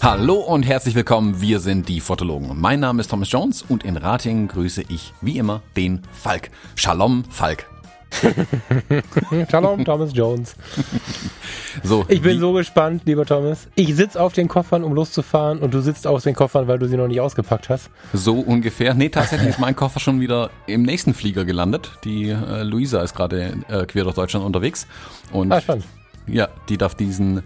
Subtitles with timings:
[0.00, 2.60] Hallo und herzlich willkommen, wir sind die Fotologen.
[2.60, 6.50] Mein Name ist Thomas Jones und in Ratingen grüße ich wie immer den Falk.
[6.74, 7.77] Shalom, Falk.
[9.50, 10.56] Shalom, Thomas Jones.
[11.82, 13.68] So, Ich bin so gespannt, lieber Thomas.
[13.74, 16.88] Ich sitze auf den Koffern, um loszufahren und du sitzt auf den Koffern, weil du
[16.88, 17.90] sie noch nicht ausgepackt hast.
[18.12, 18.94] so ungefähr.
[18.94, 21.92] Nee, tatsächlich ist mein Koffer schon wieder im nächsten Flieger gelandet.
[22.04, 24.86] Die äh, Luisa ist gerade äh, quer durch Deutschland unterwegs
[25.32, 25.84] und Ah, spannend.
[26.26, 27.42] ja, die darf diesen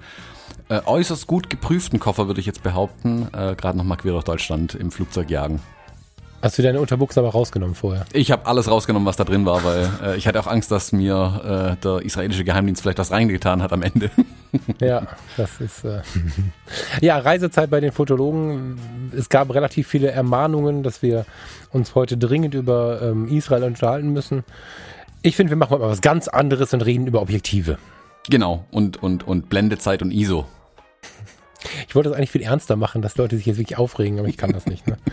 [0.68, 4.74] äh, äußerst gut geprüften Koffer, würde ich jetzt behaupten, äh, gerade nochmal quer durch Deutschland
[4.74, 5.60] im Flugzeug jagen.
[6.42, 8.04] Hast du deine Unterbuchse aber rausgenommen vorher?
[8.12, 10.90] Ich habe alles rausgenommen, was da drin war, weil äh, ich hatte auch Angst, dass
[10.90, 14.10] mir äh, der israelische Geheimdienst vielleicht was reingetan hat am Ende.
[14.80, 15.06] Ja,
[15.38, 15.82] das ist.
[15.82, 16.02] Äh
[17.00, 18.78] ja, Reisezeit bei den Fotologen.
[19.16, 21.24] Es gab relativ viele Ermahnungen, dass wir
[21.70, 24.44] uns heute dringend über ähm, Israel unterhalten müssen.
[25.22, 27.78] Ich finde, wir machen mal was ganz anderes und reden über Objektive.
[28.28, 30.44] genau, und, und, und Blendezeit und ISO.
[31.88, 34.36] Ich wollte das eigentlich viel ernster machen, dass Leute sich jetzt wirklich aufregen, aber ich
[34.36, 34.86] kann das nicht.
[34.86, 34.96] Ne?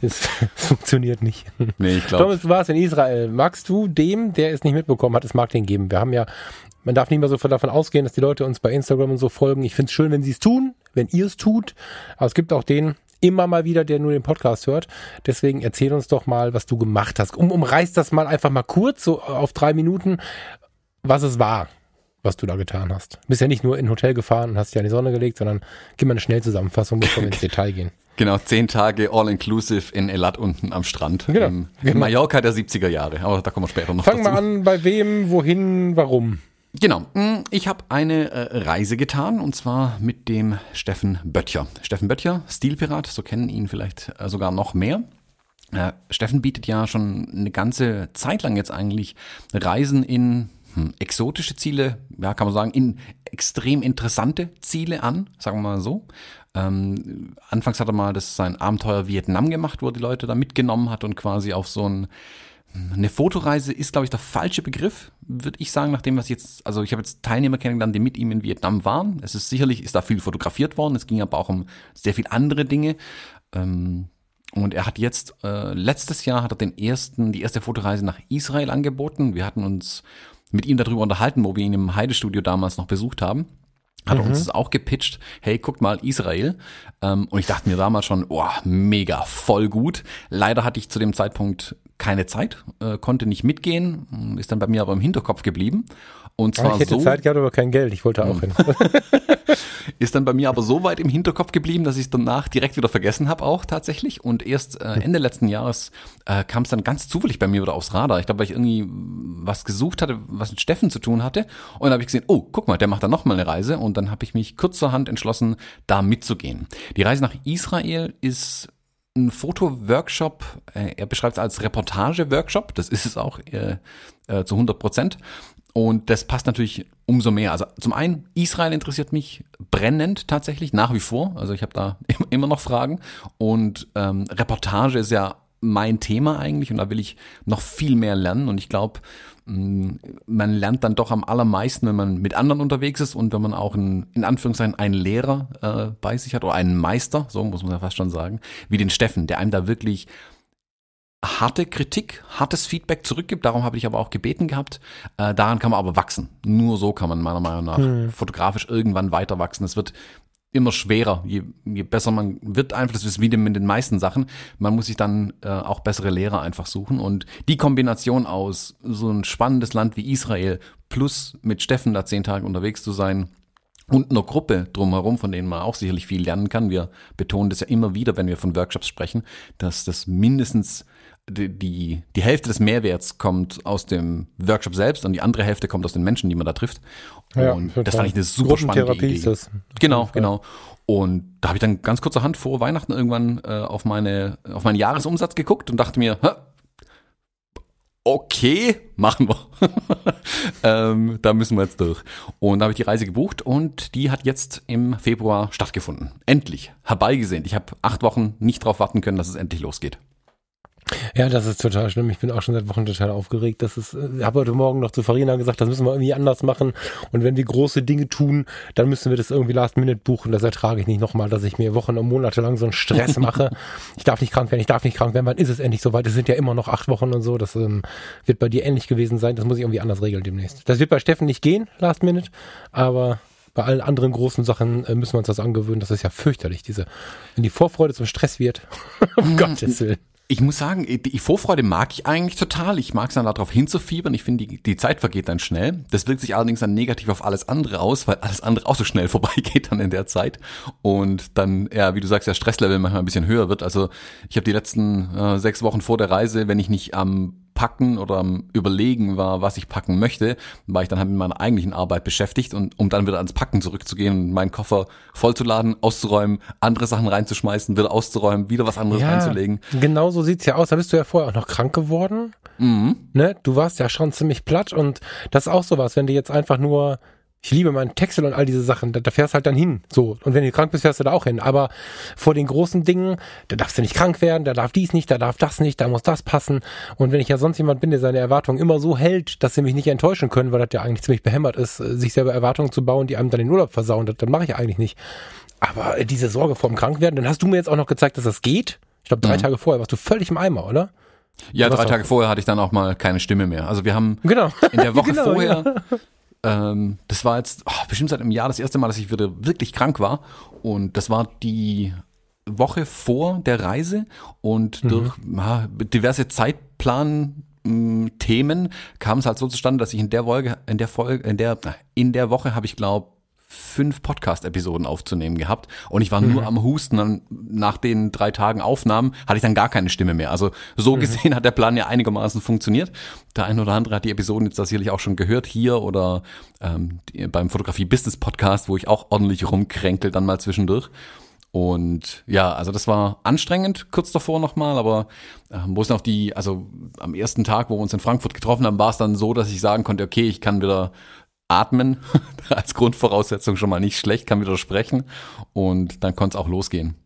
[0.00, 1.46] Es funktioniert nicht.
[1.78, 2.24] Nee, ich glaube.
[2.24, 3.28] Thomas, du warst in Israel.
[3.28, 5.90] Magst du dem, der es nicht mitbekommen hat, das Marketing geben?
[5.90, 6.26] Wir haben ja,
[6.82, 9.28] man darf nicht mehr so davon ausgehen, dass die Leute uns bei Instagram und so
[9.28, 9.62] folgen.
[9.62, 11.74] Ich finde es schön, wenn sie es tun, wenn ihr es tut.
[12.16, 14.88] Aber es gibt auch den immer mal wieder, der nur den Podcast hört.
[15.24, 17.36] Deswegen erzähl uns doch mal, was du gemacht hast.
[17.36, 20.18] Um, umreiß das mal einfach mal kurz, so auf drei Minuten,
[21.02, 21.68] was es war,
[22.22, 23.18] was du da getan hast.
[23.28, 25.38] Bist ja nicht nur in ein Hotel gefahren und hast dich an die Sonne gelegt,
[25.38, 25.60] sondern
[25.96, 27.90] gib mal eine Schnellzusammenfassung, bevor wir ins Detail gehen.
[28.16, 31.26] Genau, zehn Tage all-inclusive in Elat unten am Strand.
[31.26, 31.98] Genau, Im genau.
[31.98, 34.34] Mallorca der 70er Jahre, aber da kommen wir später noch Fangen dazu.
[34.34, 36.38] wir an, bei wem, wohin, warum?
[36.74, 41.66] Genau, mm, ich habe eine äh, Reise getan und zwar mit dem Steffen Böttcher.
[41.82, 45.02] Steffen Böttcher, Stilpirat, so kennen ihn vielleicht äh, sogar noch mehr.
[45.72, 49.16] Äh, Steffen bietet ja schon eine ganze Zeit lang jetzt eigentlich
[49.54, 55.58] Reisen in hm, exotische Ziele, ja, kann man sagen, in extrem interessante Ziele an, sagen
[55.58, 56.06] wir mal so.
[56.54, 60.34] Ähm, anfangs hat er mal das sein Abenteuer Vietnam gemacht, wo er die Leute da
[60.34, 62.08] mitgenommen hat und quasi auf so ein
[62.74, 66.82] eine Fotoreise ist, glaube ich, der falsche Begriff, würde ich sagen, nachdem was jetzt, also
[66.82, 69.20] ich habe jetzt Teilnehmer kennengelernt, die mit ihm in Vietnam waren.
[69.22, 70.96] Es ist sicherlich, ist da viel fotografiert worden.
[70.96, 72.96] Es ging aber auch um sehr viel andere Dinge.
[73.54, 74.08] Ähm,
[74.54, 78.18] und er hat jetzt, äh, letztes Jahr hat er den ersten, die erste Fotoreise nach
[78.28, 79.34] Israel angeboten.
[79.34, 80.02] Wir hatten uns
[80.52, 83.46] mit ihm darüber unterhalten, wo wir ihn im Heidestudio damals noch besucht haben.
[84.06, 86.58] Hat er uns das auch gepitcht, hey, guckt mal, Israel.
[87.02, 90.02] Ähm, und ich dachte mir damals schon, oh, mega, voll gut.
[90.28, 94.66] Leider hatte ich zu dem Zeitpunkt keine Zeit, äh, konnte nicht mitgehen, ist dann bei
[94.66, 95.84] mir aber im Hinterkopf geblieben.
[96.36, 97.92] Und Aber zwar ich hätte so, Zeit gehabt, aber kein Geld.
[97.92, 98.52] Ich wollte auch hin.
[99.98, 102.76] ist dann bei mir aber so weit im Hinterkopf geblieben, dass ich es danach direkt
[102.76, 104.24] wieder vergessen habe auch tatsächlich.
[104.24, 105.92] Und erst äh, Ende letzten Jahres
[106.26, 108.18] äh, kam es dann ganz zufällig bei mir wieder aufs Radar.
[108.18, 111.46] Ich glaube, weil ich irgendwie was gesucht hatte, was mit Steffen zu tun hatte.
[111.74, 113.78] Und dann habe ich gesehen, oh, guck mal, der macht da nochmal eine Reise.
[113.78, 115.56] Und dann habe ich mich kurzerhand entschlossen,
[115.86, 116.66] da mitzugehen.
[116.96, 118.68] Die Reise nach Israel ist
[119.14, 120.44] ein Fotoworkshop,
[120.74, 123.76] äh, er beschreibt es als Reportage-Workshop, das ist es auch äh,
[124.26, 125.18] äh, zu 100 Prozent.
[125.72, 127.52] Und das passt natürlich umso mehr.
[127.52, 131.32] Also zum einen, Israel interessiert mich brennend tatsächlich, nach wie vor.
[131.36, 131.98] Also ich habe da
[132.30, 133.00] immer noch Fragen.
[133.38, 137.16] Und ähm, Reportage ist ja mein Thema eigentlich und da will ich
[137.46, 138.48] noch viel mehr lernen.
[138.48, 139.00] Und ich glaube,
[139.44, 143.54] man lernt dann doch am allermeisten, wenn man mit anderen unterwegs ist und wenn man
[143.54, 147.62] auch einen, in Anführungszeichen einen Lehrer äh, bei sich hat oder einen Meister, so muss
[147.62, 150.06] man ja fast schon sagen, wie den Steffen, der einem da wirklich
[151.24, 153.44] harte Kritik, hartes Feedback zurückgibt.
[153.44, 154.80] Darum habe ich aber auch gebeten gehabt.
[155.16, 156.28] Äh, daran kann man aber wachsen.
[156.44, 159.64] Nur so kann man meiner Meinung nach fotografisch irgendwann weiter wachsen.
[159.64, 159.92] Es wird
[160.52, 164.26] immer schwerer, je, je besser man wird einfach, das ist wie mit den meisten Sachen,
[164.58, 169.10] man muss sich dann äh, auch bessere Lehrer einfach suchen und die Kombination aus so
[169.10, 170.60] ein spannendes Land wie Israel
[170.90, 173.30] plus mit Steffen da zehn Tage unterwegs zu sein,
[173.88, 176.70] und einer Gruppe drumherum, von denen man auch sicherlich viel lernen kann.
[176.70, 179.22] Wir betonen das ja immer wieder, wenn wir von Workshops sprechen,
[179.58, 180.86] dass das mindestens
[181.30, 185.68] die, die, die Hälfte des Mehrwerts kommt aus dem Workshop selbst und die andere Hälfte
[185.68, 186.80] kommt aus den Menschen, die man da trifft.
[187.34, 189.14] Ja, und das fand ich eine super spannende Idee.
[189.14, 189.50] ist das.
[189.78, 190.42] Genau, genau.
[190.84, 194.76] Und da habe ich dann ganz kurzerhand vor Weihnachten irgendwann äh, auf meine auf meinen
[194.76, 196.30] Jahresumsatz geguckt und dachte mir, Hä,
[198.04, 199.46] okay, machen wir.
[200.64, 202.02] ähm, da müssen wir jetzt durch.
[202.40, 206.12] Und da habe ich die Reise gebucht und die hat jetzt im Februar stattgefunden.
[206.26, 207.46] Endlich, herbeigesehnt.
[207.46, 209.98] Ich habe acht Wochen nicht drauf warten können, dass es endlich losgeht.
[211.14, 212.10] Ja, das ist total schlimm.
[212.10, 213.62] Ich bin auch schon seit Wochen total aufgeregt.
[213.62, 216.42] Das ist, ich habe heute Morgen noch zu Farina gesagt, das müssen wir irgendwie anders
[216.42, 216.72] machen.
[217.12, 220.32] Und wenn wir große Dinge tun, dann müssen wir das irgendwie last minute buchen.
[220.32, 223.16] Das ertrage ich nicht nochmal, dass ich mir Wochen und Monate lang so einen Stress
[223.18, 223.50] mache.
[223.96, 225.26] ich darf nicht krank werden, ich darf nicht krank werden.
[225.26, 226.06] Wann ist es endlich soweit?
[226.06, 227.38] Es sind ja immer noch acht Wochen und so.
[227.38, 227.82] Das ähm,
[228.24, 229.36] wird bei dir ähnlich gewesen sein.
[229.36, 230.68] Das muss ich irgendwie anders regeln demnächst.
[230.68, 232.30] Das wird bei Steffen nicht gehen, last minute.
[232.70, 233.18] Aber
[233.54, 235.80] bei allen anderen großen Sachen äh, müssen wir uns das angewöhnen.
[235.80, 236.86] Das ist ja fürchterlich, diese,
[237.34, 238.62] wenn die Vorfreude zum Stress wird.
[239.16, 239.98] um Gottes Willen.
[240.32, 242.78] Ich muss sagen, die Vorfreude mag ich eigentlich total.
[242.78, 244.14] Ich mag es dann darauf hinzufiebern.
[244.14, 245.84] Ich finde, die, die Zeit vergeht dann schnell.
[245.90, 248.84] Das wirkt sich allerdings dann negativ auf alles andere aus, weil alles andere auch so
[248.84, 250.38] schnell vorbeigeht dann in der Zeit.
[250.80, 253.62] Und dann, ja, wie du sagst, der Stresslevel manchmal ein bisschen höher wird.
[253.62, 253.90] Also
[254.30, 257.96] ich habe die letzten äh, sechs Wochen vor der Reise, wenn ich nicht am Packen
[257.96, 261.72] oder am Überlegen war, was ich packen möchte, war ich dann halt mit meiner eigentlichen
[261.72, 266.88] Arbeit beschäftigt und um dann wieder ans Packen zurückzugehen und meinen Koffer vollzuladen, auszuräumen, andere
[266.88, 269.60] Sachen reinzuschmeißen, wieder auszuräumen, wieder was anderes Ja, reinzulegen.
[269.80, 270.70] Genau so sieht's ja aus.
[270.70, 272.34] Da bist du ja vorher auch noch krank geworden.
[272.58, 272.96] Mhm.
[273.12, 273.36] Ne?
[273.44, 274.98] Du warst ja schon ziemlich platt und
[275.30, 276.98] das ist auch sowas, wenn du jetzt einfach nur,
[277.44, 279.82] ich liebe meinen Texel und all diese Sachen, da, da fährst halt dann hin.
[279.92, 280.16] So.
[280.22, 281.40] Und wenn du krank bist, fährst du da auch hin.
[281.40, 281.70] Aber
[282.16, 283.16] vor den großen Dingen,
[283.48, 285.88] da darfst du nicht krank werden, da darf dies nicht, da darf das nicht, da
[285.88, 286.60] muss das passen.
[286.96, 289.62] Und wenn ich ja sonst jemand bin, der seine Erwartungen immer so hält, dass sie
[289.62, 292.70] mich nicht enttäuschen können, weil das ja eigentlich ziemlich behämmert ist, äh, sich selber Erwartungen
[292.70, 294.96] zu bauen, die einem dann den Urlaub versauen, das, das mache ich ja eigentlich nicht.
[295.58, 298.16] Aber äh, diese Sorge vor dem Krankwerden, dann hast du mir jetzt auch noch gezeigt,
[298.18, 298.78] dass das geht.
[299.02, 299.42] Ich glaube, drei Mhm.
[299.42, 300.90] Tage vorher warst du völlig im Eimer, oder?
[301.52, 303.66] Ja, drei Tage vorher hatte ich dann auch mal keine Stimme mehr.
[303.68, 304.52] Also wir haben Genau.
[304.70, 305.82] in der Woche Genau, vorher,
[306.42, 309.30] ähm, das war jetzt oh, bestimmt seit einem Jahr das erste Mal, dass ich wieder
[309.44, 310.20] wirklich krank war.
[310.62, 311.92] Und das war die
[312.46, 314.06] Woche vor der Reise
[314.40, 320.10] und durch ja, diverse Zeitplan mh, Themen kam es halt so zustande, dass ich in
[320.10, 321.58] der Folge, in der Folge, in der,
[321.94, 323.11] in der Woche habe ich glaube
[323.52, 326.96] fünf Podcast-Episoden aufzunehmen gehabt und ich war nur am Husten.
[326.96, 330.30] Dann nach den drei Tagen Aufnahmen hatte ich dann gar keine Stimme mehr.
[330.30, 332.90] Also so gesehen hat der Plan ja einigermaßen funktioniert.
[333.36, 336.22] Der eine oder andere hat die Episoden jetzt sicherlich auch schon gehört hier oder
[336.60, 340.88] ähm, die, beim Fotografie Business Podcast, wo ich auch ordentlich rumkränkel dann mal zwischendurch.
[341.52, 345.08] Und ja, also das war anstrengend kurz davor nochmal, aber
[345.50, 346.66] äh, wo es noch die, also
[346.98, 349.50] am ersten Tag, wo wir uns in Frankfurt getroffen haben, war es dann so, dass
[349.50, 350.92] ich sagen konnte, okay, ich kann wieder
[351.60, 351.98] atmen,
[352.48, 355.04] als Grundvoraussetzung schon mal nicht schlecht, kann wieder sprechen
[355.52, 356.96] und dann konnte es auch losgehen.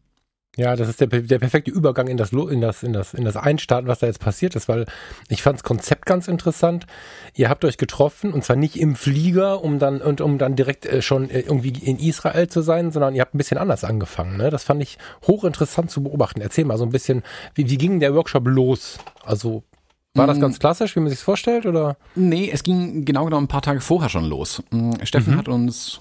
[0.59, 3.37] Ja, das ist der, der perfekte Übergang in das, in das, in das, in das
[3.37, 4.87] Einstarten, was da jetzt passiert ist, weil
[5.29, 6.87] ich fand das Konzept ganz interessant.
[7.35, 10.87] Ihr habt euch getroffen und zwar nicht im Flieger, um dann, und um dann direkt
[10.87, 14.39] äh, schon äh, irgendwie in Israel zu sein, sondern ihr habt ein bisschen anders angefangen.
[14.39, 14.49] Ne?
[14.49, 14.97] Das fand ich
[15.27, 16.41] hochinteressant zu beobachten.
[16.41, 17.23] Erzähl mal so ein bisschen,
[17.55, 18.97] wie, wie ging der Workshop los?
[19.27, 19.63] Also,
[20.17, 20.41] war das Mm.
[20.41, 21.97] ganz klassisch, wie man sich vorstellt, oder?
[22.15, 24.63] Nee, es ging genau genommen ein paar Tage vorher schon los.
[24.71, 26.01] Mm, Steffen hat uns,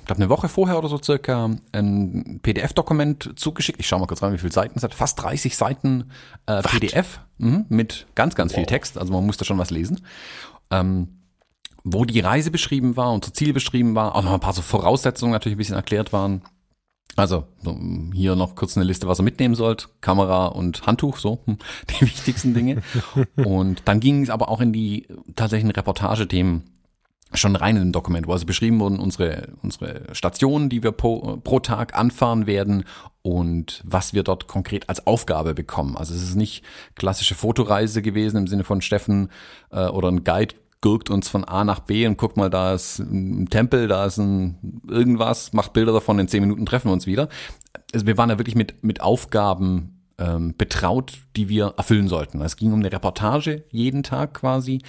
[0.00, 3.80] ich glaube eine Woche vorher oder so circa, ein PDF-Dokument zugeschickt.
[3.80, 4.94] Ich schaue mal kurz rein, wie viele Seiten es hat.
[4.94, 6.10] Fast 30 Seiten
[6.46, 8.98] äh, PDF mhm, mit ganz, ganz viel Text.
[8.98, 10.00] Also man musste schon was lesen.
[10.70, 11.08] Ähm,
[11.84, 15.32] wo die Reise beschrieben war, unser Ziel beschrieben war, auch noch ein paar so Voraussetzungen
[15.32, 16.42] natürlich ein bisschen erklärt waren.
[17.16, 17.78] Also so,
[18.12, 19.88] hier noch kurz eine Liste, was ihr mitnehmen sollt.
[20.00, 21.58] Kamera und Handtuch, so hm,
[21.90, 22.82] die wichtigsten Dinge.
[23.36, 25.06] Und dann ging es aber auch in die
[25.36, 26.64] tatsächlichen Reportagethemen
[27.32, 31.38] schon rein in dem Dokument, wo also beschrieben wurden unsere, unsere Stationen, die wir pro,
[31.38, 32.84] pro Tag anfahren werden
[33.22, 35.96] und was wir dort konkret als Aufgabe bekommen.
[35.96, 36.64] Also es ist nicht
[36.94, 39.30] klassische Fotoreise gewesen im Sinne von Steffen
[39.70, 42.98] äh, oder ein Guide gurkt uns von A nach B und guckt mal, da ist
[42.98, 47.06] ein Tempel, da ist ein irgendwas, macht Bilder davon, in zehn Minuten treffen wir uns
[47.06, 47.30] wieder.
[47.94, 52.42] Also wir waren da wirklich mit, mit Aufgaben ähm, betraut, die wir erfüllen sollten.
[52.42, 54.82] Es ging um eine Reportage jeden Tag quasi,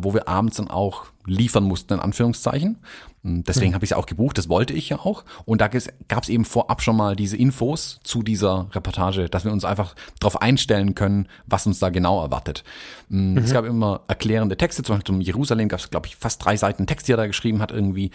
[0.00, 2.78] wo wir abends dann auch liefern mussten, in Anführungszeichen.
[3.26, 5.24] Deswegen habe ich es auch gebucht, das wollte ich ja auch.
[5.46, 9.52] Und da gab es eben vorab schon mal diese Infos zu dieser Reportage, dass wir
[9.52, 12.64] uns einfach darauf einstellen können, was uns da genau erwartet.
[13.08, 16.44] Mm, Es gab immer erklärende Texte, zum Beispiel um Jerusalem gab es, glaube ich, fast
[16.44, 18.10] drei Seiten Text, die er da geschrieben hat, irgendwie,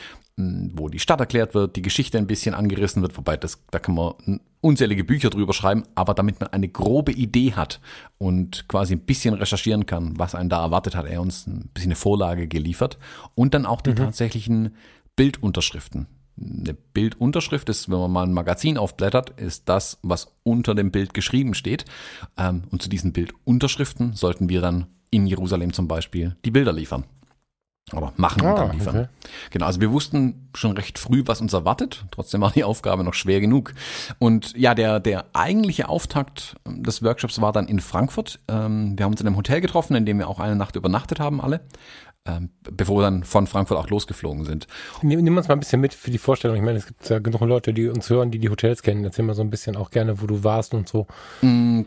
[0.73, 3.95] wo die Stadt erklärt wird, die Geschichte ein bisschen angerissen wird, wobei das, da kann
[3.95, 7.81] man unzählige Bücher drüber schreiben, aber damit man eine grobe Idee hat
[8.17, 11.89] und quasi ein bisschen recherchieren kann, was einen da erwartet, hat er uns ein bisschen
[11.89, 12.97] eine Vorlage geliefert
[13.35, 14.75] und dann auch die tatsächlichen
[15.15, 16.07] Bildunterschriften.
[16.41, 21.13] Eine Bildunterschrift ist, wenn man mal ein Magazin aufblättert, ist das, was unter dem Bild
[21.13, 21.83] geschrieben steht.
[22.37, 27.03] Ähm, Und zu diesen Bildunterschriften sollten wir dann in Jerusalem zum Beispiel die Bilder liefern.
[27.93, 28.95] Oder machen und Ah, dann liefern.
[28.97, 29.07] okay.
[29.51, 32.05] Genau, also wir wussten schon recht früh, was uns erwartet.
[32.11, 33.73] Trotzdem war die Aufgabe noch schwer genug.
[34.19, 38.39] Und ja, der, der eigentliche Auftakt des Workshops war dann in Frankfurt.
[38.47, 41.19] Ähm, wir haben uns in einem Hotel getroffen, in dem wir auch eine Nacht übernachtet
[41.19, 41.61] haben, alle.
[42.25, 44.67] Ähm, bevor wir dann von Frankfurt auch losgeflogen sind.
[45.01, 46.57] Nimm, uns mal ein bisschen mit für die Vorstellung.
[46.57, 49.05] Ich meine, es gibt ja genug Leute, die uns hören, die die Hotels kennen.
[49.05, 51.07] Erzähl mal so ein bisschen auch gerne, wo du warst und so.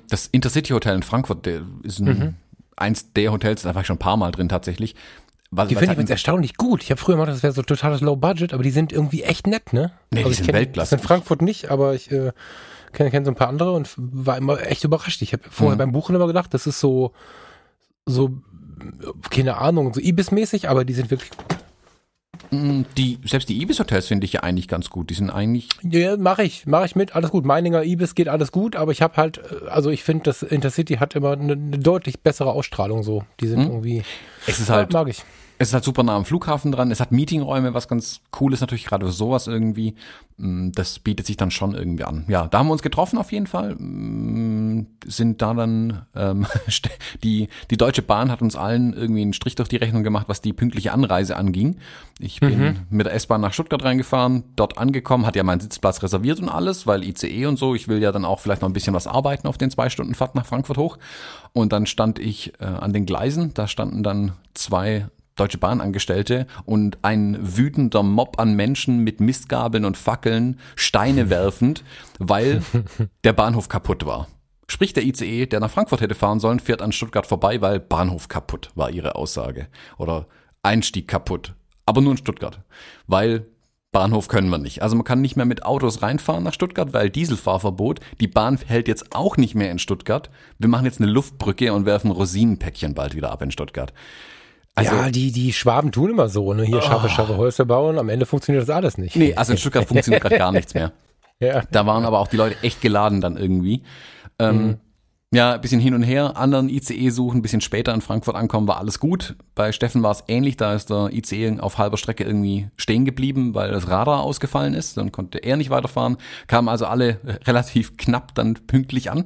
[0.08, 2.36] Das Intercity Hotel in Frankfurt, der ist ein,
[2.76, 4.96] eins der Hotels, da war ich schon ein paar Mal drin tatsächlich.
[5.54, 6.82] Was, Die finde ich halt- übrigens erstaunlich gut.
[6.82, 9.46] Ich habe früher mal das wäre so totales Low Budget, aber die sind irgendwie echt
[9.46, 9.92] nett, ne?
[10.10, 10.96] Nee, die ich sind kenn- Weltklasse.
[10.96, 12.32] Das in Frankfurt nicht, aber ich äh,
[12.92, 15.20] kenne kenn so ein paar andere und war immer echt überrascht.
[15.20, 15.50] Ich habe Mhm.
[15.50, 17.12] vorher beim Buchen immer gedacht, das ist so,
[18.06, 18.30] so,
[19.30, 21.30] keine Ahnung, so Ibis-mäßig, aber die sind wirklich.
[22.50, 25.10] Mm, Die, selbst die Ibis-Hotels finde ich ja eigentlich ganz gut.
[25.10, 27.44] Die sind eigentlich, Ja, mache ich, mache ich mit, alles gut.
[27.44, 30.94] Meininger Ibis geht alles gut, aber ich habe halt, äh, also ich finde, das Intercity
[30.94, 33.24] hat immer eine, eine deutlich bessere Ausstrahlung so.
[33.40, 34.02] Die sind irgendwie,
[34.46, 35.22] es ist halt, mag ich.
[35.62, 36.90] Es ist halt super nah am Flughafen dran.
[36.90, 39.94] Es hat Meetingräume, was ganz cool ist natürlich, gerade für sowas irgendwie.
[40.36, 42.24] Mm, Das bietet sich dann schon irgendwie an.
[42.26, 43.76] Ja, da haben wir uns getroffen auf jeden Fall.
[43.76, 46.46] Mm, Sind da dann, ähm,
[47.22, 50.40] die, die Deutsche Bahn hat uns allen irgendwie einen Strich durch die Rechnung gemacht, was
[50.40, 51.76] die pünktliche Anreise anging.
[52.18, 56.40] Ich bin mit der S-Bahn nach Stuttgart reingefahren, dort angekommen, hatte ja meinen Sitzplatz reserviert
[56.40, 57.74] und alles, weil ICE und so.
[57.76, 60.14] Ich will ja dann auch vielleicht noch ein bisschen was arbeiten auf den zwei Stunden
[60.14, 60.98] Fahrt nach Frankfurt hoch.
[61.52, 66.98] Und dann stand ich äh, an den Gleisen, da standen dann zwei Deutsche Bahnangestellte und
[67.02, 71.84] ein wütender Mob an Menschen mit Mistgabeln und Fackeln Steine werfend,
[72.18, 72.62] weil
[73.24, 74.28] der Bahnhof kaputt war.
[74.68, 78.28] Sprich, der ICE, der nach Frankfurt hätte fahren sollen, fährt an Stuttgart vorbei, weil Bahnhof
[78.28, 79.68] kaputt war ihre Aussage.
[79.98, 80.26] Oder
[80.62, 81.54] Einstieg kaputt.
[81.84, 82.60] Aber nur in Stuttgart.
[83.06, 83.46] Weil
[83.92, 84.82] Bahnhof können wir nicht.
[84.82, 88.00] Also man kann nicht mehr mit Autos reinfahren nach Stuttgart, weil Dieselfahrverbot.
[88.20, 90.30] Die Bahn hält jetzt auch nicht mehr in Stuttgart.
[90.58, 93.92] Wir machen jetzt eine Luftbrücke und werfen Rosinenpäckchen bald wieder ab in Stuttgart.
[94.74, 96.64] Also, ja, die, die Schwaben tun immer so, ne?
[96.64, 99.16] Hier scharfe, scharfe Häuser bauen, am Ende funktioniert das alles nicht.
[99.16, 100.92] nee, also in Stuttgart funktioniert gerade gar nichts mehr.
[101.40, 101.64] Ja.
[101.72, 103.82] Da waren aber auch die Leute echt geladen dann irgendwie.
[104.38, 104.78] Ähm,
[105.34, 108.68] Ja, ein bisschen hin und her, anderen ICE suchen, ein bisschen später in Frankfurt ankommen,
[108.68, 109.34] war alles gut.
[109.54, 113.54] Bei Steffen war es ähnlich, da ist der ICE auf halber Strecke irgendwie stehen geblieben,
[113.54, 114.98] weil das Radar ausgefallen ist.
[114.98, 119.24] Dann konnte er nicht weiterfahren, kamen also alle relativ knapp dann pünktlich an.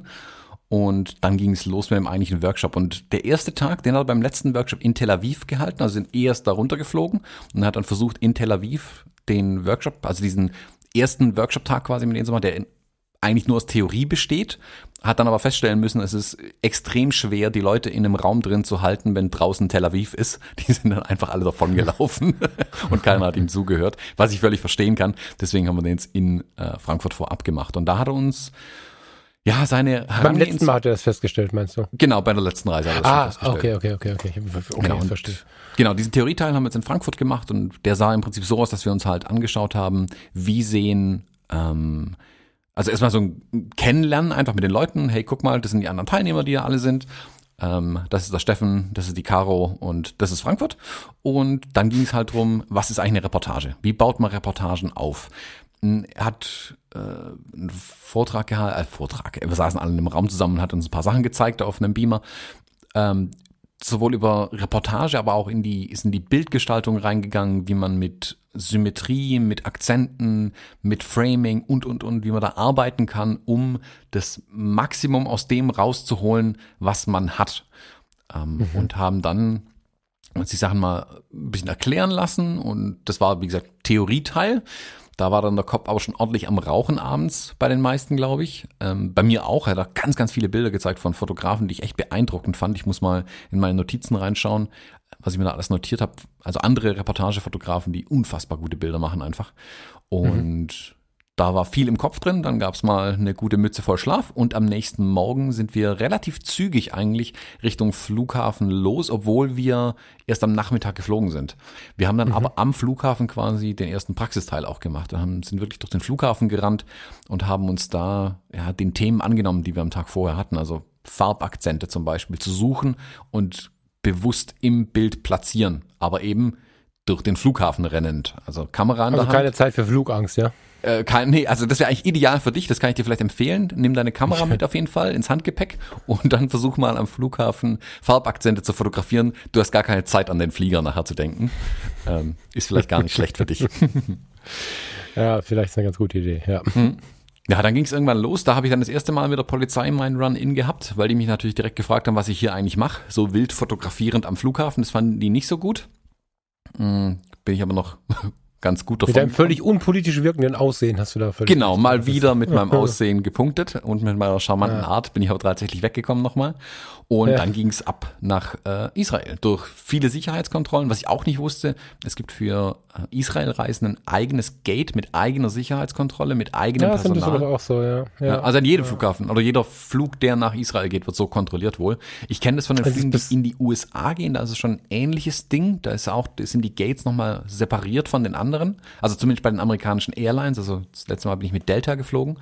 [0.69, 2.75] Und dann ging es los mit dem eigentlichen Workshop.
[2.75, 5.93] Und der erste Tag, den hat er beim letzten Workshop in Tel Aviv gehalten, also
[5.93, 7.21] sind erst da runtergeflogen
[7.53, 10.51] und hat dann versucht, in Tel Aviv den Workshop, also diesen
[10.95, 12.65] ersten Workshop-Tag quasi mit denen zu machen, der
[13.21, 14.59] eigentlich nur aus Theorie besteht,
[15.01, 18.63] hat dann aber feststellen müssen, es ist extrem schwer, die Leute in einem Raum drin
[18.63, 20.39] zu halten, wenn draußen Tel Aviv ist.
[20.59, 22.35] Die sind dann einfach alle davon gelaufen
[22.89, 25.15] und keiner hat ihm zugehört, was ich völlig verstehen kann.
[25.39, 27.77] Deswegen haben wir den jetzt in äh, Frankfurt vorab gemacht.
[27.77, 28.51] Und da hat er uns
[29.47, 31.85] ja seine Beim letzten Mal hat er das festgestellt, meinst du?
[31.93, 33.55] Genau, bei der letzten Reise hat er das Ah, festgestellt.
[33.75, 34.41] okay, okay, okay, okay.
[34.53, 35.35] Hab- okay Genau, und verstehe.
[35.77, 38.59] genau, diesen Theorieteil haben wir jetzt in Frankfurt gemacht und der sah im Prinzip so
[38.59, 42.15] aus, dass wir uns halt angeschaut haben, wie sehen, ähm,
[42.75, 45.87] also erstmal so ein Kennenlernen einfach mit den Leuten, hey, guck mal, das sind die
[45.89, 47.07] anderen Teilnehmer, die da alle sind.
[47.59, 50.77] Ähm, das ist der Steffen, das ist die Caro und das ist Frankfurt.
[51.23, 53.75] Und dann ging es halt drum, was ist eigentlich eine Reportage?
[53.81, 55.29] Wie baut man Reportagen auf?
[55.81, 60.55] Er hat äh, einen Vortrag gehalten, äh, Vortrag, wir saßen alle in einem Raum zusammen
[60.55, 62.21] und hat uns ein paar Sachen gezeigt auf einem Beamer
[62.95, 63.31] ähm,
[63.83, 68.37] sowohl über Reportage, aber auch in die, ist in die Bildgestaltung reingegangen, wie man mit
[68.53, 73.79] Symmetrie, mit Akzenten, mit Framing und, und, und, wie man da arbeiten kann, um
[74.09, 77.65] das Maximum aus dem rauszuholen, was man hat.
[78.33, 79.67] Ähm, Und haben dann
[80.33, 84.63] uns die Sachen mal ein bisschen erklären lassen und das war, wie gesagt, Theorieteil.
[85.17, 88.43] Da war dann der Kopf aber schon ordentlich am Rauchen abends bei den meisten, glaube
[88.43, 88.67] ich.
[88.79, 89.67] Ähm, bei mir auch.
[89.67, 92.77] Er hat ganz, ganz viele Bilder gezeigt von Fotografen, die ich echt beeindruckend fand.
[92.77, 94.69] Ich muss mal in meine Notizen reinschauen,
[95.19, 96.13] was ich mir da alles notiert habe.
[96.43, 99.53] Also andere Reportagefotografen, die unfassbar gute Bilder machen einfach.
[100.09, 100.95] Und
[101.37, 104.55] da war viel im Kopf drin, dann gab's mal eine gute Mütze voll Schlaf und
[104.55, 110.53] am nächsten Morgen sind wir relativ zügig eigentlich Richtung Flughafen los, obwohl wir erst am
[110.53, 111.55] Nachmittag geflogen sind.
[111.95, 115.11] Wir haben dann aber am Flughafen quasi den ersten Praxisteil auch gemacht.
[115.11, 116.85] Wir haben, sind wirklich durch den Flughafen gerannt
[117.29, 120.57] und haben uns da ja, den Themen angenommen, die wir am Tag vorher hatten.
[120.57, 122.95] Also Farbakzente zum Beispiel zu suchen
[123.29, 123.69] und
[124.01, 126.57] bewusst im Bild platzieren, aber eben
[127.05, 128.35] durch den Flughafen rennend.
[128.47, 129.37] Also Kamera in Also der Hand.
[129.37, 130.51] keine Zeit für Flugangst, ja?
[130.87, 133.19] Äh, kein, nee, also das wäre eigentlich ideal für dich, das kann ich dir vielleicht
[133.19, 133.73] empfehlen.
[133.75, 137.79] Nimm deine Kamera mit auf jeden Fall ins Handgepäck und dann versuch mal am Flughafen
[138.01, 139.33] Farbakzente zu fotografieren.
[139.51, 141.51] Du hast gar keine Zeit an den Flieger nachher zu denken.
[142.07, 143.65] Ähm, ist vielleicht gar nicht schlecht für dich.
[145.15, 146.61] Ja, vielleicht ist eine ganz gute Idee, ja.
[147.49, 148.43] Ja, dann ging es irgendwann los.
[148.43, 151.15] Da habe ich dann das erste Mal mit der Polizei meinen Run-In gehabt, weil die
[151.15, 153.01] mich natürlich direkt gefragt haben, was ich hier eigentlich mache.
[153.09, 155.89] So wild fotografierend am Flughafen, das fanden die nicht so gut.
[156.77, 157.97] Hm, bin ich aber noch
[158.61, 159.13] ganz gut davon.
[159.13, 161.53] Mit deinem völlig unpolitisch wirkenden Aussehen hast du da völlig.
[161.53, 164.87] Genau, mal wieder mit meinem Aussehen gepunktet und mit meiner charmanten ja.
[164.87, 166.55] Art bin ich aber tatsächlich weggekommen nochmal.
[167.09, 167.37] Und ja.
[167.37, 170.89] dann ging es ab nach äh, Israel durch viele Sicherheitskontrollen.
[170.89, 175.49] Was ich auch nicht wusste, es gibt für äh, Israel-Reisenden ein eigenes Gate mit eigener
[175.49, 177.31] Sicherheitskontrolle, mit eigenem ja, Personal.
[177.31, 178.03] Das auch so, ja.
[178.19, 178.41] ja.
[178.41, 181.97] also an jedem Flughafen oder jeder Flug, der nach Israel geht, wird so kontrolliert wohl.
[182.27, 184.33] Ich kenne das von den also Flügen, die in die USA gehen.
[184.33, 185.81] Da ist es schon ein ähnliches Ding.
[185.83, 188.46] Da ist auch, sind die Gates nochmal separiert von den anderen.
[189.01, 190.57] Also zumindest bei den amerikanischen Airlines.
[190.57, 192.39] Also das letzte Mal bin ich mit Delta geflogen.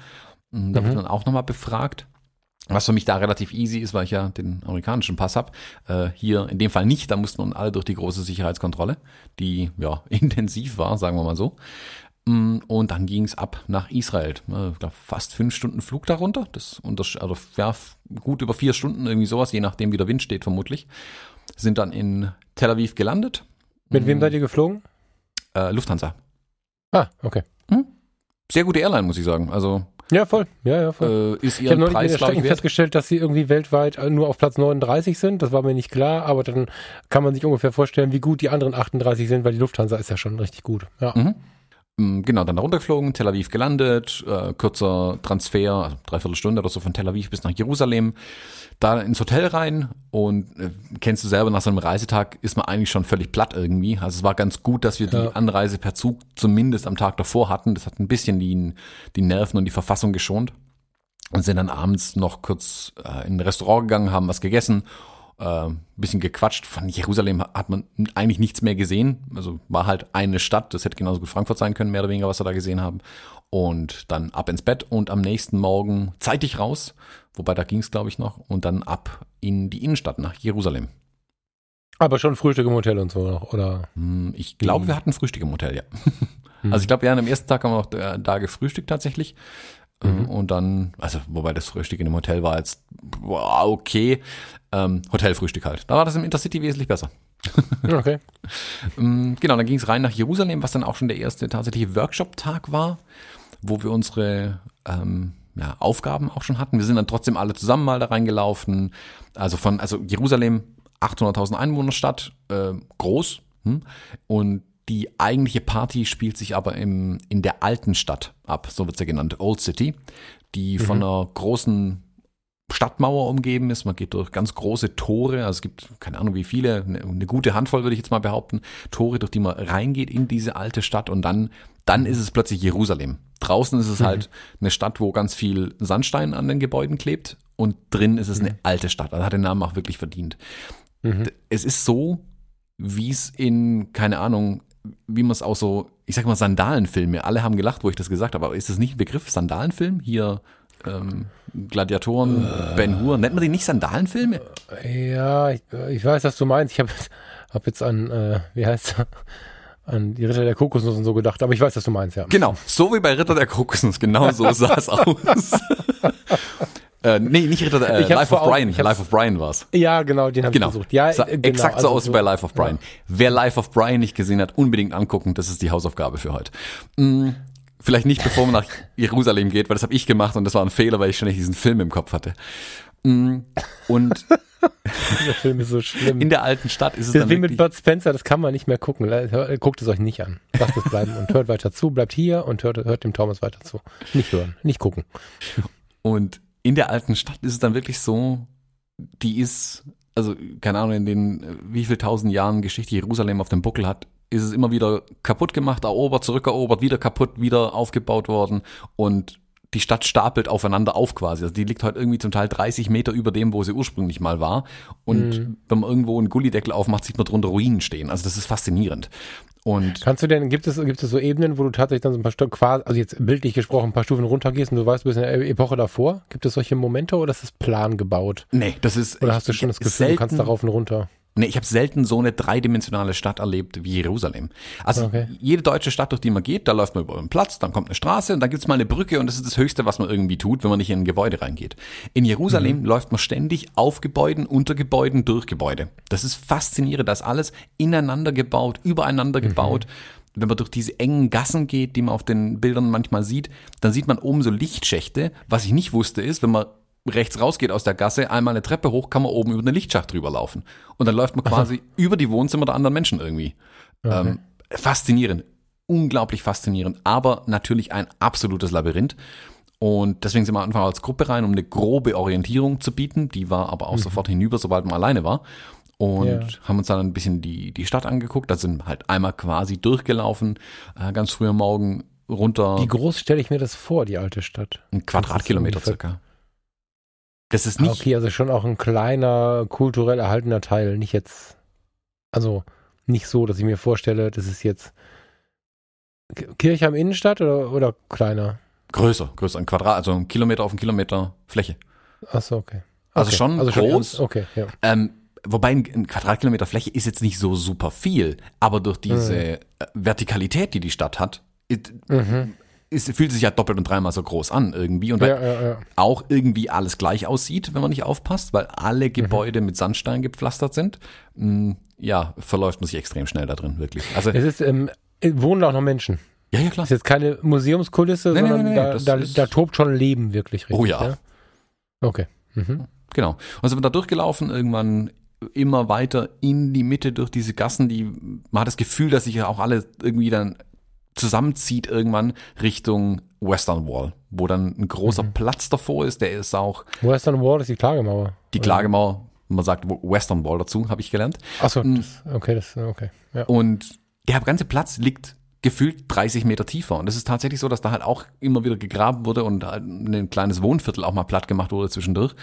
[0.51, 0.85] Da mhm.
[0.85, 2.07] wird man auch nochmal befragt.
[2.67, 5.51] Was für mich da relativ easy ist, weil ich ja den amerikanischen Pass habe.
[5.87, 8.97] Äh, hier in dem Fall nicht, da mussten alle durch die große Sicherheitskontrolle,
[9.39, 11.57] die ja intensiv war, sagen wir mal so.
[12.27, 14.33] Mm, und dann ging es ab nach Israel.
[14.47, 16.47] Ich glaube, fast fünf Stunden Flug darunter.
[16.53, 17.75] Das also ja,
[18.19, 20.87] gut über vier Stunden, irgendwie sowas, je nachdem, wie der Wind steht, vermutlich.
[21.55, 23.45] Sind dann in Tel Aviv gelandet.
[23.89, 24.21] Mit wem mm.
[24.21, 24.81] seid ihr geflogen?
[25.55, 26.15] Äh, Lufthansa.
[26.91, 27.43] Ah, okay.
[27.69, 27.85] Hm?
[28.51, 29.51] Sehr gute Airline, muss ich sagen.
[29.51, 30.45] Also ja, voll.
[30.63, 31.37] Ja, ja, voll.
[31.41, 34.37] Äh, ist ich habe neulich Preis, in der festgestellt, dass sie irgendwie weltweit nur auf
[34.37, 35.41] Platz 39 sind.
[35.41, 36.67] Das war mir nicht klar, aber dann
[37.09, 40.09] kann man sich ungefähr vorstellen, wie gut die anderen 38 sind, weil die Lufthansa ist
[40.09, 40.85] ja schon richtig gut.
[40.99, 41.13] Ja.
[41.15, 41.35] Mhm.
[41.97, 46.81] Mm, genau, dann runtergeflogen, Tel Aviv gelandet, äh, kurzer Transfer, also dreiviertel Stunde oder so
[46.81, 48.15] von Tel Aviv bis nach Jerusalem,
[48.81, 52.65] da ins Hotel rein und äh, kennst du selber, nach so einem Reisetag ist man
[52.65, 53.97] eigentlich schon völlig platt irgendwie.
[53.97, 55.21] Also es war ganz gut, dass wir ja.
[55.21, 57.75] die Anreise per Zug zumindest am Tag davor hatten.
[57.75, 58.73] Das hat ein bisschen die,
[59.15, 60.51] die Nerven und die Verfassung geschont
[61.31, 64.83] und sind dann abends noch kurz äh, in ein Restaurant gegangen, haben was gegessen
[65.39, 66.65] äh, bisschen gequatscht.
[66.65, 69.23] Von Jerusalem hat man eigentlich nichts mehr gesehen.
[69.35, 72.27] Also war halt eine Stadt, das hätte genauso gut Frankfurt sein können, mehr oder weniger,
[72.27, 72.99] was wir da gesehen haben.
[73.49, 76.93] Und dann ab ins Bett und am nächsten Morgen zeitig raus,
[77.35, 80.89] wobei da ging es, glaube ich, noch, und dann ab in die Innenstadt nach Jerusalem.
[81.97, 83.87] Aber schon Frühstück im Hotel und so noch, oder?
[83.95, 84.87] Hm, ich glaube, hm.
[84.89, 85.83] wir hatten Frühstück im Hotel, ja.
[86.61, 86.73] Hm.
[86.73, 89.35] Also ich glaube, ja, am ersten Tag haben wir noch da, da gefrühstückt tatsächlich.
[90.03, 90.29] Mhm.
[90.29, 92.81] Und dann, also wobei das Frühstück in dem Hotel war jetzt
[93.21, 94.21] wow, okay.
[94.71, 95.89] Ähm, Hotelfrühstück halt.
[95.89, 97.09] Da war das im Intercity wesentlich besser.
[97.83, 98.17] Okay.
[98.97, 101.95] Ähm, genau, dann ging es rein nach Jerusalem, was dann auch schon der erste tatsächliche
[101.95, 102.97] Workshop-Tag war,
[103.61, 106.79] wo wir unsere ähm, ja, Aufgaben auch schon hatten.
[106.79, 108.93] Wir sind dann trotzdem alle zusammen mal da reingelaufen.
[109.35, 110.63] Also von, also Jerusalem,
[110.99, 113.41] 800.000 Einwohnerstadt, äh, groß.
[113.63, 113.81] Hm?
[114.27, 118.97] Und die eigentliche Party spielt sich aber im, in der alten Stadt ab, so wird
[118.97, 119.95] sie ja genannt, Old City,
[120.53, 120.83] die mhm.
[120.83, 122.03] von einer großen
[122.71, 123.85] Stadtmauer umgeben ist.
[123.85, 127.25] Man geht durch ganz große Tore, also es gibt keine Ahnung wie viele, eine, eine,
[127.25, 128.61] gute Handvoll würde ich jetzt mal behaupten,
[128.91, 131.49] Tore, durch die man reingeht in diese alte Stadt und dann,
[131.85, 133.17] dann ist es plötzlich Jerusalem.
[133.39, 134.05] Draußen ist es mhm.
[134.05, 134.29] halt
[134.61, 138.51] eine Stadt, wo ganz viel Sandstein an den Gebäuden klebt und drin ist es eine
[138.51, 138.59] mhm.
[138.63, 139.13] alte Stadt.
[139.13, 140.37] Also hat den Namen auch wirklich verdient.
[141.03, 141.25] Mhm.
[141.49, 142.19] Es ist so,
[142.77, 144.61] wie es in, keine Ahnung,
[145.07, 148.09] wie man es auch so, ich sag mal Sandalenfilme, alle haben gelacht, wo ich das
[148.09, 149.99] gesagt habe, aber ist das nicht ein Begriff, Sandalenfilm?
[149.99, 150.41] Hier
[150.85, 151.27] ähm,
[151.67, 154.41] Gladiatoren, äh, Ben Hur, nennt man die nicht Sandalenfilme?
[154.83, 156.73] Ja, ich, ich weiß, was du meinst.
[156.73, 156.89] Ich habe
[157.51, 158.95] hab jetzt an, äh, wie heißt
[159.85, 162.25] an die Ritter der Kokosnuss und so gedacht, aber ich weiß, was du meinst, ja.
[162.27, 165.51] Genau, so wie bei Ritter der Kokosnuss, genau so sah es aus.
[167.05, 168.71] Äh, nee, nicht Ritter, äh, Life of Brian.
[168.71, 169.67] Life of Brian war's.
[169.71, 170.67] Ja, genau, den habe genau.
[170.67, 170.91] ich versucht.
[170.91, 172.79] Ja, Sa genau, exakt so also aus wie bei Life of Brian.
[172.81, 172.87] Ja.
[173.07, 175.35] Wer Life of Brian nicht gesehen hat, unbedingt angucken.
[175.35, 176.51] Das ist die Hausaufgabe für heute.
[176.97, 177.35] Mhm.
[177.79, 178.65] Vielleicht nicht, bevor man nach
[178.95, 181.27] Jerusalem geht, weil das habe ich gemacht und das war ein Fehler, weil ich schon
[181.27, 182.33] nicht diesen Film im Kopf hatte.
[183.03, 183.41] Mm,
[183.87, 184.25] und
[185.27, 186.19] der Film ist so schlimm.
[186.19, 188.65] In der alten Stadt ist es das wie mit Bud Spencer, das kann man nicht
[188.65, 189.07] mehr gucken.
[189.59, 190.39] Guckt es euch nicht an.
[190.57, 191.91] Lasst es bleiben und hört weiter zu.
[191.91, 193.79] Bleibt hier und hört, hört dem Thomas weiter zu.
[194.13, 195.03] Nicht hören, nicht gucken.
[196.01, 198.47] Und in der alten Stadt ist es dann wirklich so,
[198.97, 199.83] die ist,
[200.15, 204.07] also keine Ahnung, in den wie viel tausend Jahren Geschichte Jerusalem auf dem Buckel hat,
[204.31, 208.63] ist es immer wieder kaputt gemacht, erobert, zurückerobert, wieder kaputt, wieder aufgebaut worden.
[208.95, 209.39] Und
[209.75, 211.43] die Stadt stapelt aufeinander auf quasi.
[211.43, 214.39] Also die liegt halt irgendwie zum Teil 30 Meter über dem, wo sie ursprünglich mal
[214.39, 214.63] war.
[215.03, 215.57] Und mhm.
[215.67, 218.09] wenn man irgendwo einen Gullideckel aufmacht, sieht man drunter Ruinen stehen.
[218.09, 219.09] Also das ist faszinierend.
[219.65, 222.19] Und Kannst du denn, gibt es, gibt es so Ebenen, wo du tatsächlich dann so
[222.19, 225.03] ein paar Stufen, quasi, also jetzt bildlich gesprochen, ein paar Stufen runtergehst und du weißt,
[225.03, 226.21] du bist in der Epoche davor?
[226.29, 228.47] Gibt es solche Momente oder ist das plan gebaut?
[228.51, 229.21] Nee, das ist.
[229.21, 231.09] Oder hast du schon das Gefühl, selten, du kannst darauf und runter?
[231.37, 234.49] Nee, ich habe selten so eine dreidimensionale Stadt erlebt wie Jerusalem.
[234.85, 235.27] Also okay.
[235.39, 237.89] jede deutsche Stadt, durch die man geht, da läuft man über einen Platz, dann kommt
[237.89, 240.09] eine Straße und dann gibt's mal eine Brücke und das ist das Höchste, was man
[240.09, 241.75] irgendwie tut, wenn man nicht in ein Gebäude reingeht.
[242.13, 242.85] In Jerusalem mhm.
[242.85, 245.89] läuft man ständig auf Gebäuden, unter Gebäuden, durch Gebäude.
[246.07, 249.49] Das ist faszinierend, das alles ineinander gebaut, übereinander mhm.
[249.49, 249.87] gebaut
[250.37, 253.49] wenn man durch diese engen Gassen geht, die man auf den Bildern manchmal sieht,
[253.81, 255.31] dann sieht man oben so Lichtschächte.
[255.47, 256.65] Was ich nicht wusste ist, wenn man
[257.07, 260.11] rechts rausgeht aus der Gasse, einmal eine Treppe hoch, kann man oben über den Lichtschacht
[260.11, 260.63] drüber laufen.
[260.97, 261.83] Und dann läuft man quasi Aha.
[261.97, 263.55] über die Wohnzimmer der anderen Menschen irgendwie.
[264.03, 264.29] Okay.
[264.29, 264.39] Ähm,
[264.71, 265.43] faszinierend,
[265.87, 269.15] unglaublich faszinierend, aber natürlich ein absolutes Labyrinth.
[269.77, 273.29] Und deswegen sind wir einfach als Gruppe rein, um eine grobe Orientierung zu bieten.
[273.29, 274.01] Die war aber auch mhm.
[274.01, 275.43] sofort hinüber, sobald man alleine war.
[275.97, 276.59] Und ja.
[276.63, 278.49] haben uns dann ein bisschen die, die Stadt angeguckt.
[278.49, 280.59] Da sind halt einmal quasi durchgelaufen,
[280.99, 282.79] äh, ganz früh am Morgen runter.
[282.79, 284.79] Wie groß stelle ich mir das vor, die alte Stadt?
[284.91, 286.19] Ein Quadratkilometer circa.
[287.49, 287.91] Das ist nicht.
[287.91, 290.97] Okay, also schon auch ein kleiner, kulturell erhaltener Teil.
[290.97, 291.57] Nicht jetzt,
[292.31, 292.63] also
[293.05, 294.93] nicht so, dass ich mir vorstelle, das ist jetzt
[296.57, 298.59] Kirche am Innenstadt oder, oder kleiner?
[298.91, 301.75] Größer, größer, ein Quadrat, also ein Kilometer auf ein Kilometer Fläche.
[302.31, 302.81] Achso, okay.
[303.13, 303.37] Also okay.
[303.37, 304.17] schon also groß.
[304.17, 304.67] Schon okay, ja.
[304.81, 305.11] Ähm,
[305.45, 309.59] wobei ein Quadratkilometer Fläche ist jetzt nicht so super viel, aber durch diese
[309.93, 310.03] mhm.
[310.05, 311.43] Vertikalität, die die Stadt hat,
[312.09, 312.55] mhm.
[312.89, 315.61] Ist, fühlt sich ja doppelt und dreimal so groß an irgendwie und weil ja, ja,
[315.61, 315.77] ja.
[315.95, 319.67] auch irgendwie alles gleich aussieht, wenn man nicht aufpasst, weil alle Gebäude mhm.
[319.67, 320.99] mit Sandstein gepflastert sind.
[321.35, 324.03] Mm, ja, verläuft man sich extrem schnell da drin, wirklich.
[324.15, 324.89] Also es ist, ähm,
[325.23, 326.19] wohnen auch noch Menschen.
[326.51, 326.83] Ja, ja, klar.
[326.83, 330.33] Das ist jetzt keine Museumskulisse, nee, sondern nee, nee, da, da, da, tobt schon Leben
[330.33, 330.77] wirklich richtig.
[330.77, 331.17] Oh ja.
[332.01, 332.27] Okay.
[332.53, 332.85] Mhm.
[333.13, 333.37] Genau.
[333.61, 335.09] Und sind wir da durchgelaufen, irgendwann
[335.53, 338.03] immer weiter in die Mitte durch diese Gassen, die,
[338.51, 340.57] man hat das Gefühl, dass sich ja auch alle irgendwie dann
[341.15, 345.33] zusammenzieht irgendwann Richtung Western Wall, wo dann ein großer mhm.
[345.33, 346.85] Platz davor ist, der ist auch.
[347.01, 348.33] Western Wall ist die Klagemauer.
[348.53, 351.37] Die Klagemauer, man sagt Western Wall dazu, habe ich gelernt.
[351.61, 352.03] Achso, mm.
[352.33, 353.09] okay, das, okay.
[353.33, 353.43] Ja.
[353.43, 356.97] Und der ganze Platz liegt gefühlt 30 Meter tiefer.
[356.97, 359.83] Und es ist tatsächlich so, dass da halt auch immer wieder gegraben wurde und halt
[359.83, 362.35] ein kleines Wohnviertel auch mal platt gemacht wurde zwischendurch.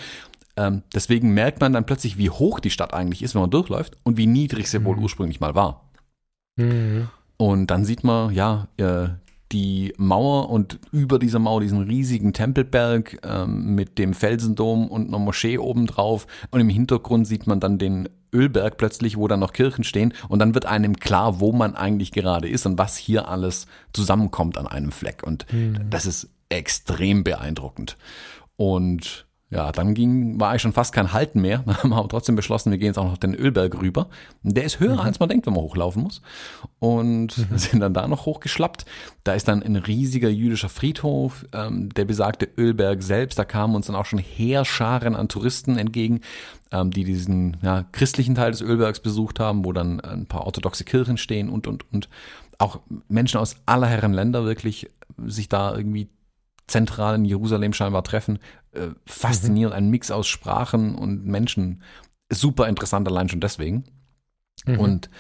[0.57, 3.97] Ähm, deswegen merkt man dann plötzlich, wie hoch die Stadt eigentlich ist, wenn man durchläuft
[4.03, 4.85] und wie niedrig sie mhm.
[4.85, 5.89] wohl ursprünglich mal war.
[6.57, 7.09] Mhm.
[7.43, 9.09] Und dann sieht man, ja, äh,
[9.51, 15.19] die Mauer und über dieser Mauer diesen riesigen Tempelberg ähm, mit dem Felsendom und einer
[15.19, 16.29] Moschee obendrauf.
[16.53, 20.15] Und im Hintergrund sieht man dann den Ölberg plötzlich, wo dann noch Kirchen stehen.
[20.29, 24.57] Und dann wird einem klar, wo man eigentlich gerade ist und was hier alles zusammenkommt
[24.57, 25.25] an einem Fleck.
[25.25, 25.91] Und mhm.
[25.91, 27.97] das ist extrem beeindruckend.
[28.55, 31.59] Und ja, dann ging, war eigentlich schon fast kein Halten mehr.
[31.67, 34.09] Dann haben wir trotzdem beschlossen, wir gehen jetzt auch noch den Ölberg rüber.
[34.43, 35.01] Der ist höher, mhm.
[35.01, 36.23] als man denkt, wenn man hochlaufen muss.
[36.79, 37.47] Und mhm.
[37.59, 38.87] sind dann da noch hochgeschlappt.
[39.25, 43.38] Da ist dann ein riesiger jüdischer Friedhof, ähm, der besagte Ölberg selbst.
[43.38, 46.23] Da kamen uns dann auch schon Heerscharen an Touristen entgegen,
[46.71, 50.85] ähm, die diesen ja, christlichen Teil des Ölbergs besucht haben, wo dann ein paar orthodoxe
[50.85, 52.09] Kirchen stehen und, und, und.
[52.57, 54.88] Auch Menschen aus aller Herren Länder wirklich
[55.27, 56.09] sich da irgendwie
[56.73, 58.39] zentral in Jerusalem scheinbar treffen.
[58.73, 59.79] Äh, faszinierend, mhm.
[59.79, 61.83] ein Mix aus Sprachen und Menschen.
[62.31, 63.85] Super interessant allein schon deswegen.
[64.67, 64.79] Mhm.
[64.79, 65.11] Und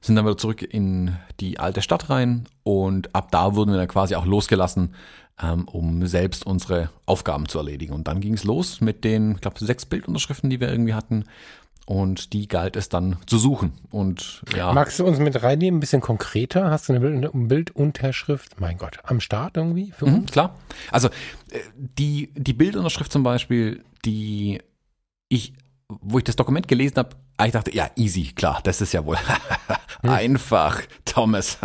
[0.00, 3.88] sind dann wieder zurück in die alte Stadt rein und ab da wurden wir dann
[3.88, 4.94] quasi auch losgelassen,
[5.42, 7.92] ähm, um selbst unsere Aufgaben zu erledigen.
[7.92, 11.24] Und dann ging es los mit den, ich glaube, sechs Bildunterschriften, die wir irgendwie hatten.
[11.90, 13.72] Und die galt es dann zu suchen.
[13.90, 14.72] Und ja.
[14.72, 16.70] Magst du uns mit reinnehmen, ein bisschen konkreter?
[16.70, 19.92] Hast du eine Bild Bildunterschrift, mein Gott, am Start irgendwie?
[20.00, 20.54] Mhm, klar.
[20.92, 24.60] Also äh, die, die Bildunterschrift zum Beispiel, die
[25.28, 25.52] ich,
[25.88, 29.04] wo ich das Dokument gelesen habe, ah, ich dachte, ja, easy, klar, das ist ja
[29.04, 29.18] wohl
[30.02, 30.10] hm.
[30.10, 31.58] einfach, Thomas.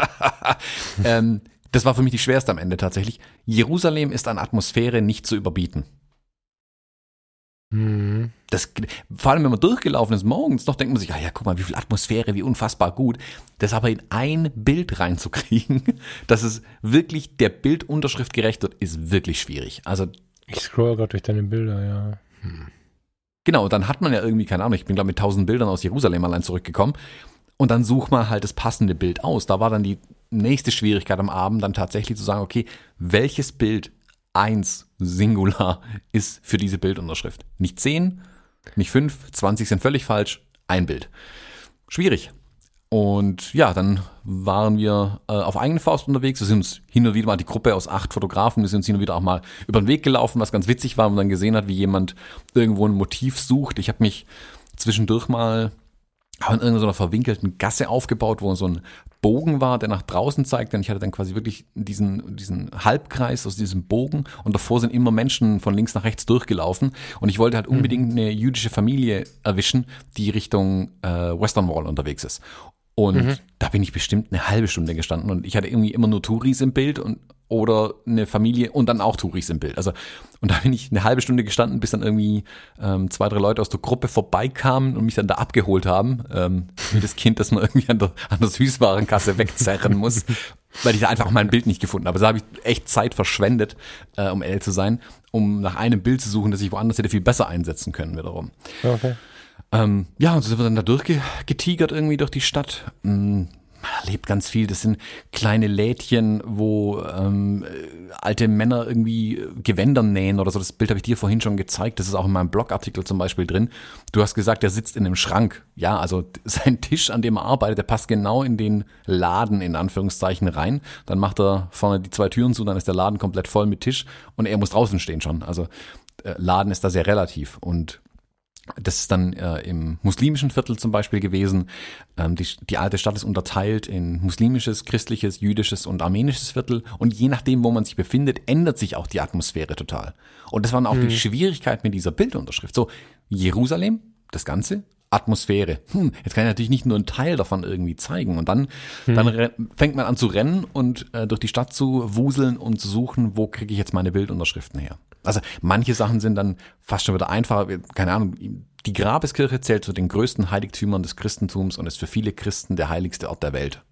[1.04, 3.20] ähm, das war für mich die schwerste am Ende tatsächlich.
[3.46, 5.84] Jerusalem ist an Atmosphäre nicht zu überbieten.
[7.72, 8.32] Mhm.
[8.50, 8.72] Das,
[9.16, 11.58] vor allem, wenn man durchgelaufen ist morgens, noch denkt man sich, ja, ja, guck mal,
[11.58, 13.18] wie viel Atmosphäre, wie unfassbar gut.
[13.58, 15.84] Das aber in ein Bild reinzukriegen,
[16.28, 19.82] dass es wirklich der Bildunterschrift gerecht wird, ist wirklich schwierig.
[19.86, 20.08] Also.
[20.48, 22.20] Ich scroll gerade durch deine Bilder, ja.
[22.42, 22.68] Hm.
[23.46, 25.84] Genau, dann hat man ja irgendwie, keine Ahnung, ich bin glaube mit tausend Bildern aus
[25.84, 26.94] Jerusalem allein zurückgekommen.
[27.58, 29.46] Und dann sucht man halt das passende Bild aus.
[29.46, 30.00] Da war dann die
[30.30, 32.66] nächste Schwierigkeit am Abend, dann tatsächlich zu sagen, okay,
[32.98, 33.92] welches Bild
[34.34, 35.82] eins Singular
[36.12, 37.46] ist für diese Bildunterschrift.
[37.58, 38.22] Nicht zehn,
[38.76, 41.10] nicht fünf, zwanzig sind völlig falsch, ein Bild.
[41.88, 42.32] Schwierig.
[42.90, 46.40] Und ja, dann waren wir äh, auf eigene Faust unterwegs.
[46.40, 48.86] Wir sind uns hin und wieder mal die Gruppe aus acht Fotografen, wir sind uns
[48.86, 51.24] hin und wieder auch mal über den Weg gelaufen, was ganz witzig war, und man
[51.26, 52.16] dann gesehen hat, wie jemand
[52.54, 53.80] irgendwo ein Motiv sucht.
[53.80, 54.26] Ich habe mich
[54.78, 55.72] zwischendurch mal
[56.50, 58.82] in irgendeiner verwinkelten Gasse aufgebaut, wo so ein
[59.22, 60.74] Bogen war, der nach draußen zeigt.
[60.74, 64.94] Denn ich hatte dann quasi wirklich diesen, diesen Halbkreis aus diesem Bogen und davor sind
[64.94, 66.92] immer Menschen von links nach rechts durchgelaufen.
[67.22, 67.78] Und ich wollte halt mhm.
[67.78, 72.42] unbedingt eine jüdische Familie erwischen, die Richtung äh, Western Wall unterwegs ist.
[72.96, 73.36] Und mhm.
[73.60, 76.62] da bin ich bestimmt eine halbe Stunde gestanden und ich hatte irgendwie immer nur Touris
[76.62, 79.78] im Bild und oder eine Familie und dann auch Touris im Bild.
[79.78, 79.92] Also
[80.42, 82.44] und da bin ich eine halbe Stunde gestanden, bis dann irgendwie
[82.82, 86.68] ähm, zwei, drei Leute aus der Gruppe vorbeikamen und mich dann da abgeholt haben, ähm,
[86.92, 90.26] wie das Kind, das man irgendwie an der, an der Süßwarenkasse wegzerren muss,
[90.84, 92.16] weil ich da einfach mein Bild nicht gefunden habe.
[92.16, 93.76] Also da habe ich echt Zeit verschwendet,
[94.18, 95.00] äh, um ehrlich zu sein,
[95.32, 98.52] um nach einem Bild zu suchen, das ich woanders hätte viel besser einsetzen können wiederum.
[98.84, 99.16] Okay.
[99.72, 102.92] Ähm, ja, und so sind wir dann da durchgetigert irgendwie durch die Stadt.
[103.04, 103.50] Hm,
[104.06, 104.68] lebt ganz viel.
[104.68, 104.98] Das sind
[105.32, 110.60] kleine Lädchen, wo ähm, äh, alte Männer irgendwie Gewänder nähen oder so.
[110.60, 112.00] Das Bild habe ich dir vorhin schon gezeigt.
[112.00, 113.70] Das ist auch in meinem Blogartikel zum Beispiel drin.
[114.12, 115.66] Du hast gesagt, er sitzt in einem Schrank.
[115.76, 119.76] Ja, also sein Tisch, an dem er arbeitet, der passt genau in den Laden in
[119.76, 120.82] Anführungszeichen rein.
[121.06, 123.82] Dann macht er vorne die zwei Türen zu, dann ist der Laden komplett voll mit
[123.82, 125.44] Tisch und er muss draußen stehen schon.
[125.44, 125.68] Also
[126.24, 128.02] äh, Laden ist da sehr relativ und
[128.82, 131.70] das ist dann äh, im muslimischen Viertel zum Beispiel gewesen.
[132.18, 136.84] Ähm, die, die alte Stadt ist unterteilt in muslimisches, christliches, jüdisches und armenisches Viertel.
[136.98, 140.16] Und je nachdem, wo man sich befindet, ändert sich auch die Atmosphäre total.
[140.50, 141.08] Und das war auch hm.
[141.08, 142.74] die Schwierigkeit mit dieser Bildunterschrift.
[142.74, 142.90] So,
[143.30, 144.00] Jerusalem,
[144.32, 145.80] das Ganze, Atmosphäre.
[145.92, 148.40] Hm, jetzt kann ich natürlich nicht nur einen Teil davon irgendwie zeigen.
[148.40, 148.68] Und dann,
[149.06, 149.16] hm.
[149.16, 152.88] dann fängt man an zu rennen und äh, durch die Stadt zu wuseln und zu
[152.88, 154.98] suchen, wo kriege ich jetzt meine Bildunterschriften her.
[155.28, 157.68] Also manche Sachen sind dann fast schon wieder einfacher.
[157.94, 158.36] Keine Ahnung,
[158.86, 162.90] die Grabeskirche zählt zu den größten Heiligtümern des Christentums und ist für viele Christen der
[162.90, 163.84] heiligste Ort der Welt.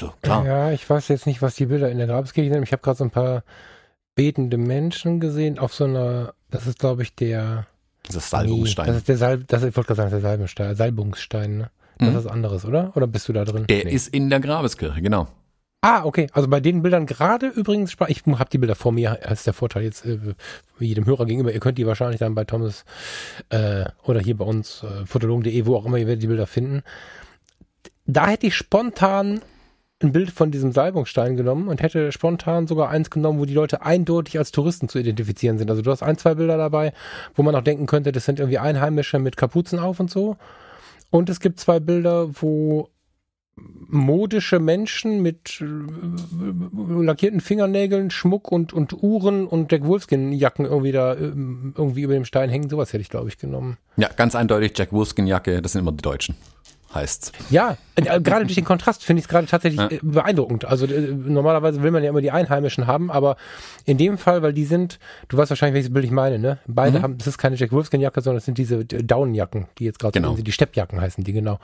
[0.00, 0.44] So, klar.
[0.44, 2.62] Ja, ich weiß jetzt nicht, was die Bilder in der Grabeskirche sind.
[2.62, 3.44] Ich habe gerade so ein paar
[4.14, 7.66] betende Menschen gesehen auf so einer, das ist glaube ich der
[8.06, 8.86] das ist Salbungsstein.
[8.86, 11.70] Nee, das ist der Salb, das ist, ich wollte gerade sagen, der Salbungsstein, Salbungsstein, ne?
[11.98, 12.16] Das mhm.
[12.16, 12.92] ist was anderes, oder?
[12.94, 13.66] Oder bist du da drin?
[13.68, 13.90] Der nee.
[13.90, 15.28] ist in der Grabeskirche, genau.
[15.82, 16.26] Ah, okay.
[16.32, 19.84] Also bei den Bildern gerade übrigens, ich habe die Bilder vor mir, als der Vorteil
[19.84, 20.18] jetzt äh,
[20.78, 21.52] jedem Hörer gegenüber.
[21.52, 22.84] Ihr könnt die wahrscheinlich dann bei Thomas
[23.50, 26.82] äh, oder hier bei uns, äh, fotologen.de, wo auch immer, ihr werdet die Bilder finden.
[28.06, 29.42] Da hätte ich spontan
[30.02, 33.82] ein Bild von diesem Salbungsstein genommen und hätte spontan sogar eins genommen, wo die Leute
[33.82, 35.70] eindeutig als Touristen zu identifizieren sind.
[35.70, 36.92] Also du hast ein, zwei Bilder dabei,
[37.34, 40.36] wo man auch denken könnte, das sind irgendwie Einheimische mit Kapuzen auf und so.
[41.10, 42.90] Und es gibt zwei Bilder, wo
[43.88, 51.14] modische Menschen mit äh, lackierten Fingernägeln, Schmuck und, und Uhren und Jack Wolfskin-Jacken irgendwie da
[51.14, 51.32] äh,
[51.74, 52.68] irgendwie über dem Stein hängen.
[52.68, 53.78] Sowas hätte ich, glaube ich, genommen.
[53.96, 56.36] Ja, ganz eindeutig Jack Wolfskin-Jacke, das sind immer die Deutschen
[56.94, 57.32] heißt.
[57.50, 59.90] Ja, äh, gerade durch den Kontrast finde ich es gerade tatsächlich ja.
[59.90, 60.64] Äh, beeindruckend.
[60.64, 63.36] Also äh, normalerweise will man ja immer die Einheimischen haben, aber
[63.84, 66.58] in dem Fall, weil die sind, du weißt wahrscheinlich, welches Bild ich meine, ne?
[66.66, 67.02] Beide mhm.
[67.02, 70.12] haben, das ist keine Jack Wolfskin Jacke, sondern das sind diese Daunenjacken, die jetzt gerade
[70.12, 70.34] genau.
[70.34, 71.58] so, die Steppjacken heißen die genau.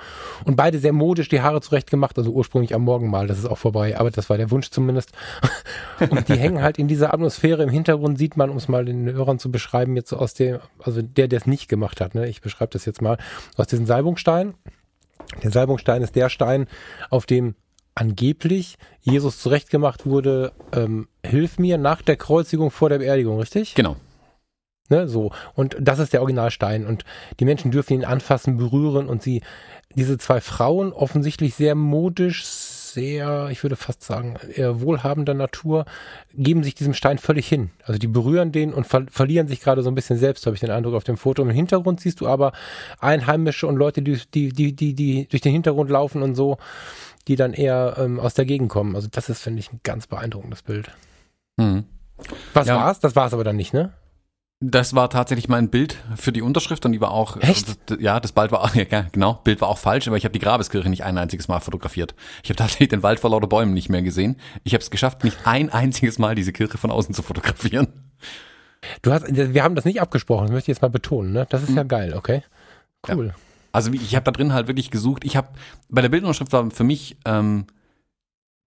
[0.44, 3.46] Und beide sehr modisch, die Haare zurecht gemacht, also ursprünglich am Morgen mal, das ist
[3.46, 5.12] auch vorbei, aber das war der Wunsch zumindest.
[6.10, 9.12] Und die hängen halt in dieser Atmosphäre im Hintergrund sieht man, um es mal den
[9.12, 12.28] Hörern zu beschreiben, jetzt so aus dem, also der, der es nicht gemacht hat, ne?
[12.28, 13.18] Ich beschreibe das jetzt mal,
[13.56, 14.54] aus diesen Salbungssteinen
[15.42, 16.66] der Salbungsstein ist der Stein,
[17.10, 17.54] auf dem
[17.94, 23.74] angeblich Jesus zurechtgemacht wurde, ähm, hilf mir nach der Kreuzigung vor der Beerdigung, richtig?
[23.74, 23.96] Genau.
[24.88, 25.32] Ne, so.
[25.54, 26.86] Und das ist der Originalstein.
[26.86, 27.04] Und
[27.40, 29.42] die Menschen dürfen ihn anfassen, berühren und sie,
[29.94, 32.44] diese zwei Frauen, offensichtlich sehr modisch,
[32.92, 35.84] sehr, ich würde fast sagen, eher wohlhabender Natur,
[36.34, 37.70] geben sich diesem Stein völlig hin.
[37.84, 40.60] Also die berühren den und ver verlieren sich gerade so ein bisschen selbst, habe ich
[40.60, 41.42] den Eindruck auf dem Foto.
[41.42, 42.52] Im Hintergrund siehst du aber
[43.00, 46.58] Einheimische und Leute, die, die, die, die, die durch den Hintergrund laufen und so,
[47.28, 48.96] die dann eher ähm, aus der Gegend kommen.
[48.96, 50.90] Also das ist, finde ich, ein ganz beeindruckendes Bild.
[51.56, 51.84] Mhm.
[52.54, 52.76] Was ja.
[52.76, 53.00] war's?
[53.00, 53.92] Das war's aber dann nicht, ne?
[54.64, 57.76] Das war tatsächlich mein Bild für die Unterschrift und die war auch, Echt?
[57.98, 60.88] ja, das Bild war, ja, genau, Bild war auch falsch, aber ich habe die Grabeskirche
[60.88, 62.14] nicht ein einziges Mal fotografiert.
[62.44, 64.36] Ich habe tatsächlich den Wald vor lauter Bäumen nicht mehr gesehen.
[64.62, 67.88] Ich habe es geschafft, nicht ein einziges Mal diese Kirche von außen zu fotografieren.
[69.02, 71.44] Du hast, wir haben das nicht abgesprochen, das möchte ich jetzt mal betonen, ne?
[71.50, 71.88] Das ist ja mhm.
[71.88, 72.44] geil, okay?
[73.08, 73.26] Cool.
[73.26, 73.34] Ja.
[73.72, 75.24] Also ich habe da drin halt wirklich gesucht.
[75.24, 75.48] Ich habe
[75.88, 77.66] bei der Bildunterschrift war für mich ähm,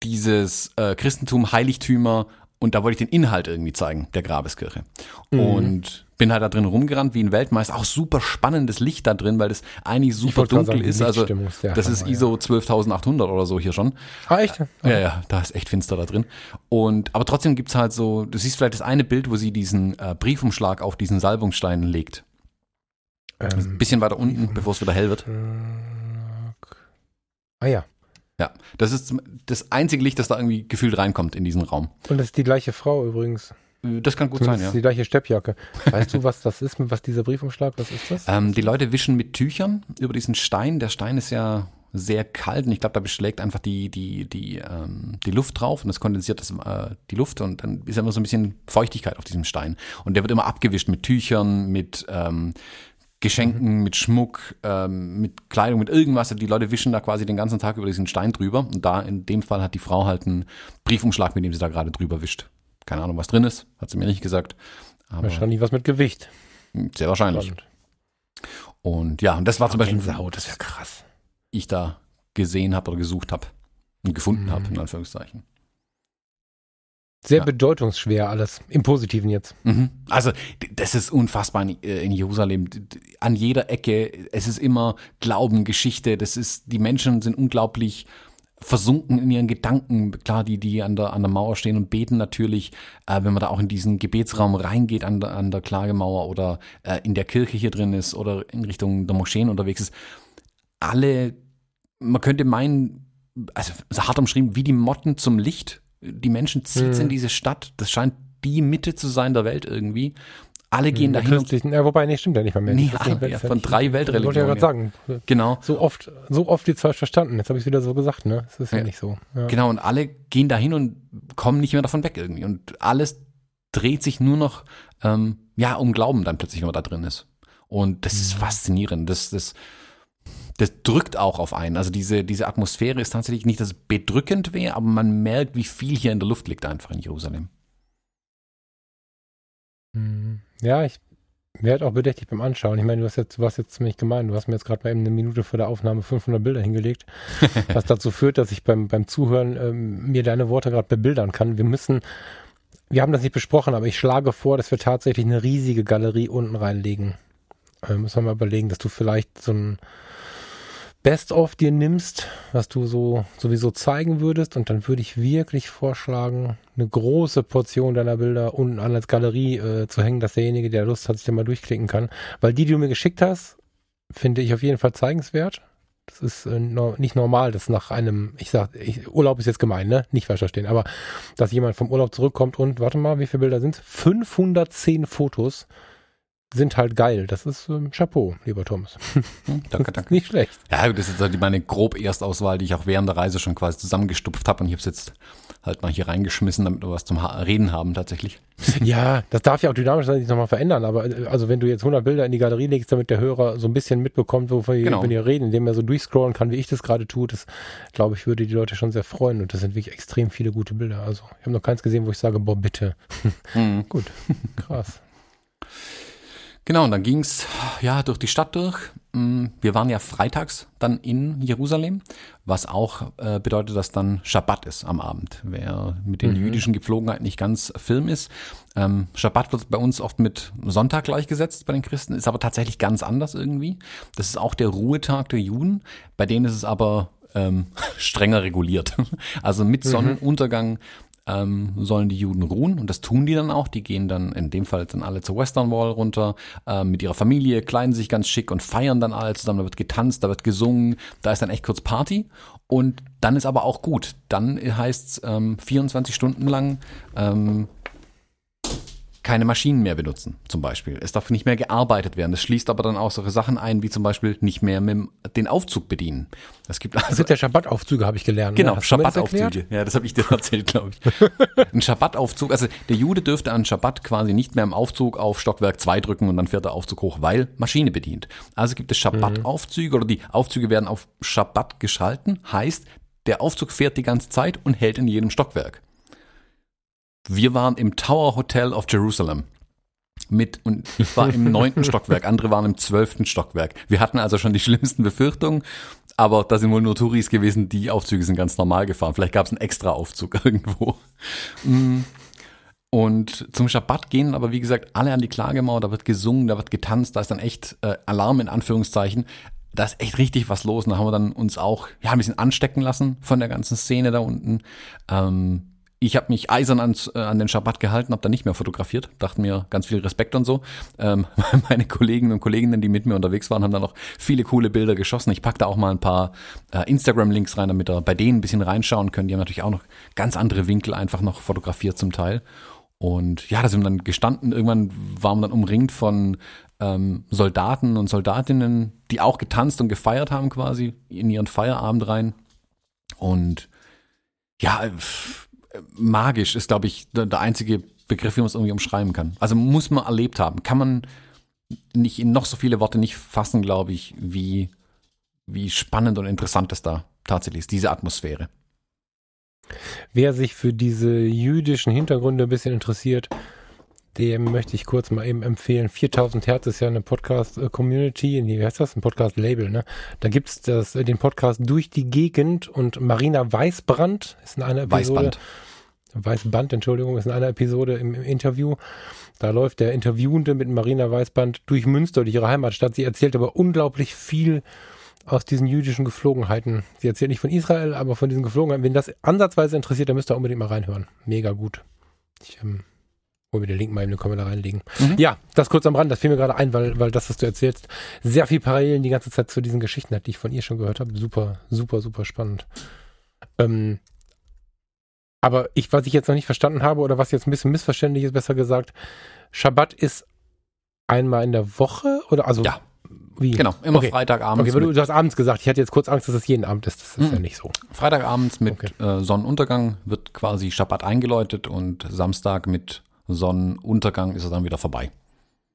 [0.03, 2.27] dieses äh, Christentum, Heiligtümer
[2.59, 4.83] und da wollte ich den Inhalt irgendwie zeigen, der Grabeskirche.
[5.31, 5.39] Mhm.
[5.39, 7.75] Und bin halt da drin rumgerannt wie ein Weltmeister.
[7.75, 11.01] Auch super spannendes Licht da drin, weil das eigentlich super dunkel sagen, ist.
[11.01, 12.39] Also das Hammer, ist ISO ja.
[12.39, 13.93] 12800 oder so hier schon.
[14.27, 14.59] Ah, echt?
[14.83, 16.25] Ja, ja, da ist echt finster da drin.
[16.69, 19.97] Und aber trotzdem gibt's halt so, du siehst vielleicht das eine Bild, wo sie diesen
[19.99, 22.23] äh, Briefumschlag auf diesen Salbungsstein legt.
[23.39, 25.25] Ähm, ein bisschen weiter unten, bevor es wieder hell wird.
[27.59, 27.85] Ah ja.
[28.39, 29.13] Ja, das ist
[29.47, 31.89] das einzige Licht, das da irgendwie gefühlt reinkommt in diesen Raum.
[32.07, 33.53] Und das ist die gleiche Frau übrigens.
[33.83, 34.77] Äh, das kann gut Zumindest sein, ja.
[34.77, 35.55] Die gleiche Steppjacke.
[35.85, 38.25] Weißt du, was das ist, was dieser Briefumschlag, was ist das?
[38.27, 40.79] Ähm, die Leute wischen mit Tüchern über diesen Stein.
[40.79, 44.57] Der Stein ist ja sehr kalt und ich glaube, da beschlägt einfach die, die, die,
[44.57, 48.11] ähm, die Luft drauf und das kondensiert das, äh, die Luft und dann ist immer
[48.11, 49.77] so ein bisschen Feuchtigkeit auf diesem Stein.
[50.05, 52.53] Und der wird immer abgewischt mit Tüchern, mit ähm,
[53.19, 53.83] Geschenken, mhm.
[53.83, 56.29] mit Schmuck, ähm, mit Kleidung, mit irgendwas.
[56.29, 58.59] Die Leute wischen da quasi den ganzen Tag über diesen Stein drüber.
[58.59, 60.45] Und da in dem Fall hat die Frau halt einen
[60.83, 62.49] Briefumschlag, mit dem sie da gerade drüber wischt.
[62.85, 64.55] Keine Ahnung, was drin ist, hat sie mir nicht gesagt.
[65.09, 66.29] Aber wahrscheinlich was mit Gewicht.
[66.95, 67.45] Sehr wahrscheinlich.
[67.45, 67.67] Spannend.
[68.81, 69.99] Und ja, und das war zum Beispiel.
[69.99, 71.03] Sau, das ist ja krass.
[71.51, 71.99] Ich da
[72.33, 73.47] gesehen habe oder gesucht habe
[74.03, 74.51] und gefunden mhm.
[74.51, 75.43] habe, in Anführungszeichen.
[77.27, 77.43] Sehr ja.
[77.43, 79.55] bedeutungsschwer alles, im Positiven jetzt.
[79.63, 79.89] Mhm.
[80.09, 80.31] Also
[80.71, 82.69] das ist unfassbar in, äh, Jerusalem.
[83.19, 88.05] An jeder Ecke, es ist immer Glauben, Geschichte, das ist, die Menschen sind unglaublich
[88.59, 90.11] versunken in ihren Gedanken.
[90.23, 92.71] Klar, die, die an der, an der Mauer stehen und beten natürlich,
[93.05, 96.59] äh, wenn man da auch in diesen Gebetsraum reingeht an der, an der Klagemauer oder
[96.83, 99.93] äh, in der Kirche hier drin ist oder in Richtung der Moscheen unterwegs ist.
[100.79, 101.35] Alle,
[101.99, 103.05] man könnte meinen,
[103.53, 105.81] also hart umschrieben, wie die Motten zum Licht.
[106.01, 107.01] Die Menschen zieht mhm.
[107.01, 107.73] in diese Stadt.
[107.77, 110.13] Das scheint die Mitte zu sein der Welt irgendwie.
[110.69, 111.71] Alle gehen ja, dahin.
[111.71, 112.73] Ja, wobei, nee, stimmt ja nicht mal mehr.
[112.73, 114.25] Nee, ja, ja, von drei Weltreligionen.
[114.25, 115.21] Wollte ich ja gerade sagen.
[115.25, 115.57] Genau.
[115.61, 117.37] So oft, so oft jetzt falsch verstanden.
[117.37, 118.43] Jetzt habe ich es wieder so gesagt, ne?
[118.45, 119.17] Das ist ja, nicht so.
[119.47, 120.97] Genau, und alle gehen dahin und
[121.37, 122.43] kommen nicht mehr davon weg irgendwie.
[122.43, 123.21] Und alles
[123.71, 124.65] dreht sich nur noch,
[125.03, 127.27] ähm, ja, um Glauben dann plötzlich, wenn man da drin ist.
[127.69, 128.39] Und das ist mhm.
[128.39, 129.09] faszinierend.
[129.09, 129.53] Das, das,
[130.57, 131.77] das drückt auch auf einen.
[131.77, 135.63] Also diese, diese Atmosphäre ist tatsächlich nicht, dass es bedrückend wäre, aber man merkt, wie
[135.63, 137.49] viel hier in der Luft liegt einfach in Jerusalem.
[139.93, 140.41] Mhm.
[140.61, 140.99] Ja, ich
[141.59, 142.79] werde auch bedächtig beim Anschauen.
[142.79, 144.27] Ich meine, du hast jetzt, du warst jetzt ziemlich gemein.
[144.27, 147.05] Du hast mir jetzt gerade mal eben eine Minute vor der Aufnahme 500 Bilder hingelegt,
[147.73, 151.57] was dazu führt, dass ich beim, beim Zuhören ähm, mir deine Worte gerade bebildern kann.
[151.57, 152.01] Wir müssen,
[152.89, 156.29] wir haben das nicht besprochen, aber ich schlage vor, dass wir tatsächlich eine riesige Galerie
[156.29, 157.13] unten reinlegen.
[157.87, 159.77] Äh, müssen wir mal überlegen, dass du vielleicht so ein
[161.07, 164.57] Best-of dir nimmst, was du so sowieso zeigen würdest.
[164.57, 169.55] Und dann würde ich wirklich vorschlagen, eine große Portion deiner Bilder unten an als Galerie
[169.55, 172.09] äh, zu hängen, dass derjenige, der Lust hat, sich da mal durchklicken kann.
[172.41, 173.55] Weil die, die du mir geschickt hast,
[174.11, 175.61] finde ich auf jeden Fall zeigenswert.
[176.07, 179.87] Das ist äh, nicht normal, dass nach einem, ich sag, ich, Urlaub ist jetzt gemein,
[179.87, 180.03] ne?
[180.11, 180.83] Nicht falsch verstehen, aber
[181.37, 185.67] dass jemand vom Urlaub zurückkommt und, warte mal, wie viele Bilder sind 510 Fotos
[186.53, 187.27] sind halt geil.
[187.27, 188.97] Das ist ähm, Chapeau, lieber Thomas.
[189.69, 190.13] Danke, danke.
[190.13, 190.51] Nicht schlecht.
[190.71, 193.77] Ja, das ist halt meine grob Erstauswahl, die ich auch während der Reise schon quasi
[193.77, 195.13] zusammengestupft habe und ich habe es jetzt
[195.63, 198.39] halt mal hier reingeschmissen, damit wir was zum Reden haben tatsächlich.
[198.83, 201.81] Ja, das darf ja auch dynamisch sich nochmal verändern, aber äh, also wenn du jetzt
[201.81, 205.07] 100 Bilder in die Galerie legst, damit der Hörer so ein bisschen mitbekommt, wovon genau.
[205.07, 207.45] wir reden, indem er so durchscrollen kann, wie ich das gerade tue, das
[207.91, 210.73] glaube ich, würde die Leute schon sehr freuen und das sind wirklich extrem viele gute
[210.73, 211.01] Bilder.
[211.01, 212.95] Also ich habe noch keins gesehen, wo ich sage, boah, bitte.
[213.53, 213.87] Mhm.
[213.89, 214.05] Gut,
[214.55, 215.01] krass.
[216.67, 217.47] Genau, und dann ging's
[217.79, 218.77] ja durch die Stadt durch.
[219.13, 222.01] Mm, wir waren ja freitags dann in Jerusalem,
[222.43, 225.39] was auch äh, bedeutet, dass dann Schabbat ist am Abend.
[225.43, 226.41] Wer mit den mhm.
[226.41, 228.29] jüdischen Gepflogenheiten nicht ganz firm ist.
[228.75, 232.77] Ähm, Schabbat wird bei uns oft mit Sonntag gleichgesetzt bei den Christen, ist aber tatsächlich
[232.77, 233.79] ganz anders irgendwie.
[234.17, 235.83] Das ist auch der Ruhetag der Juden.
[236.17, 238.93] Bei denen ist es aber ähm, strenger reguliert.
[239.41, 239.89] Also mit mhm.
[239.89, 240.79] Sonnenuntergang
[241.27, 243.67] ähm, sollen die Juden ruhen und das tun die dann auch.
[243.67, 246.35] Die gehen dann in dem Fall dann alle zur Western Wall runter
[246.65, 249.59] äh, mit ihrer Familie, kleiden sich ganz schick und feiern dann alle zusammen.
[249.59, 252.27] Da wird getanzt, da wird gesungen, da ist dann echt kurz Party
[252.67, 254.15] und dann ist aber auch gut.
[254.29, 256.79] Dann heißt's ähm, 24 Stunden lang
[257.15, 257.67] ähm,
[259.27, 260.97] keine Maschinen mehr benutzen, zum Beispiel.
[261.01, 262.31] Es darf nicht mehr gearbeitet werden.
[262.31, 265.47] Das schließt aber dann auch solche Sachen ein, wie zum Beispiel nicht mehr mit den
[265.47, 266.27] Aufzug bedienen.
[266.69, 268.57] Es gibt also, das sind ja Schabbataufzüge, habe ich gelernt.
[268.57, 268.63] Ne?
[268.63, 269.65] Genau, Schabbataufzüge.
[269.69, 271.73] Ja, das habe ich dir erzählt, glaube ich.
[271.73, 275.81] Ein Schabbataufzug, also der Jude dürfte an Schabbat quasi nicht mehr im Aufzug auf Stockwerk
[275.81, 278.29] 2 drücken und dann fährt der Aufzug hoch, weil Maschine bedient.
[278.55, 282.85] Also gibt es Schabbataufzüge oder die Aufzüge werden auf Schabbat geschalten, heißt,
[283.25, 285.81] der Aufzug fährt die ganze Zeit und hält in jedem Stockwerk.
[287.27, 289.43] Wir waren im Tower Hotel of Jerusalem.
[290.29, 293.75] Mit, und ich war im neunten Stockwerk, andere waren im zwölften Stockwerk.
[293.87, 295.63] Wir hatten also schon die schlimmsten Befürchtungen,
[296.17, 299.13] aber da sind wohl nur Touris gewesen, die Aufzüge sind ganz normal gefahren.
[299.13, 300.97] Vielleicht gab es einen extra Aufzug irgendwo.
[301.63, 301.99] Mm.
[302.89, 306.57] Und zum Schabbat gehen aber, wie gesagt, alle an die Klagemauer, da wird gesungen, da
[306.57, 309.25] wird getanzt, da ist dann echt äh, Alarm in Anführungszeichen.
[309.73, 310.85] Da ist echt richtig was los.
[310.85, 313.77] Und da haben wir dann uns auch ja, ein bisschen anstecken lassen von der ganzen
[313.77, 314.61] Szene da unten.
[315.09, 318.53] Ähm, ich habe mich eisern ans, äh, an den Schabbat gehalten, habe da nicht mehr
[318.53, 320.61] fotografiert, dachte mir ganz viel Respekt und so.
[320.99, 321.25] Ähm,
[321.69, 324.93] meine Kollegen und Kolleginnen, die mit mir unterwegs waren, haben dann noch viele coole Bilder
[324.93, 325.31] geschossen.
[325.31, 326.33] Ich pack da auch mal ein paar
[326.71, 329.29] äh, Instagram-Links rein, damit ihr bei denen ein bisschen reinschauen könnt.
[329.29, 329.83] Die haben natürlich auch noch
[330.15, 332.43] ganz andere Winkel einfach noch fotografiert zum Teil.
[332.99, 334.51] Und ja, da sind wir dann gestanden.
[334.51, 336.37] Irgendwann waren wir dann umringt von
[336.79, 342.33] ähm, Soldaten und Soldatinnen, die auch getanzt und gefeiert haben quasi in ihren Feierabend rein.
[343.17, 343.69] Und
[344.61, 345.46] ja, pff,
[345.93, 349.35] magisch ist, glaube ich, der, der einzige Begriff, wie man es irgendwie umschreiben kann.
[349.39, 350.63] Also muss man erlebt haben.
[350.63, 351.01] Kann man
[351.93, 354.69] nicht in noch so viele Worte nicht fassen, glaube ich, wie,
[355.45, 358.49] wie spannend und interessant das da tatsächlich ist, diese Atmosphäre.
[360.13, 363.27] Wer sich für diese jüdischen Hintergründe ein bisschen interessiert,
[364.17, 365.89] dem möchte ich kurz mal eben empfehlen.
[365.89, 368.95] 4000 Hertz ist ja eine Podcast-Community, wie heißt das?
[368.95, 369.83] Ein Podcast-Label, ne?
[370.19, 375.27] Da gibt's das, den Podcast Durch die Gegend und Marina Weißbrand ist in einer Episode.
[375.27, 375.39] Weißband.
[376.13, 378.75] Weißband, Entschuldigung, ist in einer Episode im, im, Interview.
[379.39, 382.95] Da läuft der Interviewende mit Marina Weißband durch Münster, durch ihre Heimatstadt.
[382.95, 384.63] Sie erzählt aber unglaublich viel
[385.25, 386.83] aus diesen jüdischen Geflogenheiten.
[386.97, 388.83] Sie erzählt nicht von Israel, aber von diesen Geflogenheiten.
[388.83, 391.07] Wenn das ansatzweise interessiert, dann müsst ihr unbedingt mal reinhören.
[391.25, 391.83] Mega gut.
[392.41, 392.83] Ich ähm,
[393.53, 394.81] hol mir den Link mal in den Kommentar reinlegen.
[394.99, 395.15] Mhm.
[395.17, 397.45] Ja, das kurz am Rand, das fiel mir gerade ein, weil, weil das, was du
[397.45, 397.87] erzählst,
[398.23, 400.77] sehr viel Parallelen die ganze Zeit zu diesen Geschichten hat, die ich von ihr schon
[400.77, 401.17] gehört habe.
[401.17, 402.67] Super, super, super spannend.
[403.57, 403.99] Ähm,
[405.41, 408.25] aber ich, was ich jetzt noch nicht verstanden habe oder was jetzt ein bisschen missverständlich
[408.25, 408.91] ist, besser gesagt,
[409.51, 410.25] Schabbat ist
[411.07, 412.81] einmal in der Woche oder also ja.
[413.39, 413.51] Wie?
[413.51, 414.09] Genau, immer okay.
[414.09, 414.73] Freitagabends.
[414.73, 416.87] Okay, du, du, hast abends gesagt, ich hatte jetzt kurz Angst, dass es jeden Abend
[416.87, 417.01] ist.
[417.01, 417.33] Das ist mhm.
[417.33, 417.69] ja nicht so.
[417.91, 418.91] Freitagabends mit okay.
[418.99, 425.11] äh, Sonnenuntergang wird quasi Schabbat eingeläutet und Samstag mit Sonnenuntergang ist es dann wieder vorbei.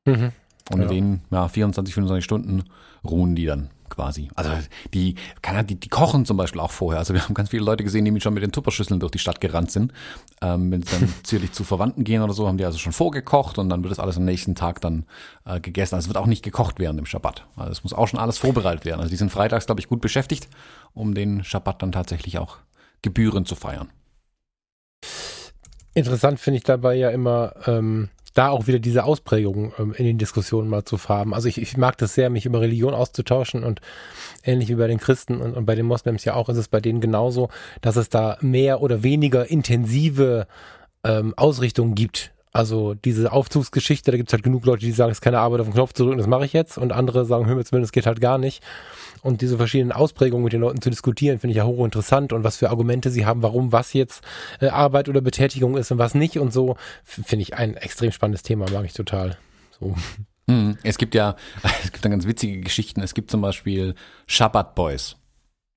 [0.07, 0.33] Mhm.
[0.71, 0.89] Und in ja.
[0.89, 2.65] den ja, 24, 25 Stunden
[3.05, 4.31] ruhen die dann quasi.
[4.35, 4.51] Also
[4.95, 6.99] die, kann die, die kochen zum Beispiel auch vorher.
[6.99, 9.41] Also wir haben ganz viele Leute gesehen, die schon mit den Tupperschüsseln durch die Stadt
[9.41, 9.93] gerannt sind.
[10.41, 13.59] Ähm, wenn sie dann zierlich zu Verwandten gehen oder so, haben die also schon vorgekocht
[13.59, 15.05] und dann wird das alles am nächsten Tag dann
[15.45, 15.95] äh, gegessen.
[15.95, 17.45] Also es wird auch nicht gekocht während dem Schabbat.
[17.57, 19.01] Also es muss auch schon alles vorbereitet werden.
[19.01, 20.49] Also die sind freitags, glaube ich, gut beschäftigt,
[20.95, 22.57] um den Schabbat dann tatsächlich auch
[23.03, 23.91] gebührend zu feiern.
[25.95, 30.19] Interessant finde ich dabei ja immer, ähm, da auch wieder diese Ausprägung ähm, in den
[30.19, 31.35] Diskussionen mal zu haben.
[31.35, 33.81] Also ich, ich mag das sehr, mich über Religion auszutauschen und
[34.43, 36.81] ähnlich wie bei den Christen und, und bei den Moslems ja auch ist es bei
[36.81, 37.49] denen genauso,
[37.81, 40.47] dass es da mehr oder weniger intensive
[41.05, 42.33] ähm, Ausrichtungen gibt.
[42.53, 45.61] Also diese Aufzugsgeschichte, da gibt es halt genug Leute, die sagen, es ist keine Arbeit
[45.61, 46.77] auf den Knopf zu drücken, das mache ich jetzt.
[46.77, 48.63] Und andere sagen, hör mir zumindest, geht halt gar nicht.
[49.23, 52.33] Und diese verschiedenen Ausprägungen mit den Leuten zu diskutieren, finde ich ja hochinteressant.
[52.35, 54.23] Und was für Argumente sie haben, warum was jetzt
[54.61, 58.43] äh, Arbeit oder Betätigung ist und was nicht und so, finde ich ein extrem spannendes
[58.43, 59.39] Thema, mag ich total.
[59.81, 59.95] So.
[60.47, 60.77] Mhm.
[60.83, 61.37] Es gibt ja,
[61.83, 63.01] es gibt dann ganz witzige Geschichten.
[63.01, 63.95] Es gibt zum Beispiel
[64.27, 65.17] Shabbat Boys.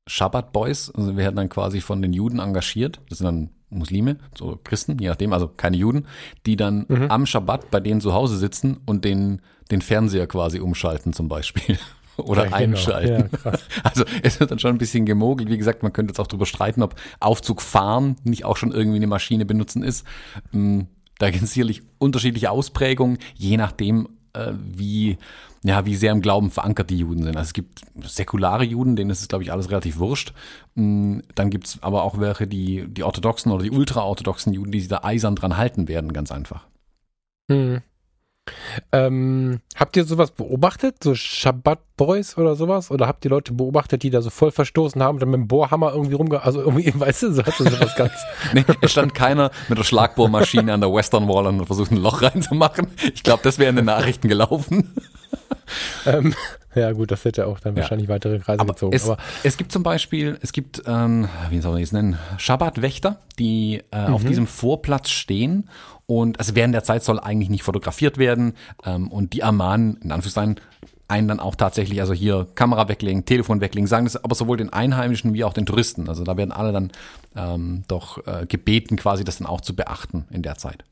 [0.07, 2.99] Shabbat Boys, also werden dann quasi von den Juden engagiert.
[3.09, 6.05] Das sind dann Muslime, so Christen, je nachdem, also keine Juden,
[6.45, 7.09] die dann mhm.
[7.09, 9.41] am Schabbat bei denen zu Hause sitzen und den,
[9.71, 11.77] den Fernseher quasi umschalten zum Beispiel.
[12.17, 12.57] Oder ja, genau.
[12.57, 13.29] einschalten.
[13.43, 13.51] Ja,
[13.83, 15.49] also es wird dann schon ein bisschen gemogelt.
[15.49, 18.97] Wie gesagt, man könnte jetzt auch darüber streiten, ob Aufzug fahren nicht auch schon irgendwie
[18.97, 20.05] eine Maschine benutzen ist.
[20.51, 20.81] Mm,
[21.17, 25.17] da gibt es sicherlich unterschiedliche Ausprägungen, je nachdem, äh, wie,
[25.65, 27.35] ja, wie sehr im Glauben verankert die Juden sind.
[27.35, 30.31] Also es gibt säkulare Juden, denen ist es, glaube ich, alles relativ wurscht.
[30.75, 34.79] Mm, dann gibt es aber auch welche, die, die orthodoxen oder die ultraorthodoxen Juden, die
[34.79, 36.67] sich da eisern dran halten werden, ganz einfach.
[37.49, 37.81] Hm.
[38.91, 42.91] Ähm, habt ihr sowas beobachtet, so Shabbat Boys oder sowas?
[42.91, 45.47] Oder habt ihr Leute beobachtet, die da so voll verstoßen haben und dann mit dem
[45.47, 46.43] Bohrhammer irgendwie rumge...
[46.43, 48.13] Also irgendwie, weißt du, so hast du sowas ganz...
[48.53, 52.21] nee, es stand keiner mit der Schlagbohrmaschine an der Western Wall und versucht ein Loch
[52.21, 52.87] reinzumachen.
[53.15, 54.93] Ich glaube, das wäre in den Nachrichten gelaufen.
[56.05, 56.33] ähm,
[56.75, 57.81] ja gut, das hätte auch dann ja.
[57.81, 58.95] wahrscheinlich weitere Kreise aber gezogen.
[58.95, 63.19] Es, aber es gibt zum Beispiel, es gibt, ähm, wie soll man das nennen, Schabbatwächter,
[63.39, 64.13] die äh, mhm.
[64.13, 65.69] auf diesem Vorplatz stehen
[66.05, 68.53] und also während der Zeit soll eigentlich nicht fotografiert werden
[68.85, 70.59] ähm, und die ermahnen, in Anführungszeichen,
[71.07, 74.73] einen dann auch tatsächlich, also hier Kamera weglegen, Telefon weglegen, sagen das aber sowohl den
[74.73, 76.09] Einheimischen wie auch den Touristen.
[76.09, 76.91] Also da werden alle dann
[77.35, 80.83] ähm, doch äh, gebeten, quasi das dann auch zu beachten in der Zeit.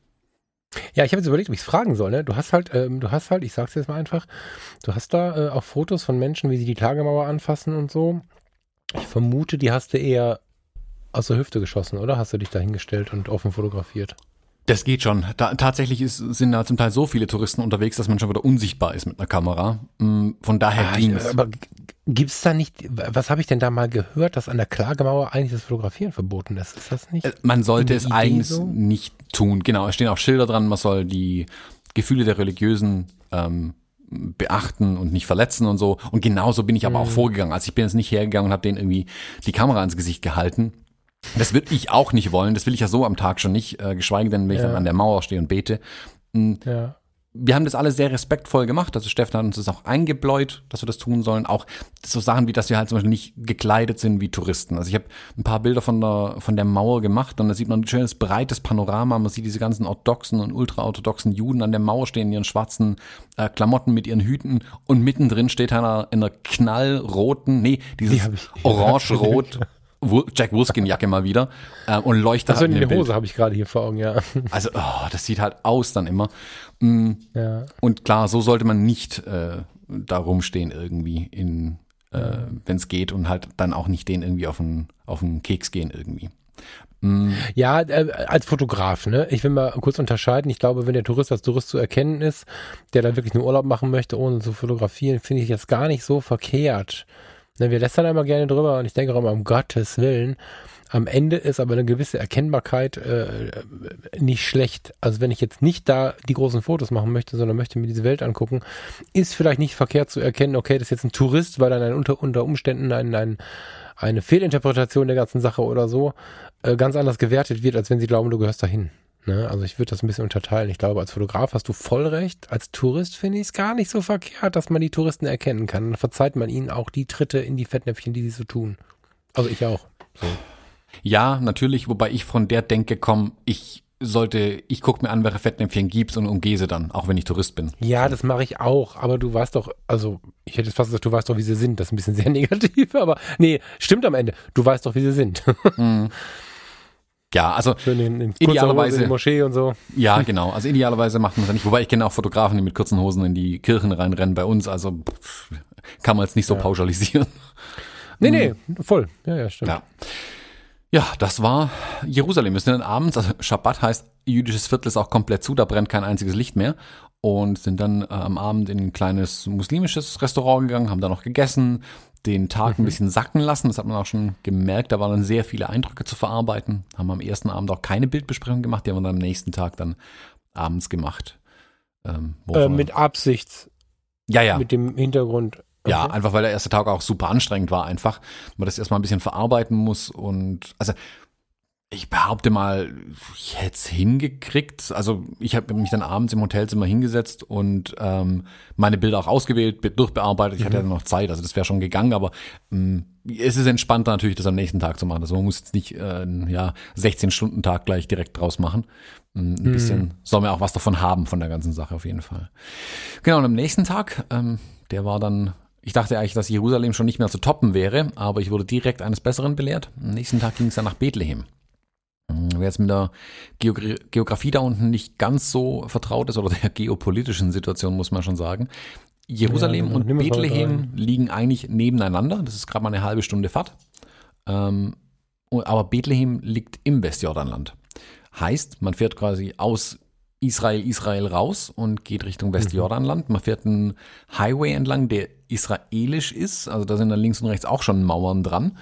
[0.94, 2.10] Ja, ich habe jetzt überlegt, ob ich es fragen soll.
[2.10, 2.24] Ne?
[2.24, 4.26] Du hast halt, ähm, du hast halt, ich sag's jetzt mal einfach,
[4.82, 8.20] du hast da äh, auch Fotos von Menschen, wie sie die Tagemauer anfassen und so.
[8.94, 10.40] Ich vermute, die hast du eher
[11.12, 12.16] aus der Hüfte geschossen, oder?
[12.16, 14.16] Hast du dich da hingestellt und offen fotografiert?
[14.66, 15.26] Das geht schon.
[15.36, 18.44] Da, tatsächlich ist, sind da zum Teil so viele Touristen unterwegs, dass man schon wieder
[18.44, 19.80] unsichtbar ist mit einer Kamera.
[19.98, 21.26] Mm, von daher ah, ging es.
[21.26, 21.48] Aber
[22.06, 25.52] gibt's da nicht, was habe ich denn da mal gehört, dass an der Klagemauer eigentlich
[25.52, 26.78] das Fotografieren verboten ist?
[26.78, 27.26] Ist das nicht?
[27.26, 28.64] Äh, man sollte es eigentlich so?
[28.64, 29.62] nicht tun.
[29.62, 31.44] Genau, es stehen auch Schilder dran, man soll die
[31.92, 33.74] Gefühle der Religiösen ähm,
[34.08, 35.98] beachten und nicht verletzen und so.
[36.10, 37.04] Und genauso bin ich aber mhm.
[37.04, 37.52] auch vorgegangen.
[37.52, 39.06] Also ich bin jetzt nicht hergegangen und habe denen irgendwie
[39.46, 40.72] die Kamera ins Gesicht gehalten
[41.36, 42.54] das würde ich auch nicht wollen.
[42.54, 44.68] Das will ich ja so am Tag schon nicht, äh, geschweige denn, wenn ich ja.
[44.68, 45.80] dann an der Mauer stehe und bete.
[46.32, 46.58] Mhm.
[46.64, 46.96] Ja.
[47.36, 48.94] Wir haben das alles sehr respektvoll gemacht.
[48.94, 51.46] Also Steffen hat uns das auch eingebläut, dass wir das tun sollen.
[51.46, 51.66] Auch
[52.06, 54.78] so Sachen wie, dass wir halt zum Beispiel nicht gekleidet sind wie Touristen.
[54.78, 55.06] Also ich habe
[55.36, 58.14] ein paar Bilder von der, von der Mauer gemacht und da sieht man ein schönes
[58.14, 59.18] breites Panorama.
[59.18, 62.98] Man sieht diese ganzen orthodoxen und ultraorthodoxen Juden an der Mauer stehen in ihren schwarzen
[63.36, 68.64] äh, Klamotten mit ihren Hüten und mittendrin steht einer in einer knallroten, nee, dieses die
[68.64, 69.58] orange-rot
[70.34, 71.48] Jack Wolfskin-Jacke mal wieder
[71.86, 74.16] äh, und leuchtet also halt in die Hose habe ich gerade hier vor Augen, ja.
[74.50, 76.28] Also, oh, das sieht halt aus dann immer.
[76.80, 77.66] Mm, ja.
[77.80, 81.78] Und klar, so sollte man nicht äh, da rumstehen irgendwie, in,
[82.12, 85.42] äh, wenn es geht und halt dann auch nicht den irgendwie auf den, auf den
[85.42, 86.30] Keks gehen irgendwie.
[87.00, 87.32] Mm.
[87.54, 89.26] Ja, äh, als Fotograf, ne?
[89.30, 90.50] Ich will mal kurz unterscheiden.
[90.50, 92.46] Ich glaube, wenn der Tourist als Tourist zu erkennen ist,
[92.94, 96.04] der da wirklich nur Urlaub machen möchte, ohne zu fotografieren, finde ich das gar nicht
[96.04, 97.06] so verkehrt
[97.60, 100.34] Ne, wir lästern einmal gerne drüber und ich denke auch immer, um Gottes Willen,
[100.90, 103.52] am Ende ist aber eine gewisse Erkennbarkeit äh,
[104.18, 104.92] nicht schlecht.
[105.00, 108.02] Also wenn ich jetzt nicht da die großen Fotos machen möchte, sondern möchte mir diese
[108.02, 108.60] Welt angucken,
[109.12, 111.94] ist vielleicht nicht verkehrt zu erkennen, okay, das ist jetzt ein Tourist, weil dann ein,
[111.94, 113.38] unter, unter Umständen ein, ein,
[113.94, 116.12] eine Fehlinterpretation der ganzen Sache oder so
[116.64, 118.90] äh, ganz anders gewertet wird, als wenn sie glauben, du gehörst dahin.
[119.26, 119.48] Ne?
[119.48, 120.70] Also ich würde das ein bisschen unterteilen.
[120.70, 122.50] Ich glaube, als Fotograf hast du voll recht.
[122.50, 125.90] Als Tourist finde ich es gar nicht so verkehrt, dass man die Touristen erkennen kann.
[125.90, 128.76] Dann verzeiht man ihnen auch die Tritte in die Fettnäpfchen, die sie so tun.
[129.34, 129.86] Also ich auch.
[130.20, 130.26] So.
[131.02, 135.38] Ja, natürlich, wobei ich von der Denke komme, ich sollte, ich gucke mir an, welche
[135.38, 137.72] Fettnäpfchen gibt's und umgehe sie dann, auch wenn ich Tourist bin.
[137.80, 141.12] Ja, das mache ich auch, aber du weißt doch, also ich hätte fast gesagt, du
[141.12, 141.80] weißt doch, wie sie sind.
[141.80, 144.34] Das ist ein bisschen sehr negativ, aber nee, stimmt am Ende.
[144.52, 145.42] Du weißt doch, wie sie sind.
[145.76, 146.10] Mhm.
[147.34, 149.74] Ja, also Schön in, in Idealerweise- in die Moschee und so.
[149.96, 150.50] ja, genau.
[150.50, 151.66] Also idealerweise macht man es ja nicht.
[151.66, 154.68] Wobei ich kenne auch Fotografen, die mit kurzen Hosen in die Kirchen reinrennen bei uns.
[154.68, 155.50] Also pff,
[156.02, 156.60] kann man jetzt nicht so Ja.
[156.60, 157.26] pauschalisieren.
[158.20, 159.08] Nee, nee, voll.
[159.26, 159.68] Ja, ja, stimmt.
[159.70, 159.82] Ja.
[160.92, 161.70] Ja, das war
[162.06, 162.52] Jerusalem.
[162.54, 165.88] Wir sind dann abends, also Schabbat heißt, jüdisches Viertel ist auch komplett zu, da brennt
[165.88, 166.76] kein einziges Licht mehr.
[167.20, 171.22] Und sind dann äh, am Abend in ein kleines muslimisches Restaurant gegangen, haben da noch
[171.22, 171.82] gegessen,
[172.26, 173.68] den Tag ein bisschen sacken lassen.
[173.68, 174.92] Das hat man auch schon gemerkt.
[174.92, 176.84] Da waren dann sehr viele Eindrücke zu verarbeiten.
[176.96, 179.76] Haben am ersten Abend auch keine Bildbesprechung gemacht, die haben wir dann am nächsten Tag
[179.76, 179.96] dann
[180.54, 181.38] abends gemacht.
[182.06, 183.70] Ähm, Äh, mit Absicht,
[184.28, 184.58] ja, ja.
[184.58, 185.62] mit dem Hintergrund.
[185.86, 186.14] Ja, Okay.
[186.14, 188.20] einfach weil der erste Tag auch super anstrengend war, einfach.
[188.56, 190.94] Man das erstmal ein bisschen verarbeiten muss und also
[191.94, 192.92] ich behaupte mal,
[193.36, 194.92] ich hätte es hingekriegt.
[194.92, 198.44] Also ich habe mich dann abends im Hotelzimmer hingesetzt und ähm,
[198.76, 200.58] meine Bilder auch ausgewählt, be- durchbearbeitet.
[200.58, 202.30] Ich hatte ja noch Zeit, also das wäre schon gegangen, aber
[202.70, 205.22] ähm, es ist entspannter natürlich, das am nächsten Tag zu machen.
[205.22, 208.84] Also man muss jetzt nicht äh, einen, ja, 16-Stunden-Tag gleich direkt draus machen.
[209.34, 212.22] Ähm, Ein bisschen soll man auch was davon haben von der ganzen Sache auf jeden
[212.22, 212.50] Fall.
[213.22, 214.58] Genau, und am nächsten Tag, ähm,
[214.90, 218.40] der war dann, ich dachte eigentlich, dass Jerusalem schon nicht mehr zu toppen wäre, aber
[218.40, 219.90] ich wurde direkt eines Besseren belehrt.
[220.00, 221.44] Am nächsten Tag ging es dann nach Bethlehem.
[222.30, 223.10] Ähm, Wer jetzt mit der
[223.58, 228.22] Geogra Geografie da unten nicht ganz so vertraut ist oder der geopolitischen Situation, muss man
[228.22, 228.68] schon sagen.
[229.26, 232.42] Jerusalem Ja, und Bethlehem liegen eigentlich nebeneinander.
[232.42, 233.74] Das ist gerade mal eine halbe Stunde Fahrt.
[234.46, 234.96] Ähm,
[235.50, 237.74] aber Bethlehem liegt im Westjordanland.
[238.38, 239.98] Heißt, man fährt quasi aus
[240.40, 243.30] Israel, Israel raus und geht Richtung Westjordanland.
[243.30, 243.94] Man fährt einen
[244.36, 246.68] Highway entlang, der israelisch ist.
[246.68, 248.76] Also da sind dann links und rechts auch schon Mauern dran.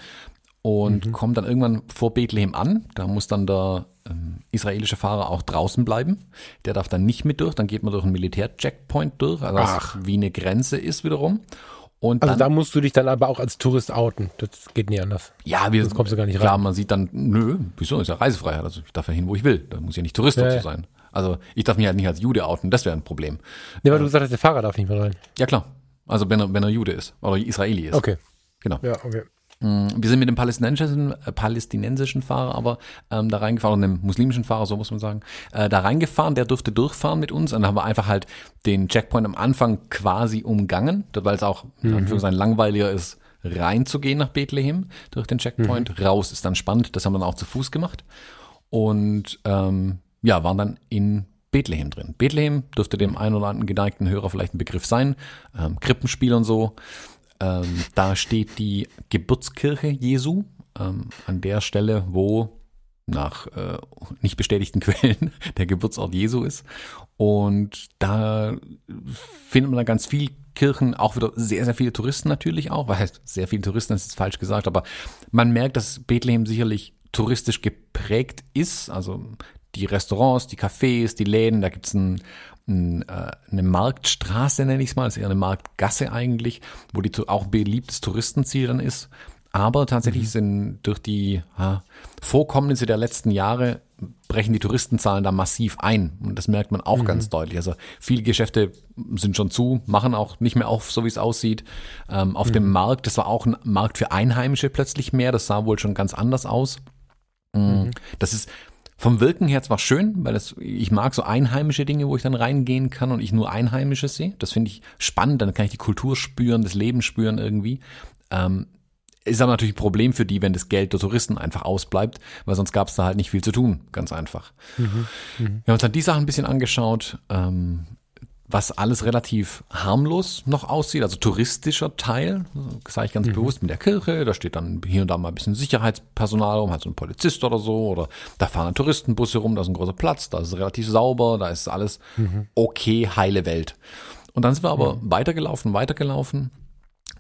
[0.63, 2.87] Und kommt dann irgendwann vor Bethlehem an.
[2.95, 6.27] Da muss dann der ähm, israelische Fahrer auch draußen bleiben.
[6.65, 7.55] Der darf dann nicht mit durch.
[7.55, 9.97] Dann geht man durch einen Militär-Checkpoint durch, also Ach.
[9.97, 11.41] was wie eine Grenze ist wiederum.
[11.99, 14.31] Und Also dann, da musst du dich dann aber auch als Tourist outen.
[14.39, 15.33] Das geht nie anders.
[15.45, 16.61] ja, wir, sonst kommst du gar nicht klar, rein.
[16.61, 18.65] man sieht dann, nö, wieso, ist ja Reisefreiheit.
[18.65, 19.59] Also ich darf ja hin, wo ich will.
[19.71, 20.87] Da muss ich ja nicht Tourist Ja, dazu sein.
[21.13, 23.39] Also ich darf mich halt nicht als Jude outen, das wäre ein Problem.
[23.83, 25.15] Nee, weil du gesagt hast, der Fahrer darf nicht mehr rein.
[25.39, 25.67] Ja klar.
[26.07, 27.95] Also wenn er, wenn er Jude ist oder Israeli ist.
[27.95, 28.17] Okay.
[28.61, 28.79] Genau.
[28.83, 29.23] Ja, okay.
[29.63, 32.79] Mm, Wir sind mit dem palästinensischen, äh, palästinensischen Fahrer aber
[33.11, 35.21] ähm, da reingefahren, oder einem muslimischen Fahrer, so muss man sagen,
[35.53, 38.27] äh, da reingefahren, der durfte durchfahren mit uns und dann haben wir einfach halt
[38.67, 44.29] den Checkpoint am Anfang quasi umgangen, weil es auch in Anführungszeichen langweiliger ist, reinzugehen nach
[44.29, 46.01] Bethlehem durch den Checkpoint.
[46.01, 48.05] Raus ist dann spannend, das haben wir dann auch zu Fuß gemacht
[48.71, 52.15] und ähm, ja, waren dann in Bethlehem drin.
[52.17, 55.17] Bethlehem dürfte dem einen oder anderen geneigten Hörer vielleicht ein Begriff sein,
[55.59, 56.75] ähm, Krippenspiel und so.
[57.43, 60.45] Ähm, da steht die Geburtskirche Jesu
[60.79, 62.61] ähm, an der Stelle, wo
[63.07, 63.79] nach äh,
[64.21, 66.65] nicht bestätigten Quellen der Geburtsort Jesu ist.
[67.17, 68.57] Und da
[69.49, 72.89] findet man dann ganz viel Kirchen, auch wieder sehr, sehr viele Touristen natürlich auch.
[72.89, 74.85] Heißt, sehr viele Touristen das ist falsch gesagt, aber
[75.33, 78.89] man merkt, dass Bethlehem sicherlich touristisch geprägt ist.
[78.89, 79.25] Also
[79.75, 82.21] die Restaurants, die Cafés, die Läden, da gibt's ein, ein,
[82.67, 86.61] eine Marktstraße, nenne ich es mal, das ist eher eine Marktgasse eigentlich,
[86.93, 89.09] wo die auch beliebtes Touristenziel dann ist.
[89.55, 91.83] Aber tatsächlich sind durch die ja,
[92.23, 93.83] Vorkommnisse der letzten Jahre
[94.27, 96.19] brechen die Touristenzahlen da massiv ein.
[96.23, 97.59] Und das merkt man auch ganz deutlich.
[97.59, 98.73] Also viele Geschäfte
[99.17, 101.65] sind schon zu, machen auch nicht mehr auf, so wie es aussieht.
[102.09, 105.33] Ähm, auf dem Markt, das war auch ein Markt für Einheimische plötzlich mehr.
[105.33, 106.79] Das sah wohl schon ganz anders aus.
[107.55, 108.49] Mm, Das ist
[109.03, 112.35] vom Wirken her zwar schön, weil das, ich mag so einheimische Dinge, wo ich dann
[112.35, 114.35] reingehen kann und ich nur Einheimische sehe.
[114.39, 117.81] Das finde ich spannend, dann kann ich die Kultur spüren, das Leben spüren irgendwie.
[118.31, 118.69] Ähm,
[119.25, 122.55] ist aber natürlich ein Problem für die, wenn das Geld der Touristen einfach ausbleibt, weil
[122.55, 124.53] sonst gab es da halt nicht viel zu tun, ganz einfach.
[125.39, 127.87] Wir haben uns dann die Sachen ein bisschen angeschaut, ähm,
[128.53, 132.45] was alles relativ harmlos noch aussieht, also touristischer Teil,
[132.87, 135.35] sage ich ganz bewusst mit der Kirche, da steht dann hier und da mal ein
[135.35, 139.63] bisschen Sicherheitspersonal rum, halt so ein Polizist oder so, oder da fahren Touristenbusse rum, da
[139.63, 141.99] ist ein großer Platz, da ist es relativ sauber, da ist alles
[142.55, 143.77] okay, heile Welt.
[144.35, 146.51] Und dann sind wir aber weitergelaufen, weitergelaufen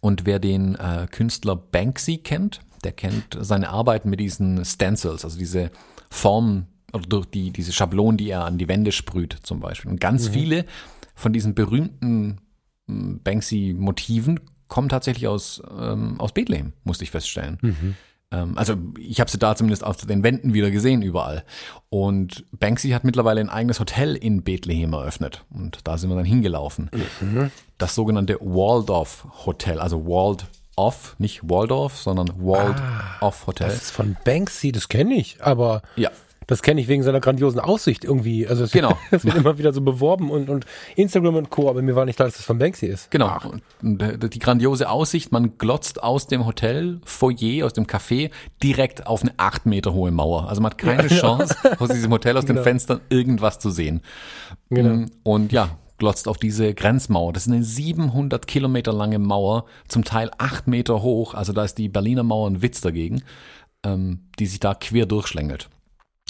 [0.00, 5.38] Und wer den äh, Künstler Banksy kennt, der kennt seine Arbeiten mit diesen Stencils, also
[5.38, 5.70] diese
[6.10, 9.90] Formen oder durch die, diese Schablonen, die er an die Wände sprüht zum Beispiel.
[9.90, 10.32] Und ganz mhm.
[10.32, 10.64] viele
[11.22, 12.40] von diesen berühmten
[12.86, 17.58] hm, Banksy-Motiven kommen tatsächlich aus, ähm, aus Bethlehem, musste ich feststellen.
[17.62, 17.94] Mhm.
[18.32, 21.44] Ähm, also ich habe sie da zumindest auf den Wänden wieder gesehen überall.
[21.90, 25.44] Und Banksy hat mittlerweile ein eigenes Hotel in Bethlehem eröffnet.
[25.50, 26.90] Und da sind wir dann hingelaufen.
[27.20, 27.50] Mhm.
[27.78, 33.68] Das sogenannte Waldorf Hotel, also Wald Off, nicht Waldorf, sondern Wald ah, Off Hotel.
[33.68, 36.10] Das ist von Banksy, das kenne ich, aber ja.
[36.46, 38.46] Das kenne ich wegen seiner grandiosen Aussicht irgendwie.
[38.46, 38.90] Also es genau.
[39.10, 40.66] wird, das wird immer wieder so beworben und, und
[40.96, 43.10] Instagram und Co., aber mir war nicht klar, dass das von Banksy ist.
[43.10, 43.26] Genau.
[43.26, 43.46] Ach.
[43.82, 48.30] Die grandiose Aussicht, man glotzt aus dem Hotel, Foyer, aus dem Café,
[48.62, 50.48] direkt auf eine acht Meter hohe Mauer.
[50.48, 52.60] Also man hat keine ja, Chance, aus diesem Hotel, aus genau.
[52.60, 54.00] den Fenstern irgendwas zu sehen.
[54.70, 54.94] Genau.
[54.94, 55.70] Mm, und ja,
[56.02, 57.32] glotzt auf diese Grenzmauer.
[57.32, 61.34] Das ist eine 700 Kilometer lange Mauer, zum Teil acht Meter hoch.
[61.34, 63.22] Also da ist die Berliner Mauer ein Witz dagegen,
[63.84, 65.68] ähm, die sich da quer durchschlängelt.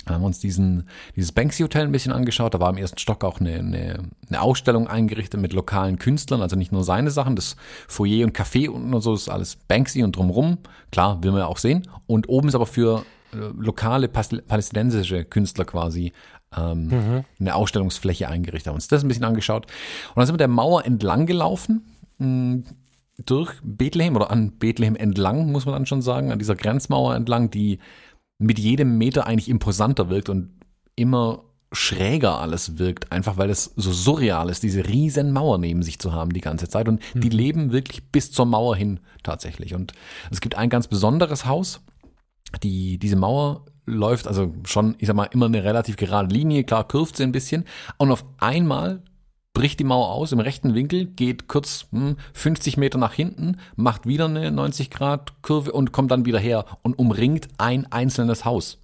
[0.07, 2.55] Wir haben uns diesen, dieses Banksy Hotel ein bisschen angeschaut.
[2.55, 6.57] Da war im ersten Stock auch eine, eine, eine Ausstellung eingerichtet mit lokalen Künstlern, also
[6.57, 7.57] nicht nur seine Sachen, das
[7.89, 10.59] Foyer und Café und so ist alles Banksy und drumrum.
[10.91, 11.89] Klar, will man ja auch sehen.
[12.07, 16.13] Und oben ist aber für äh, lokale palästinensische Künstler quasi
[16.57, 17.25] ähm, mhm.
[17.41, 18.69] eine Ausstellungsfläche eingerichtet.
[18.69, 19.67] Haben uns das ein bisschen angeschaut.
[20.11, 21.87] Und dann sind wir der Mauer entlang gelaufen.
[22.19, 22.65] Mh, hm,
[23.27, 27.51] durch Bethlehem oder an Bethlehem entlang, muss man dann schon sagen, an dieser Grenzmauer entlang,
[27.51, 27.79] die
[28.43, 30.51] mit jedem Meter eigentlich imposanter wirkt und
[30.97, 35.99] immer schräger alles wirkt, einfach weil es so surreal ist, diese riesen Mauer neben sich
[35.99, 36.89] zu haben die ganze Zeit.
[36.89, 37.37] Und die mhm.
[37.37, 39.75] leben wirklich bis zur Mauer hin tatsächlich.
[39.75, 39.93] Und
[40.31, 41.81] es gibt ein ganz besonderes Haus.
[42.63, 46.87] Die, diese Mauer läuft also schon, ich sag mal, immer eine relativ gerade Linie, klar
[46.87, 47.65] kurft sie ein bisschen.
[47.97, 49.03] Und auf einmal
[49.55, 54.07] bricht die Mauer aus im rechten Winkel, geht kurz hm, 50 Meter nach hinten, macht
[54.07, 58.79] wieder eine 90 Grad Kurve und kommt dann wieder her und umringt ein einzelnes Haus.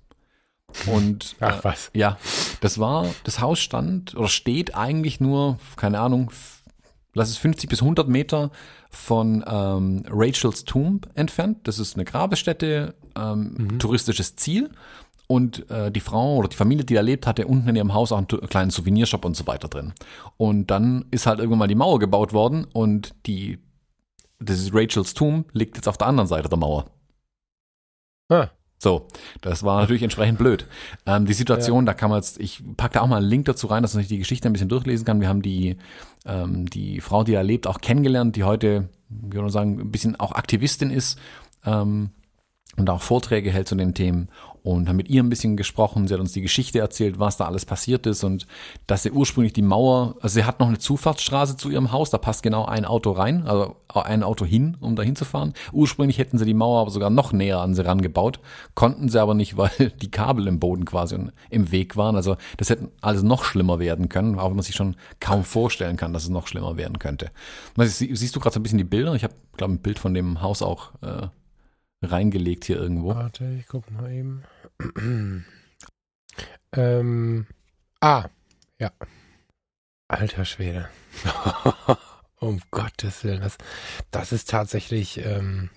[0.87, 1.89] Und Ach, was?
[1.95, 2.19] Äh, ja,
[2.61, 6.31] das war, das Haus stand oder steht eigentlich nur, keine Ahnung,
[7.15, 8.51] lass es 50 bis 100 Meter
[8.91, 11.59] von ähm, Rachels Tomb entfernt.
[11.65, 13.79] Das ist eine Grabesstätte, ähm, mhm.
[13.79, 14.71] touristisches Ziel.
[15.31, 18.13] Und äh, die Frau oder die Familie, die da lebt, hatte unten in ihrem Haus
[18.13, 19.93] auch einen kleinen Souvenirshop und so weiter drin.
[20.39, 23.59] Und dann ist halt irgendwann mal die Mauer gebaut worden und die,
[24.39, 26.87] das ist Rachels Tomb, liegt jetzt auf der anderen Seite der Mauer.
[28.31, 28.49] Ah.
[28.81, 29.09] So,
[29.41, 30.67] das war natürlich entsprechend blöd.
[31.05, 31.87] Ähm, die Situation, ja.
[31.87, 34.03] da kann man jetzt, ich packe da auch mal einen Link dazu rein, dass man
[34.03, 35.21] sich die Geschichte ein bisschen durchlesen kann.
[35.21, 35.77] Wir haben die,
[36.25, 39.91] ähm, die Frau, die da lebt, auch kennengelernt, die heute, wie soll man sagen, ein
[39.91, 41.19] bisschen auch Aktivistin ist.
[41.67, 42.11] Ähm,
[42.77, 44.29] und auch Vorträge hält zu den Themen
[44.73, 46.07] und haben mit ihr ein bisschen gesprochen.
[46.07, 48.47] Sie hat uns die Geschichte erzählt, was da alles passiert ist und
[48.87, 52.19] dass sie ursprünglich die Mauer, also sie hat noch eine Zufahrtsstraße zu ihrem Haus, da
[52.19, 55.55] passt genau ein Auto rein, also ein Auto hin, um da hinzufahren.
[55.73, 58.41] Ursprünglich hätten sie die Mauer aber sogar noch näher an sie rangebaut,
[58.75, 61.19] konnten sie aber nicht, weil die Kabel im Boden quasi
[61.51, 62.17] im Weg waren.
[62.17, 65.97] Also das hätte alles noch schlimmer werden können, auch wenn man sich schon kaum vorstellen
[65.97, 67.31] kann, dass es noch schlimmer werden könnte.
[67.77, 69.15] Siehst du gerade so ein bisschen die Bilder?
[69.15, 71.29] Ich habe, glaube ein Bild von dem Haus auch äh,
[72.03, 73.15] reingelegt hier irgendwo.
[73.15, 74.43] Warte, ich guck mal eben.
[76.73, 77.47] Ähm,
[78.01, 78.27] ah,
[78.79, 78.91] ja.
[80.09, 80.89] Alter Schwede.
[82.41, 83.59] um Gottes Willen, das,
[84.11, 85.19] das ist tatsächlich.
[85.19, 85.71] Ähm,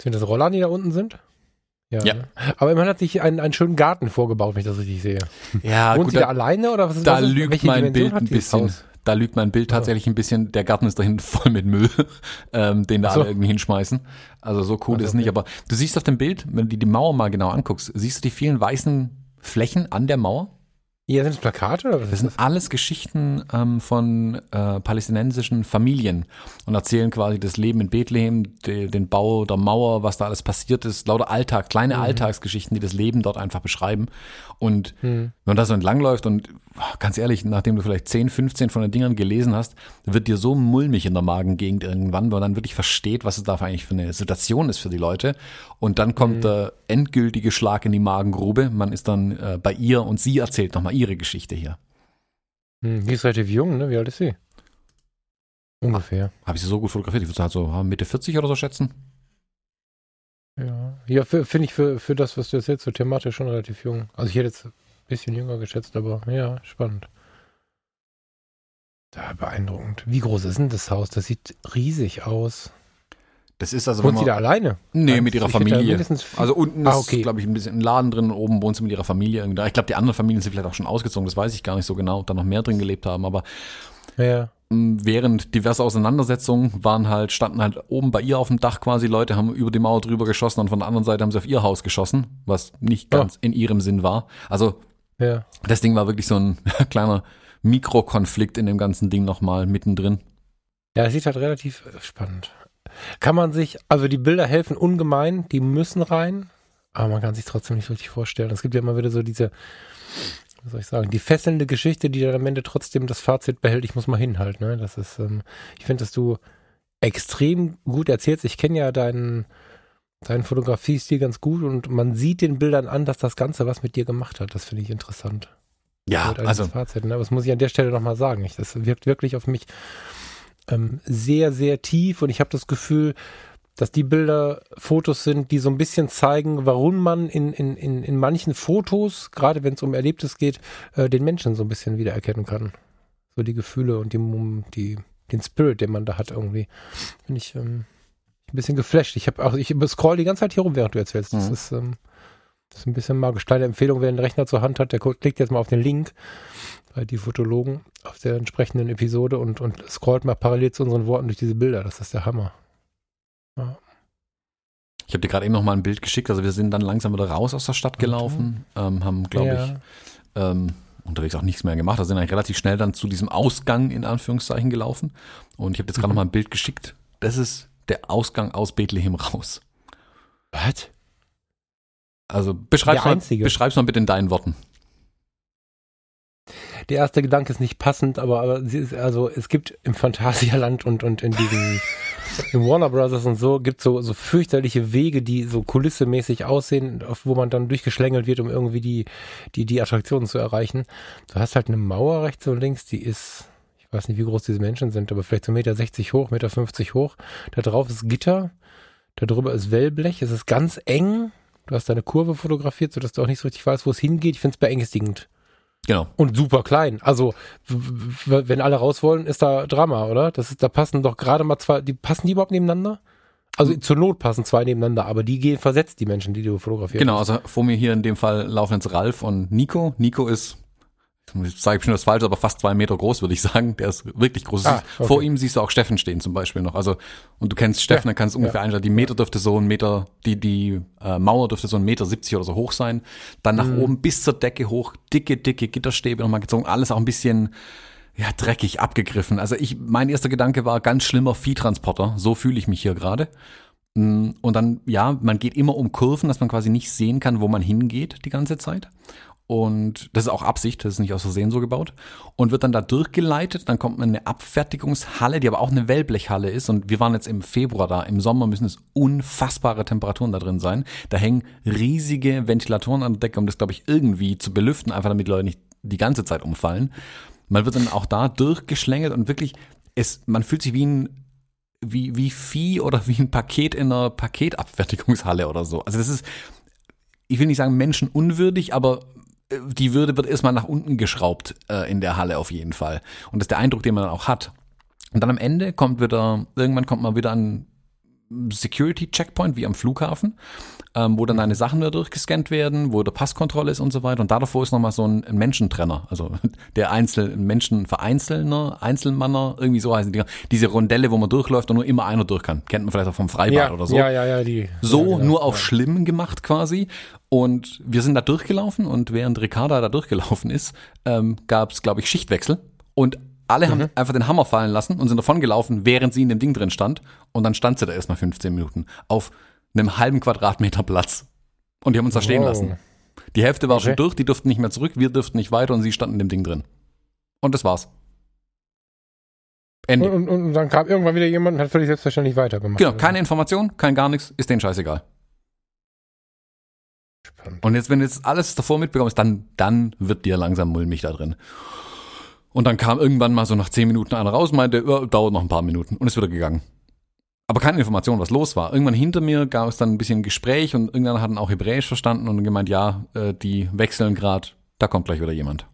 [0.00, 1.18] sind das Roller, die da unten sind?
[1.90, 2.02] Ja.
[2.04, 2.14] ja.
[2.14, 2.28] Ne?
[2.56, 5.18] Aber man hat sich einen, einen schönen Garten vorgebaut, wenn ich das richtig sehe.
[5.62, 7.22] Ja, Wohnt gut, sie da, da alleine oder was ist da das?
[7.22, 8.62] Da lügt mein Bild ein bisschen.
[8.62, 8.84] Haus?
[9.04, 10.52] Da lügt mein Bild tatsächlich ein bisschen.
[10.52, 11.90] Der Garten ist dahin voll mit Müll,
[12.52, 13.20] ähm, den da so.
[13.20, 14.00] alle irgendwie hinschmeißen.
[14.40, 15.28] Also so cool also, ist es nicht.
[15.28, 18.22] Aber du siehst auf dem Bild, wenn du die Mauer mal genau anguckst, siehst du
[18.22, 20.50] die vielen weißen Flächen an der Mauer?
[21.12, 22.10] Ja, sind das Plakate oder was?
[22.10, 26.24] Das sind alles Geschichten ähm, von äh, palästinensischen Familien
[26.64, 30.42] und erzählen quasi das Leben in Bethlehem, de, den Bau der Mauer, was da alles
[30.42, 32.02] passiert ist, lauter Alltag, kleine mhm.
[32.02, 34.06] Alltagsgeschichten, die das Leben dort einfach beschreiben.
[34.58, 35.32] Und mhm.
[35.44, 36.48] wenn man da so entlangläuft und
[36.98, 40.54] ganz ehrlich, nachdem du vielleicht 10, 15 von den Dingern gelesen hast, wird dir so
[40.54, 43.94] mulmig in der Magengegend irgendwann, weil man dann wirklich versteht, was es da eigentlich für
[43.94, 45.34] eine Situation ist für die Leute.
[45.78, 46.42] Und dann kommt mhm.
[46.42, 48.70] der endgültige Schlag in die Magengrube.
[48.70, 51.78] Man ist dann äh, bei ihr und sie erzählt nochmal ihre Geschichte hier.
[52.84, 53.90] Hm, die ist relativ jung, ne?
[53.90, 54.34] Wie alt ist sie?
[55.80, 56.32] Ungefähr.
[56.46, 57.22] Habe ich sie so gut fotografiert?
[57.24, 58.94] Ich würde halt so Mitte 40 oder so schätzen.
[60.56, 64.08] Ja, ja finde ich für, für das, was du erzählst, so thematisch schon relativ jung.
[64.14, 64.68] Also ich hätte jetzt
[65.08, 67.08] bisschen jünger geschätzt, aber ja, spannend.
[69.10, 70.04] Da beeindruckend.
[70.06, 71.10] Wie groß ist denn das Haus?
[71.10, 72.72] Das sieht riesig aus.
[73.62, 74.02] Das ist also.
[74.02, 74.76] Wohnt sie da alleine?
[74.92, 75.96] Nee, mit ihrer Familie.
[76.36, 77.18] Also unten ah, okay.
[77.18, 79.46] ist, glaube ich, ein bisschen ein Laden drin und oben wohnt sie mit ihrer Familie.
[79.46, 81.86] Ich glaube, die anderen Familien sind vielleicht auch schon ausgezogen, das weiß ich gar nicht
[81.86, 83.44] so genau, ob da noch mehr drin gelebt haben, aber
[84.16, 84.48] Ja.
[84.68, 89.36] Während diverse Auseinandersetzungen waren halt, standen halt oben bei ihr auf dem Dach quasi Leute,
[89.36, 91.62] haben über die Mauer drüber geschossen und von der anderen Seite haben sie auf ihr
[91.62, 94.26] Haus geschossen, was nicht ganz in ihrem Sinn war.
[94.48, 94.80] Also
[95.20, 95.44] Ja.
[95.68, 96.58] das Ding war wirklich so ein
[96.90, 97.22] kleiner
[97.62, 100.18] Mikrokonflikt in dem ganzen Ding nochmal mittendrin.
[100.96, 102.50] Ja, es sieht halt relativ äh, spannend.
[103.20, 106.50] Kann man sich, also die Bilder helfen ungemein, die müssen rein,
[106.92, 108.50] aber man kann sich trotzdem nicht richtig vorstellen.
[108.50, 109.50] Es gibt ja immer wieder so diese,
[110.62, 113.84] wie soll ich sagen, die fesselnde Geschichte, die dann am Ende trotzdem das Fazit behält,
[113.84, 114.66] ich muss mal hinhalten.
[114.66, 114.76] Ne?
[114.76, 115.42] Das ist, ähm,
[115.78, 116.38] ich finde, dass du
[117.00, 118.44] extrem gut erzählst.
[118.44, 119.46] Ich kenne ja deinen,
[120.20, 123.96] deinen Fotografiestil ganz gut und man sieht den Bildern an, dass das Ganze was mit
[123.96, 124.54] dir gemacht hat.
[124.54, 125.48] Das finde ich interessant.
[126.08, 127.14] Ja, also als Fazit, ne?
[127.14, 128.44] Aber das muss ich an der Stelle nochmal sagen.
[128.44, 129.66] Ich, das wirkt wirklich auf mich
[130.68, 133.14] ähm, sehr, sehr tief und ich habe das Gefühl,
[133.76, 138.02] dass die Bilder Fotos sind, die so ein bisschen zeigen, warum man in, in, in,
[138.02, 140.60] in manchen Fotos, gerade wenn es um Erlebtes geht,
[140.94, 142.72] äh, den Menschen so ein bisschen wiedererkennen kann.
[143.34, 144.18] So die Gefühle und die,
[144.74, 144.98] die,
[145.32, 146.68] den Spirit, den man da hat irgendwie.
[147.26, 147.86] Bin ich ähm,
[148.52, 149.16] ein bisschen geflasht.
[149.16, 151.32] Ich habe auch, ich scroll die ganze Zeit hier rum, während du erzählst.
[151.32, 151.52] Das Mhm.
[151.54, 151.92] ist, ähm,
[152.68, 153.46] das ist ein bisschen magisch.
[153.46, 156.12] Kleine Empfehlung, wer einen Rechner zur Hand hat, der klickt jetzt mal auf den Link
[156.94, 161.28] bei die Fotologen auf der entsprechenden Episode und, und scrollt mal parallel zu unseren Worten
[161.28, 161.82] durch diese Bilder.
[161.82, 162.52] Das ist der Hammer.
[163.56, 163.76] Ja.
[165.06, 167.12] ich habe dir gerade eben noch mal ein Bild geschickt, also wir sind dann langsam
[167.12, 169.64] wieder raus aus der Stadt gelaufen, ähm, haben, glaube ja.
[169.66, 169.72] ich,
[170.36, 170.68] ähm,
[171.04, 171.98] unterwegs auch nichts mehr gemacht.
[171.98, 175.12] Da sind eigentlich relativ schnell dann zu diesem Ausgang in Anführungszeichen gelaufen.
[175.56, 176.14] Und ich habe jetzt gerade Mhm.
[176.14, 176.94] noch mal ein Bild geschickt.
[177.20, 179.60] Das ist der Ausgang aus Bethlehem raus.
[180.52, 180.88] Was?
[182.28, 184.54] Also beschreib's mal, beschreib's mal bitte in deinen Worten.
[186.88, 190.84] Der erste Gedanke ist nicht passend, aber, aber sie ist, also es gibt im Phantasialand
[190.84, 191.80] und, und in diesen
[192.52, 197.26] im Warner Brothers und so gibt so so fürchterliche Wege, die so kulissemäßig aussehen, auf
[197.26, 199.04] wo man dann durchgeschlängelt wird, um irgendwie die
[199.54, 200.84] die die Attraktionen zu erreichen.
[201.32, 203.44] Du hast halt eine Mauer rechts und links, die ist
[203.78, 206.78] ich weiß nicht, wie groß diese Menschen sind, aber vielleicht so 1,60 Meter hoch, 1,50
[206.80, 207.16] Meter hoch.
[207.52, 208.50] Da drauf ist Gitter,
[209.16, 211.30] da drüber ist Wellblech, es ist ganz eng.
[211.66, 214.34] Du hast deine Kurve fotografiert, sodass du auch nicht so richtig weißt, wo es hingeht.
[214.34, 215.28] Ich finde es beängstigend.
[215.86, 216.06] Genau.
[216.16, 217.00] Und super klein.
[217.02, 217.34] Also,
[218.26, 220.30] wenn alle raus wollen, ist da Drama, oder?
[220.30, 223.00] Das ist, da passen doch gerade mal zwei, die passen die überhaupt nebeneinander?
[223.58, 227.00] Also zur Not passen zwei nebeneinander, aber die gehen versetzt, die Menschen, die du fotografierst.
[227.00, 229.94] Genau, also vor mir hier in dem Fall laufen jetzt Ralf und Nico.
[229.98, 230.56] Nico ist,
[231.44, 233.76] ich sage bestimmt das falsch, aber fast zwei Meter groß, würde ich sagen.
[233.76, 234.66] Der ist wirklich groß.
[234.66, 235.06] Ah, okay.
[235.06, 236.74] Vor ihm siehst du auch Steffen stehen zum Beispiel noch.
[236.74, 236.96] Also,
[237.38, 238.82] und du kennst Steffen, Ja, dann kannst du ungefähr einstellen.
[238.82, 242.36] Die Meter dürfte so ein Meter, die, die äh, Mauer dürfte so ein Meter 70
[242.36, 243.02] oder so hoch sein.
[243.42, 243.78] Dann nach Mhm.
[243.78, 246.66] oben bis zur Decke hoch, dicke, dicke Gitterstäbe nochmal gezogen.
[246.66, 247.54] Alles auch ein bisschen,
[248.14, 249.38] ja, dreckig abgegriffen.
[249.38, 252.14] Also ich, mein erster Gedanke war ganz schlimmer Viehtransporter.
[252.18, 253.28] So fühle ich mich hier gerade.
[253.94, 257.40] Mm, Und dann, ja, man geht immer um Kurven, dass man quasi nicht sehen kann,
[257.40, 258.88] wo man hingeht die ganze Zeit.
[259.52, 261.92] Und das ist auch Absicht, das ist nicht aus Versehen so gebaut.
[262.36, 265.88] Und wird dann da durchgeleitet, dann kommt man in eine Abfertigungshalle, die aber auch eine
[265.88, 266.70] Wellblechhalle ist.
[266.70, 268.02] Und wir waren jetzt im Februar da.
[268.04, 270.84] Im Sommer müssen es unfassbare Temperaturen da drin sein.
[271.10, 275.10] Da hängen riesige Ventilatoren an der Decke, um das, glaube ich, irgendwie zu belüften, einfach
[275.10, 276.90] damit Leute nicht die ganze Zeit umfallen.
[277.50, 279.52] Man wird dann auch da durchgeschlängelt und wirklich,
[279.94, 281.08] es, man fühlt sich wie ein
[281.84, 285.84] wie, wie Vieh oder wie ein Paket in einer Paketabfertigungshalle oder so.
[285.84, 286.24] Also das ist,
[287.26, 289.00] ich will nicht sagen menschenunwürdig, aber
[289.68, 293.00] die Würde wird erstmal nach unten geschraubt äh, in der Halle auf jeden Fall.
[293.30, 294.52] Und das ist der Eindruck, den man dann auch hat.
[295.12, 297.66] Und dann am Ende kommt wieder, irgendwann kommt man wieder an
[298.50, 300.38] Security-Checkpoint wie am Flughafen,
[300.94, 304.20] ähm, wo dann deine Sachen wieder durchgescannt werden, wo der Passkontrolle ist und so weiter.
[304.20, 306.30] Und da davor ist nochmal so ein, Menschentrenner, also
[306.76, 310.22] der Einzel, ein Menschenvereinzelner, Einzelmanner, irgendwie so heißen die.
[310.50, 312.62] Diese Rondelle, wo man durchläuft und nur immer einer durch kann.
[312.66, 313.96] Kennt man vielleicht auch vom Freibad ja, oder so.
[313.96, 314.68] Ja, ja, ja, die.
[314.80, 315.24] So, ja, genau.
[315.24, 315.60] nur auf Ja.
[315.60, 316.88] schlimm gemacht quasi.
[317.32, 320.74] Und wir sind da durchgelaufen und während Ricarda da durchgelaufen ist,
[321.06, 322.58] ähm, gab es, glaube ich, Schichtwechsel.
[322.92, 323.18] Und
[323.48, 323.70] alle Mhm.
[323.70, 326.52] haben einfach den Hammer fallen lassen und sind davon gelaufen, während sie in dem Ding
[326.52, 327.00] drin stand.
[327.32, 329.30] Und dann stand sie da erstmal 15 Minuten auf
[329.74, 331.26] einem halben Quadratmeter Platz.
[331.82, 332.48] Und die haben uns da stehen Wow.
[332.50, 332.76] lassen.
[333.34, 333.96] Die Hälfte war schon Okay.
[333.96, 336.28] durch, die durften nicht mehr zurück, wir durften nicht weiter und sie standen in dem
[336.28, 336.64] Ding drin.
[337.40, 337.88] Und das war's.
[339.86, 340.10] Ende.
[340.10, 342.76] Und, und, und dann kam irgendwann wieder jemand und hat völlig selbstverständlich weitergemacht.
[342.78, 345.02] Genau, keine Information, kein gar nichts, ist denen scheißegal.
[347.26, 347.64] Spannend.
[347.64, 351.12] Und jetzt, wenn du jetzt alles davor mitbekommst, dann, dann wird dir langsam mulmig da
[351.12, 351.36] drin.
[352.52, 355.40] Und dann kam irgendwann mal so nach zehn Minuten einer raus, meinte, ja, dauert noch
[355.40, 356.62] ein paar Minuten und ist wieder gegangen.
[357.46, 358.72] Aber keine Information, was los war.
[358.72, 361.86] Irgendwann hinter mir gab es dann ein bisschen Gespräch und irgendwann hat dann auch Hebräisch
[361.86, 364.48] verstanden und gemeint, ja, äh, die wechseln gerade,
[364.78, 365.66] da kommt gleich wieder jemand.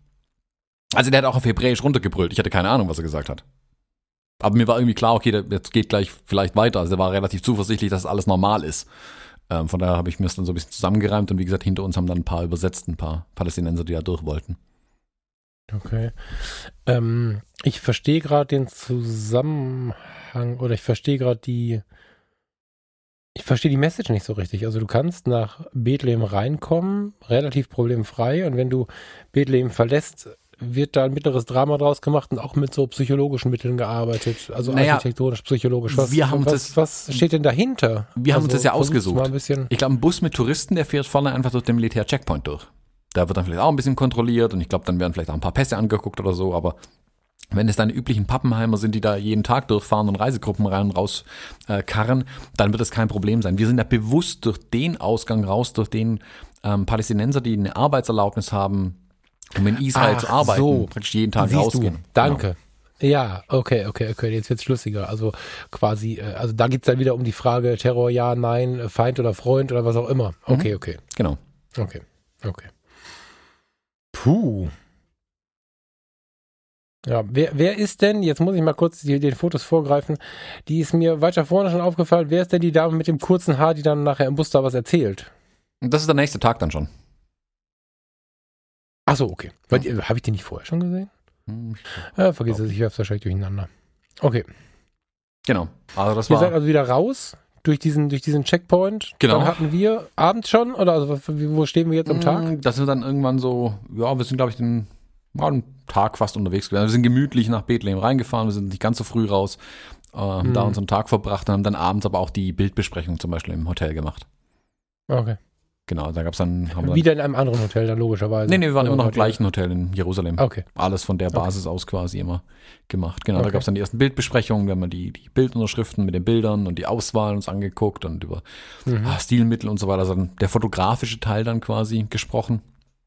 [0.94, 2.32] Also der hat auch auf Hebräisch runtergebrüllt.
[2.32, 3.44] Ich hatte keine Ahnung, was er gesagt hat.
[4.40, 6.80] Aber mir war irgendwie klar, okay, jetzt geht gleich vielleicht weiter.
[6.80, 8.88] Also er war relativ zuversichtlich, dass alles normal ist.
[9.50, 11.64] Ähm, von daher habe ich mir das dann so ein bisschen zusammengereimt und wie gesagt,
[11.64, 14.56] hinter uns haben dann ein paar übersetzt, ein paar Palästinenser, die da durch wollten.
[15.72, 16.12] Okay.
[16.86, 21.82] Ähm, ich verstehe gerade den Zusammenhang oder ich verstehe gerade die.
[23.34, 24.64] Ich verstehe die Message nicht so richtig.
[24.64, 28.86] Also du kannst nach Bethlehem reinkommen, relativ problemfrei, und wenn du
[29.30, 30.28] Bethlehem verlässt,
[30.60, 34.72] wird da ein mittleres Drama draus gemacht und auch mit so psychologischen Mitteln gearbeitet, also
[34.72, 35.96] Naja, architektonisch, psychologisch.
[35.96, 38.08] Was, wir haben was, das- was steht denn dahinter?
[38.16, 39.66] Wir haben uns das ja versuch's ausgesucht.
[39.70, 42.66] Ich glaube, ein Bus mit Touristen, der fährt vorne einfach durch den Militär-Checkpoint durch.
[43.14, 45.34] Da wird dann vielleicht auch ein bisschen kontrolliert und ich glaube, dann werden vielleicht auch
[45.34, 46.76] ein paar Pässe angeguckt oder so, aber
[47.50, 50.96] wenn es deine üblichen Pappenheimer sind, die da jeden Tag durchfahren und Reisegruppen rein und
[50.96, 51.24] raus
[51.66, 52.24] äh, karren,
[52.58, 53.56] dann wird es kein Problem sein.
[53.56, 56.20] Wir sind ja bewusst durch den Ausgang raus, durch den
[56.62, 58.96] ähm, Palästinenser, die eine Arbeitserlaubnis haben,
[59.56, 60.86] um in Israel Ach zu arbeiten, so.
[60.86, 61.94] praktisch jeden Tag Siehst rausgehen.
[61.94, 62.56] Du, danke.
[63.00, 65.08] Ja, okay, okay, okay, jetzt wird's schlüssiger.
[65.08, 65.32] Also
[65.70, 69.34] quasi, äh, also da geht's dann wieder um die Frage Terror, ja, nein, Feind oder
[69.34, 70.34] Freund oder was auch immer.
[70.44, 71.38] Okay, okay, Genau.
[71.76, 72.00] okay,
[72.44, 72.66] okay.
[74.12, 74.68] Puh.
[77.06, 80.18] Ja, wer, wer ist denn, jetzt muss ich mal kurz die, den Fotos vorgreifen,
[80.66, 83.58] die ist mir weiter vorne schon aufgefallen, wer ist denn die Dame mit dem kurzen
[83.58, 85.30] Haar, die dann nachher im Bus da was erzählt?
[85.80, 86.88] Das ist der nächste Tag dann schon.
[89.08, 89.50] Ach so, okay.
[89.70, 91.10] Die- Habe ich die nicht vorher schon gesehen?
[91.46, 91.76] Hm,
[92.16, 93.68] Ja, vergiss es, ich werf's wahrscheinlich durcheinander.
[94.20, 94.44] Okay.
[95.46, 95.68] Genau.
[95.96, 99.12] Also das Ihr war seid also wieder raus durch diesen, durch diesen Checkpoint.
[99.18, 99.38] Genau.
[99.38, 102.44] Dann hatten wir abends schon, oder also, wo stehen wir jetzt am Tag?
[102.44, 104.86] Mm, Das sind dann irgendwann so, ja, wir sind, glaube ich, den,
[105.32, 106.84] war einen Tag fast unterwegs gewesen.
[106.84, 109.56] Wir sind gemütlich nach Bethlehem reingefahren, wir sind nicht ganz so früh raus,
[110.12, 110.54] äh, haben Mhm.
[110.54, 113.66] da unseren Tag verbracht und haben dann abends aber auch die Bildbesprechung zum Beispiel im
[113.68, 114.26] Hotel gemacht.
[115.08, 115.36] Okay.
[115.88, 118.48] Genau, da gab's dann, haben wir dann, Wieder in einem anderen Hotel dann logischerweise.
[118.50, 120.38] nee, nee, wir waren immer noch im gleichen Hotel in Jerusalem.
[120.38, 120.64] Okay.
[120.76, 122.42] Alles von der Basis aus quasi immer
[122.88, 123.24] gemacht.
[123.24, 123.54] Genau, da Okay.
[123.54, 126.78] gab's dann die ersten Bildbesprechungen, wir haben dann die, die Bildunterschriften mit den Bildern und
[126.78, 128.42] die Auswahl uns angeguckt und über
[128.84, 129.06] Mhm.
[129.18, 130.00] Stilmittel und so weiter.
[130.00, 132.60] Also dann der fotografische Teil dann quasi gesprochen.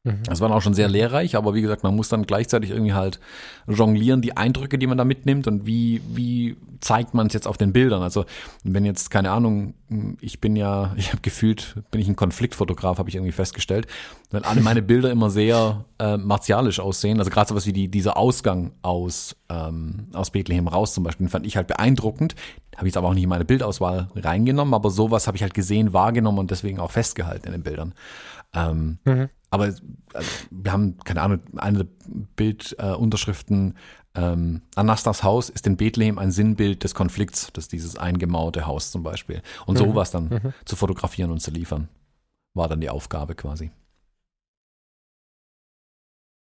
[0.04, 0.24] Mhm.
[0.24, 2.92] Das war dann auch schon sehr lehrreich, aber wie gesagt, man muss dann gleichzeitig irgendwie
[2.92, 3.20] halt
[3.68, 7.56] jonglieren, die Eindrücke, die man da mitnimmt und wie, wie zeigt man es jetzt auf
[7.56, 8.02] den Bildern.
[8.02, 8.24] Also
[8.64, 9.74] wenn jetzt, keine Ahnung,
[10.20, 13.86] ich bin ja, ich habe gefühlt, bin ich ein Konfliktfotograf, habe ich irgendwie festgestellt,
[14.32, 17.20] weil alle meine Bilder immer sehr äh, martialisch aussehen.
[17.20, 21.30] Also gerade sowas wie die, dieser Ausgang aus, ähm, aus Bethlehem raus zum Beispiel, den
[21.30, 22.34] fand ich halt beeindruckend.
[22.76, 25.54] Habe ich jetzt aber auch nicht in meine Bildauswahl reingenommen, aber sowas habe ich halt
[25.54, 27.94] gesehen, wahrgenommen und deswegen auch festgehalten in den Bildern.
[28.52, 29.28] Ähm, Mhm.
[29.52, 29.82] Aber also,
[30.50, 31.84] wir haben, keine Ahnung, eine
[32.36, 33.76] Bildunterschriften,
[34.14, 38.66] äh, ähm, Anastas Haus ist in Bethlehem ein Sinnbild des Konflikts, das ist dieses eingemauerte
[38.66, 39.42] Haus zum Beispiel.
[39.66, 39.78] Und Mhm.
[39.78, 40.52] sowas dann Mhm.
[40.64, 41.88] zu fotografieren und zu liefern,
[42.54, 43.70] war dann die Aufgabe quasi.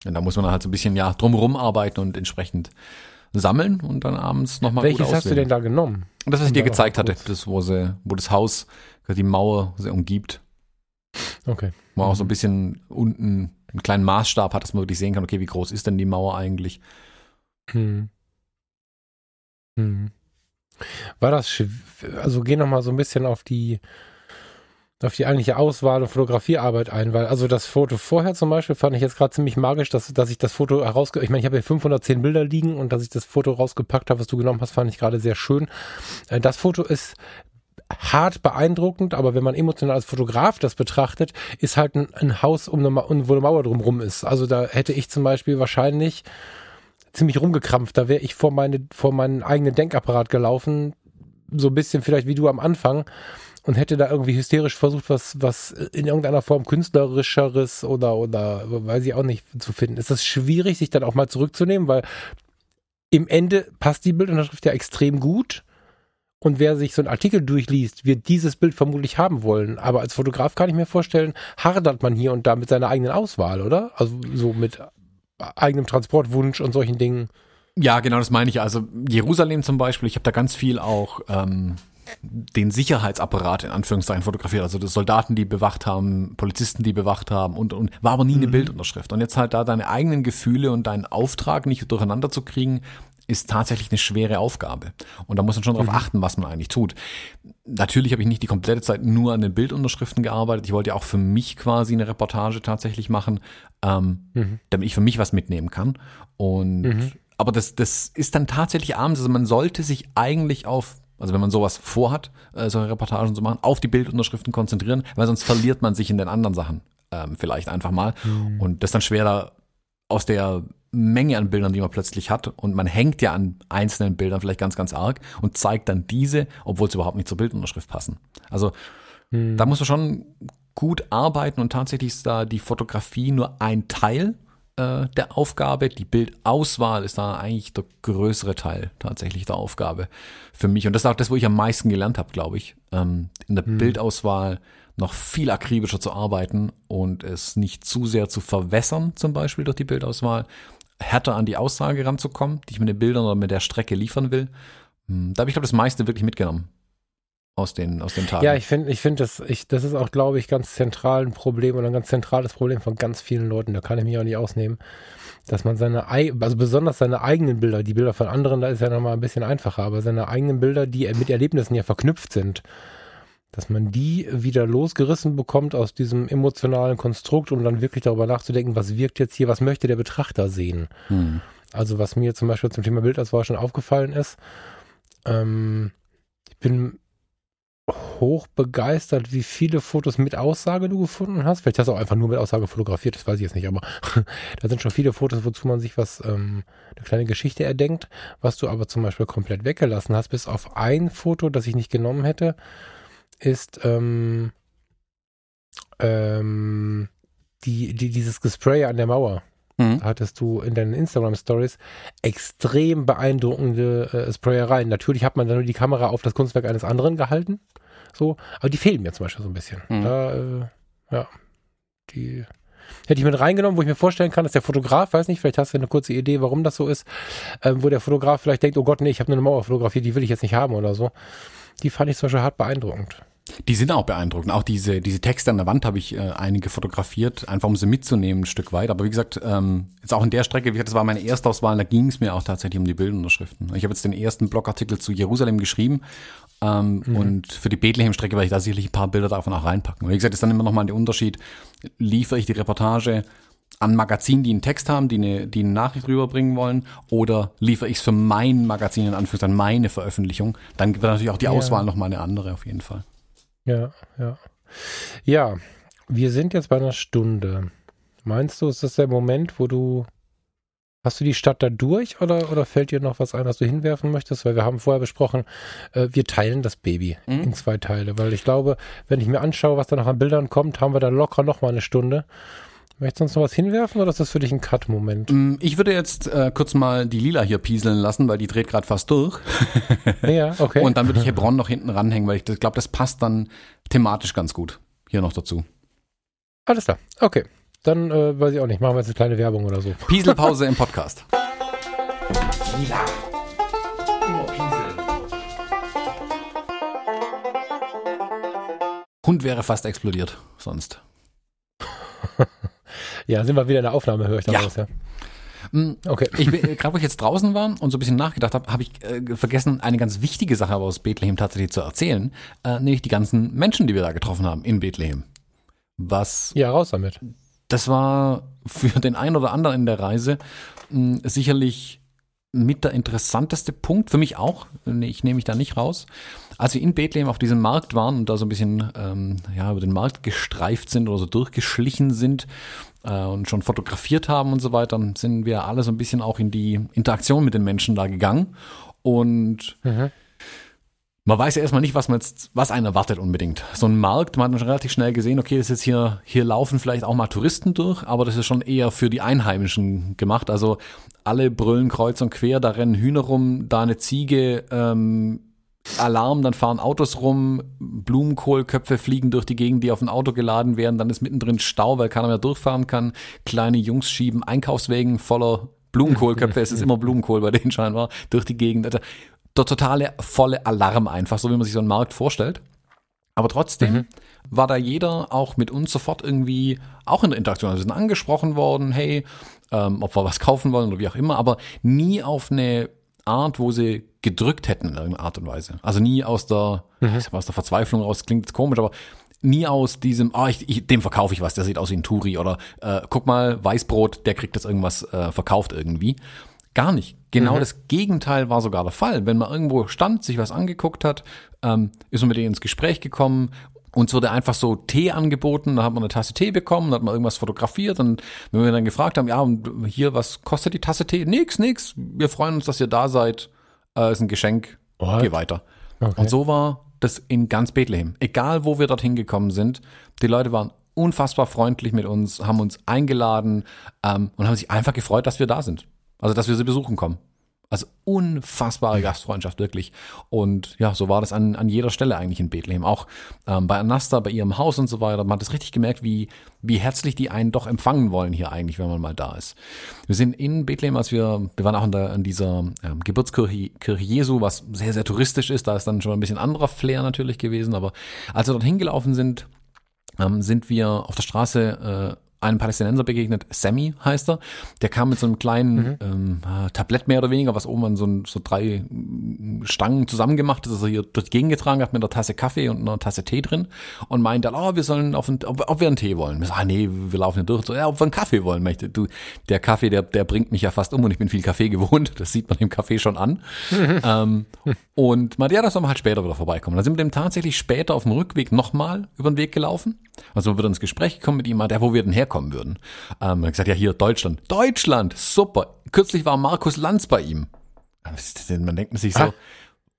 [0.06, 2.70] Und da muss man dann halt so ein bisschen ja drumherum arbeiten und entsprechend
[3.32, 5.36] sammeln und dann abends nochmal gut Welches hast du auswählen.
[5.36, 6.06] denn da genommen?
[6.24, 8.66] Und das, was ich dir gezeigt hatte, das, wo, sie, wo das Haus,
[9.08, 10.40] die Mauer sie umgibt,
[11.48, 11.72] Okay.
[11.94, 12.28] wo man auch so ein Mhm.
[12.28, 15.86] bisschen unten einen kleinen Maßstab hat, dass man wirklich sehen kann, okay, wie groß ist
[15.86, 16.80] denn die Mauer eigentlich?
[17.70, 18.08] Hm.
[19.78, 20.10] Hm.
[21.20, 21.62] War das
[22.22, 23.80] also geh noch mal so ein bisschen auf die
[25.00, 28.96] auf die eigentliche Auswahl und Fotografiearbeit ein, weil also das Foto vorher zum Beispiel fand
[28.96, 31.20] ich jetzt gerade ziemlich magisch, dass, dass ich das Foto herausge...
[31.20, 34.18] Ich meine, ich habe hier 510 Bilder liegen und dass ich das Foto rausgepackt habe,
[34.18, 35.68] was du genommen hast, fand ich gerade sehr schön.
[36.30, 37.14] Äh, Das Foto ist
[37.90, 42.68] hart beeindruckend, aber wenn man emotional als Fotograf das betrachtet, ist halt ein, ein Haus,
[42.68, 44.24] um eine, wo eine Mauer drumrum ist.
[44.24, 46.24] Also da hätte ich zum Beispiel wahrscheinlich
[47.12, 47.96] ziemlich rumgekrampft.
[47.96, 50.94] Da wäre ich vor, meine, vor meinen eigenen Denkapparat gelaufen,
[51.50, 53.04] so ein bisschen vielleicht wie du am Anfang
[53.62, 59.04] und hätte da irgendwie hysterisch versucht, was, was in irgendeiner Form künstlerischeres oder, oder weiß
[59.04, 59.98] ich auch nicht zu finden.
[59.98, 62.02] Ist das schwierig, sich dann auch mal zurückzunehmen, weil
[63.10, 65.64] im Ende passt die Bildunterschrift ja extrem gut.
[66.40, 69.78] Und wer sich so einen Artikel durchliest, wird dieses Bild vermutlich haben wollen.
[69.78, 73.10] Aber als Fotograf kann ich mir vorstellen, hadert man hier und da mit seiner eigenen
[73.10, 73.90] Auswahl, oder?
[73.96, 74.80] Also so mit
[75.56, 77.28] eigenem Transportwunsch und solchen Dingen.
[77.76, 78.60] Ja, genau, das meine ich.
[78.60, 81.76] Also Jerusalem zum Beispiel, ich habe da ganz viel auch ähm,
[82.22, 84.62] den Sicherheitsapparat in Anführungszeichen fotografiert.
[84.62, 88.34] Also das Soldaten, die bewacht haben, Polizisten, die bewacht haben und, und war aber nie
[88.34, 89.12] eine Bildunterschrift.
[89.12, 92.80] Und jetzt halt da deine eigenen Gefühle und deinen Auftrag nicht durcheinander zu kriegen,
[93.28, 94.92] ist tatsächlich eine schwere Aufgabe.
[95.26, 96.94] Und da muss man schon darauf achten, was man eigentlich tut.
[97.66, 100.66] Natürlich habe ich nicht die komplette Zeit nur an den Bildunterschriften gearbeitet.
[100.66, 103.40] Ich wollte ja auch für mich quasi eine Reportage tatsächlich machen,
[103.82, 104.60] ähm, Mhm.
[104.70, 105.98] damit ich für mich was mitnehmen kann.
[106.38, 107.12] Und Mhm.
[107.36, 111.40] aber das, das ist dann tatsächlich abends, also man sollte sich eigentlich auf, also wenn
[111.40, 115.82] man sowas vorhat, äh, solche Reportagen zu machen, auf die Bildunterschriften konzentrieren, weil sonst verliert
[115.82, 118.14] man sich in den anderen Sachen ähm, vielleicht einfach mal.
[118.24, 118.60] Mhm.
[118.60, 119.52] Und das ist dann schwerer
[120.08, 122.48] aus der Menge an Bildern, die man plötzlich hat.
[122.48, 126.46] Und man hängt ja an einzelnen Bildern vielleicht ganz, ganz arg und zeigt dann diese,
[126.64, 128.18] obwohl sie überhaupt nicht zur Bildunterschrift passen.
[128.50, 128.72] Also
[129.30, 129.56] Mhm.
[129.56, 130.24] da muss man schon
[130.74, 134.34] gut arbeiten und tatsächlich ist da die Fotografie nur ein Teil
[134.76, 135.88] äh, der Aufgabe.
[135.88, 140.08] Die Bildauswahl ist da eigentlich der größere Teil tatsächlich der Aufgabe
[140.52, 140.86] für mich.
[140.86, 142.76] Und das ist auch das, wo ich am meisten gelernt habe, glaube ich.
[142.92, 143.78] Ähm, in der hm.
[143.78, 144.60] Bildauswahl
[144.96, 149.76] noch viel akribischer zu arbeiten und es nicht zu sehr zu verwässern, zum Beispiel durch
[149.76, 150.44] die Bildauswahl,
[151.00, 154.30] härter an die Aussage ranzukommen, die ich mit den Bildern oder mit der Strecke liefern
[154.30, 154.48] will.
[155.06, 156.68] Hm, da habe ich, glaube das meiste wirklich mitgenommen
[157.58, 158.44] aus den, aus den Tagen.
[158.44, 161.32] Ja, ich finde, ich finde, das, ich, das ist auch, glaube ich, ganz zentral ein
[161.32, 163.74] Problem oder ein ganz zentrales Problem von ganz vielen Leuten.
[163.74, 164.78] Da kann ich mich auch nicht ausnehmen,
[165.48, 168.88] dass man seine, also besonders seine eigenen Bilder, die Bilder von anderen, da ist ja
[168.88, 172.62] nochmal ein bisschen einfacher, aber seine eigenen Bilder, die mit Erlebnissen ja verknüpft sind,
[173.52, 178.76] dass man die wieder losgerissen bekommt aus diesem emotionalen Konstrukt, um dann wirklich darüber nachzudenken,
[178.76, 180.88] was wirkt jetzt hier, was möchte der Betrachter sehen.
[181.08, 181.40] Hm.
[181.72, 184.36] Also was mir zum Beispiel zum Thema Bildauswahl schon aufgefallen ist,
[185.26, 185.92] ähm,
[186.48, 186.98] ich bin
[188.20, 191.60] hoch begeistert, wie viele Fotos mit Aussage du gefunden hast.
[191.60, 193.80] Vielleicht hast du auch einfach nur mit Aussage fotografiert, das weiß ich jetzt nicht, aber
[194.60, 196.64] da sind schon viele Fotos, wozu man sich was, ähm,
[196.96, 198.08] eine kleine Geschichte erdenkt,
[198.40, 201.90] was du aber zum Beispiel komplett weggelassen hast, bis auf ein Foto, das ich nicht
[201.90, 202.56] genommen hätte
[203.38, 204.52] ist ähm,
[205.98, 207.08] ähm,
[207.64, 209.42] die, die, dieses Gespray an der Mauer.
[209.80, 210.02] Mhm.
[210.02, 211.78] hattest du in deinen Instagram-Stories
[212.22, 214.88] extrem beeindruckende äh, Sprayereien.
[214.88, 217.60] Natürlich hat man dann nur die Kamera auf das Kunstwerk eines anderen gehalten.
[218.12, 219.80] So, aber die fehlen mir zum Beispiel so ein bisschen.
[219.88, 220.02] Mhm.
[220.02, 220.66] Da, äh,
[221.12, 221.28] ja,
[222.10, 222.44] die
[223.06, 225.58] hätte ich mit reingenommen, wo ich mir vorstellen kann, dass der Fotograf, weiß nicht, vielleicht
[225.58, 227.06] hast du eine kurze Idee, warum das so ist,
[227.60, 230.04] äh, wo der Fotograf vielleicht denkt, oh Gott, nee, ich habe nur eine Mauer fotografiert,
[230.04, 231.12] die will ich jetzt nicht haben oder so.
[231.84, 233.22] Die fand ich zum Beispiel hart beeindruckend.
[233.66, 234.52] Die sind auch beeindruckend.
[234.52, 237.86] Auch diese, diese Texte an der Wand habe ich äh, einige fotografiert, einfach um sie
[237.86, 238.90] mitzunehmen ein Stück weit.
[238.90, 241.76] Aber wie gesagt, ähm, jetzt auch in der Strecke, wie gesagt, das war meine Erstauswahl,
[241.76, 243.74] da ging es mir auch tatsächlich um die Bildunterschriften.
[243.74, 246.02] Ich habe jetzt den ersten Blogartikel zu Jerusalem geschrieben
[246.60, 247.16] ähm, mhm.
[247.16, 250.06] und für die Bethlehem-Strecke werde ich da sicherlich ein paar Bilder davon auch reinpacken.
[250.06, 251.38] Und wie gesagt, ist dann immer nochmal der Unterschied,
[251.98, 253.22] liefere ich die Reportage
[253.80, 257.88] an Magazinen, die einen Text haben, die eine, die eine Nachricht rüberbringen wollen, oder liefere
[257.88, 261.82] ich es für mein Magazin, in Anführungszeichen, meine Veröffentlichung, dann wird natürlich auch die Auswahl
[261.82, 261.86] ja.
[261.86, 263.04] nochmal eine andere auf jeden Fall.
[263.68, 264.38] Ja, ja.
[265.24, 265.56] Ja,
[266.08, 267.70] wir sind jetzt bei einer Stunde.
[268.24, 270.06] Meinst du, ist das der Moment, wo du
[271.04, 273.64] Hast du die Stadt da durch oder, oder fällt dir noch was ein, was du
[273.64, 274.44] hinwerfen möchtest?
[274.44, 275.44] Weil wir haben vorher besprochen,
[275.92, 277.44] äh, wir teilen das Baby mhm.
[277.44, 278.18] in zwei Teile.
[278.18, 281.00] Weil ich glaube, wenn ich mir anschaue, was da noch an Bildern kommt, haben wir
[281.00, 282.24] da locker noch mal eine Stunde.
[283.00, 285.30] Möchtest du uns noch was hinwerfen oder ist das für dich ein Cut-Moment?
[285.30, 288.66] Mm, ich würde jetzt äh, kurz mal die Lila hier pieseln lassen, weil die dreht
[288.66, 289.38] gerade fast durch.
[290.22, 290.80] ja, okay.
[290.80, 293.50] Und dann würde ich Hebron noch hinten ranhängen, weil ich glaube, das passt dann
[293.88, 294.80] thematisch ganz gut.
[295.08, 295.64] Hier noch dazu.
[296.64, 297.44] Alles klar, okay.
[297.84, 299.94] Dann äh, weiß ich auch nicht, machen wir jetzt eine kleine Werbung oder so.
[300.08, 301.24] Pieselpause im Podcast.
[302.80, 302.98] Lila.
[309.24, 311.00] Hund wäre fast explodiert, sonst.
[313.26, 314.84] Ja, sind wir wieder in der Aufnahme, höre ich daraus, ja.
[314.84, 314.88] ja.
[315.72, 316.28] Mm, okay.
[316.38, 318.90] Ich gerade wo ich jetzt draußen war und so ein bisschen nachgedacht habe, habe ich
[319.02, 322.32] äh, vergessen, eine ganz wichtige Sache aus Bethlehem tatsächlich zu erzählen,
[322.64, 325.24] äh, nämlich die ganzen Menschen, die wir da getroffen haben in Bethlehem.
[325.96, 326.52] Was?
[326.54, 327.18] Ja, raus damit.
[327.68, 330.38] Das war für den einen oder anderen in der Reise
[330.90, 332.00] mh, mm, sicherlich
[332.52, 336.06] mit der interessanteste Punkt, für mich auch, ich nehme mich da nicht raus.
[336.58, 339.70] Als wir in Bethlehem auf diesem Markt waren und da so ein bisschen ähm, ja,
[339.70, 342.48] über den Markt gestreift sind oder so durchgeschlichen sind
[343.04, 346.40] äh, und schon fotografiert haben und so weiter, sind wir alle so ein bisschen auch
[346.40, 348.56] in die Interaktion mit den Menschen da gegangen.
[349.02, 350.10] Und mhm.
[351.24, 353.62] man weiß ja erstmal nicht, was man jetzt, was einen erwartet unbedingt.
[353.74, 356.44] So ein Markt, man hat schon relativ schnell gesehen, okay, das ist jetzt hier, hier
[356.44, 360.50] laufen vielleicht auch mal Touristen durch, aber das ist schon eher für die Einheimischen gemacht.
[360.50, 360.78] Also
[361.22, 365.38] alle brüllen kreuz und quer, da rennen Hühner rum, da eine Ziege, ähm,
[365.98, 370.76] Alarm, dann fahren Autos rum, Blumenkohlköpfe fliegen durch die Gegend, die auf ein Auto geladen
[370.76, 373.12] werden, dann ist mittendrin Stau, weil keiner mehr durchfahren kann.
[373.46, 378.56] Kleine Jungs schieben Einkaufswägen voller Blumenkohlköpfe, es ist immer Blumenkohl bei denen scheinbar, durch die
[378.56, 378.86] Gegend.
[378.86, 378.98] Also,
[379.56, 382.60] der totale volle Alarm einfach, so wie man sich so einen Markt vorstellt.
[383.34, 384.06] Aber trotzdem mhm.
[384.50, 387.70] war da jeder auch mit uns sofort irgendwie auch in der Interaktion.
[387.70, 389.24] Also wir sind angesprochen worden, hey,
[389.70, 392.90] ähm, ob wir was kaufen wollen oder wie auch immer, aber nie auf eine
[393.28, 395.78] Art, wo sie gedrückt hätten in irgendeiner Art und Weise.
[395.82, 397.20] Also nie aus der, mhm.
[397.32, 398.90] aus der Verzweiflung raus, klingt jetzt komisch, aber
[399.40, 402.02] nie aus diesem, ah, ich, ich, dem verkaufe ich was, der sieht aus wie ein
[402.02, 406.16] Turi oder äh, guck mal, Weißbrot, der kriegt jetzt irgendwas äh, verkauft irgendwie.
[406.74, 407.16] Gar nicht.
[407.30, 407.60] Genau mhm.
[407.60, 409.26] das Gegenteil war sogar der Fall.
[409.26, 411.24] Wenn man irgendwo stand, sich was angeguckt hat,
[411.62, 413.50] ähm, ist man mit denen ins Gespräch gekommen
[413.94, 417.02] uns wurde einfach so Tee angeboten, da hat man eine Tasse Tee bekommen, da hat
[417.02, 420.80] man irgendwas fotografiert und wenn wir dann gefragt haben, ja, und hier, was kostet die
[420.80, 421.24] Tasse Tee?
[421.24, 423.50] Nix, nix, wir freuen uns, dass ihr da seid,
[423.96, 425.22] äh, ist ein Geschenk, What?
[425.22, 425.62] geh weiter.
[426.00, 426.20] Okay.
[426.20, 428.14] Und so war das in ganz Bethlehem.
[428.20, 429.80] Egal, wo wir dorthin gekommen sind,
[430.22, 433.64] die Leute waren unfassbar freundlich mit uns, haben uns eingeladen
[434.02, 435.86] ähm, und haben sich einfach gefreut, dass wir da sind.
[436.18, 437.18] Also, dass wir sie besuchen kommen.
[437.70, 439.92] Also unfassbare Gastfreundschaft, wirklich.
[440.30, 442.82] Und ja, so war das an, an jeder Stelle eigentlich in Bethlehem.
[442.82, 443.06] Auch
[443.46, 445.22] ähm, bei Anasta, bei ihrem Haus und so weiter.
[445.24, 446.28] Man hat es richtig gemerkt, wie,
[446.62, 449.54] wie herzlich die einen doch empfangen wollen hier eigentlich, wenn man mal da ist.
[450.06, 453.68] Wir sind in Bethlehem, als wir, wir waren auch in, der, in dieser ähm, Geburtskirche
[453.80, 455.66] Kirche Jesu, was sehr, sehr touristisch ist.
[455.66, 457.74] Da ist dann schon ein bisschen anderer Flair natürlich gewesen.
[457.74, 457.92] Aber
[458.32, 459.46] als wir dort hingelaufen sind,
[460.18, 464.38] ähm, sind wir auf der Straße äh, einem Palästinenser begegnet, Sammy heißt er.
[464.82, 465.96] Der kam mit so einem kleinen mhm.
[466.00, 468.84] ähm, äh, Tablett mehr oder weniger, was oben an so, so drei
[469.62, 472.80] Stangen zusammengemacht ist, das er hier durch die getragen hat mit einer Tasse Kaffee und
[472.80, 473.68] einer Tasse Tee drin
[474.08, 476.40] und meinte, oh, wir sollen auf ein, ob, ob wir einen Tee wollen.
[476.40, 477.64] Wir sagen, ah, nee, wir laufen hier durch.
[477.64, 478.62] So, ja, ob wir einen Kaffee wollen.
[478.62, 478.88] Möchte.
[478.88, 479.06] Du,
[479.48, 482.12] der Kaffee, der, der bringt mich ja fast um und ich bin viel Kaffee gewohnt.
[482.18, 483.42] Das sieht man im Kaffee schon an.
[483.70, 484.00] Mhm.
[484.04, 484.46] Ähm,
[484.94, 486.76] und meinte, ja, das soll man halt später wieder vorbeikommen.
[486.76, 490.00] Dann sind wir dem tatsächlich später auf dem Rückweg nochmal über den Weg gelaufen.
[490.34, 492.78] Also wir wieder ins Gespräch gekommen mit ihm, der, wo wir denn herkommen würden.
[493.20, 494.40] Ähm, er hat gesagt, ja, hier, Deutschland.
[494.48, 495.74] Deutschland, super.
[495.92, 497.46] Kürzlich war Markus Lanz bei ihm.
[498.48, 499.34] Man denkt sich so, ah.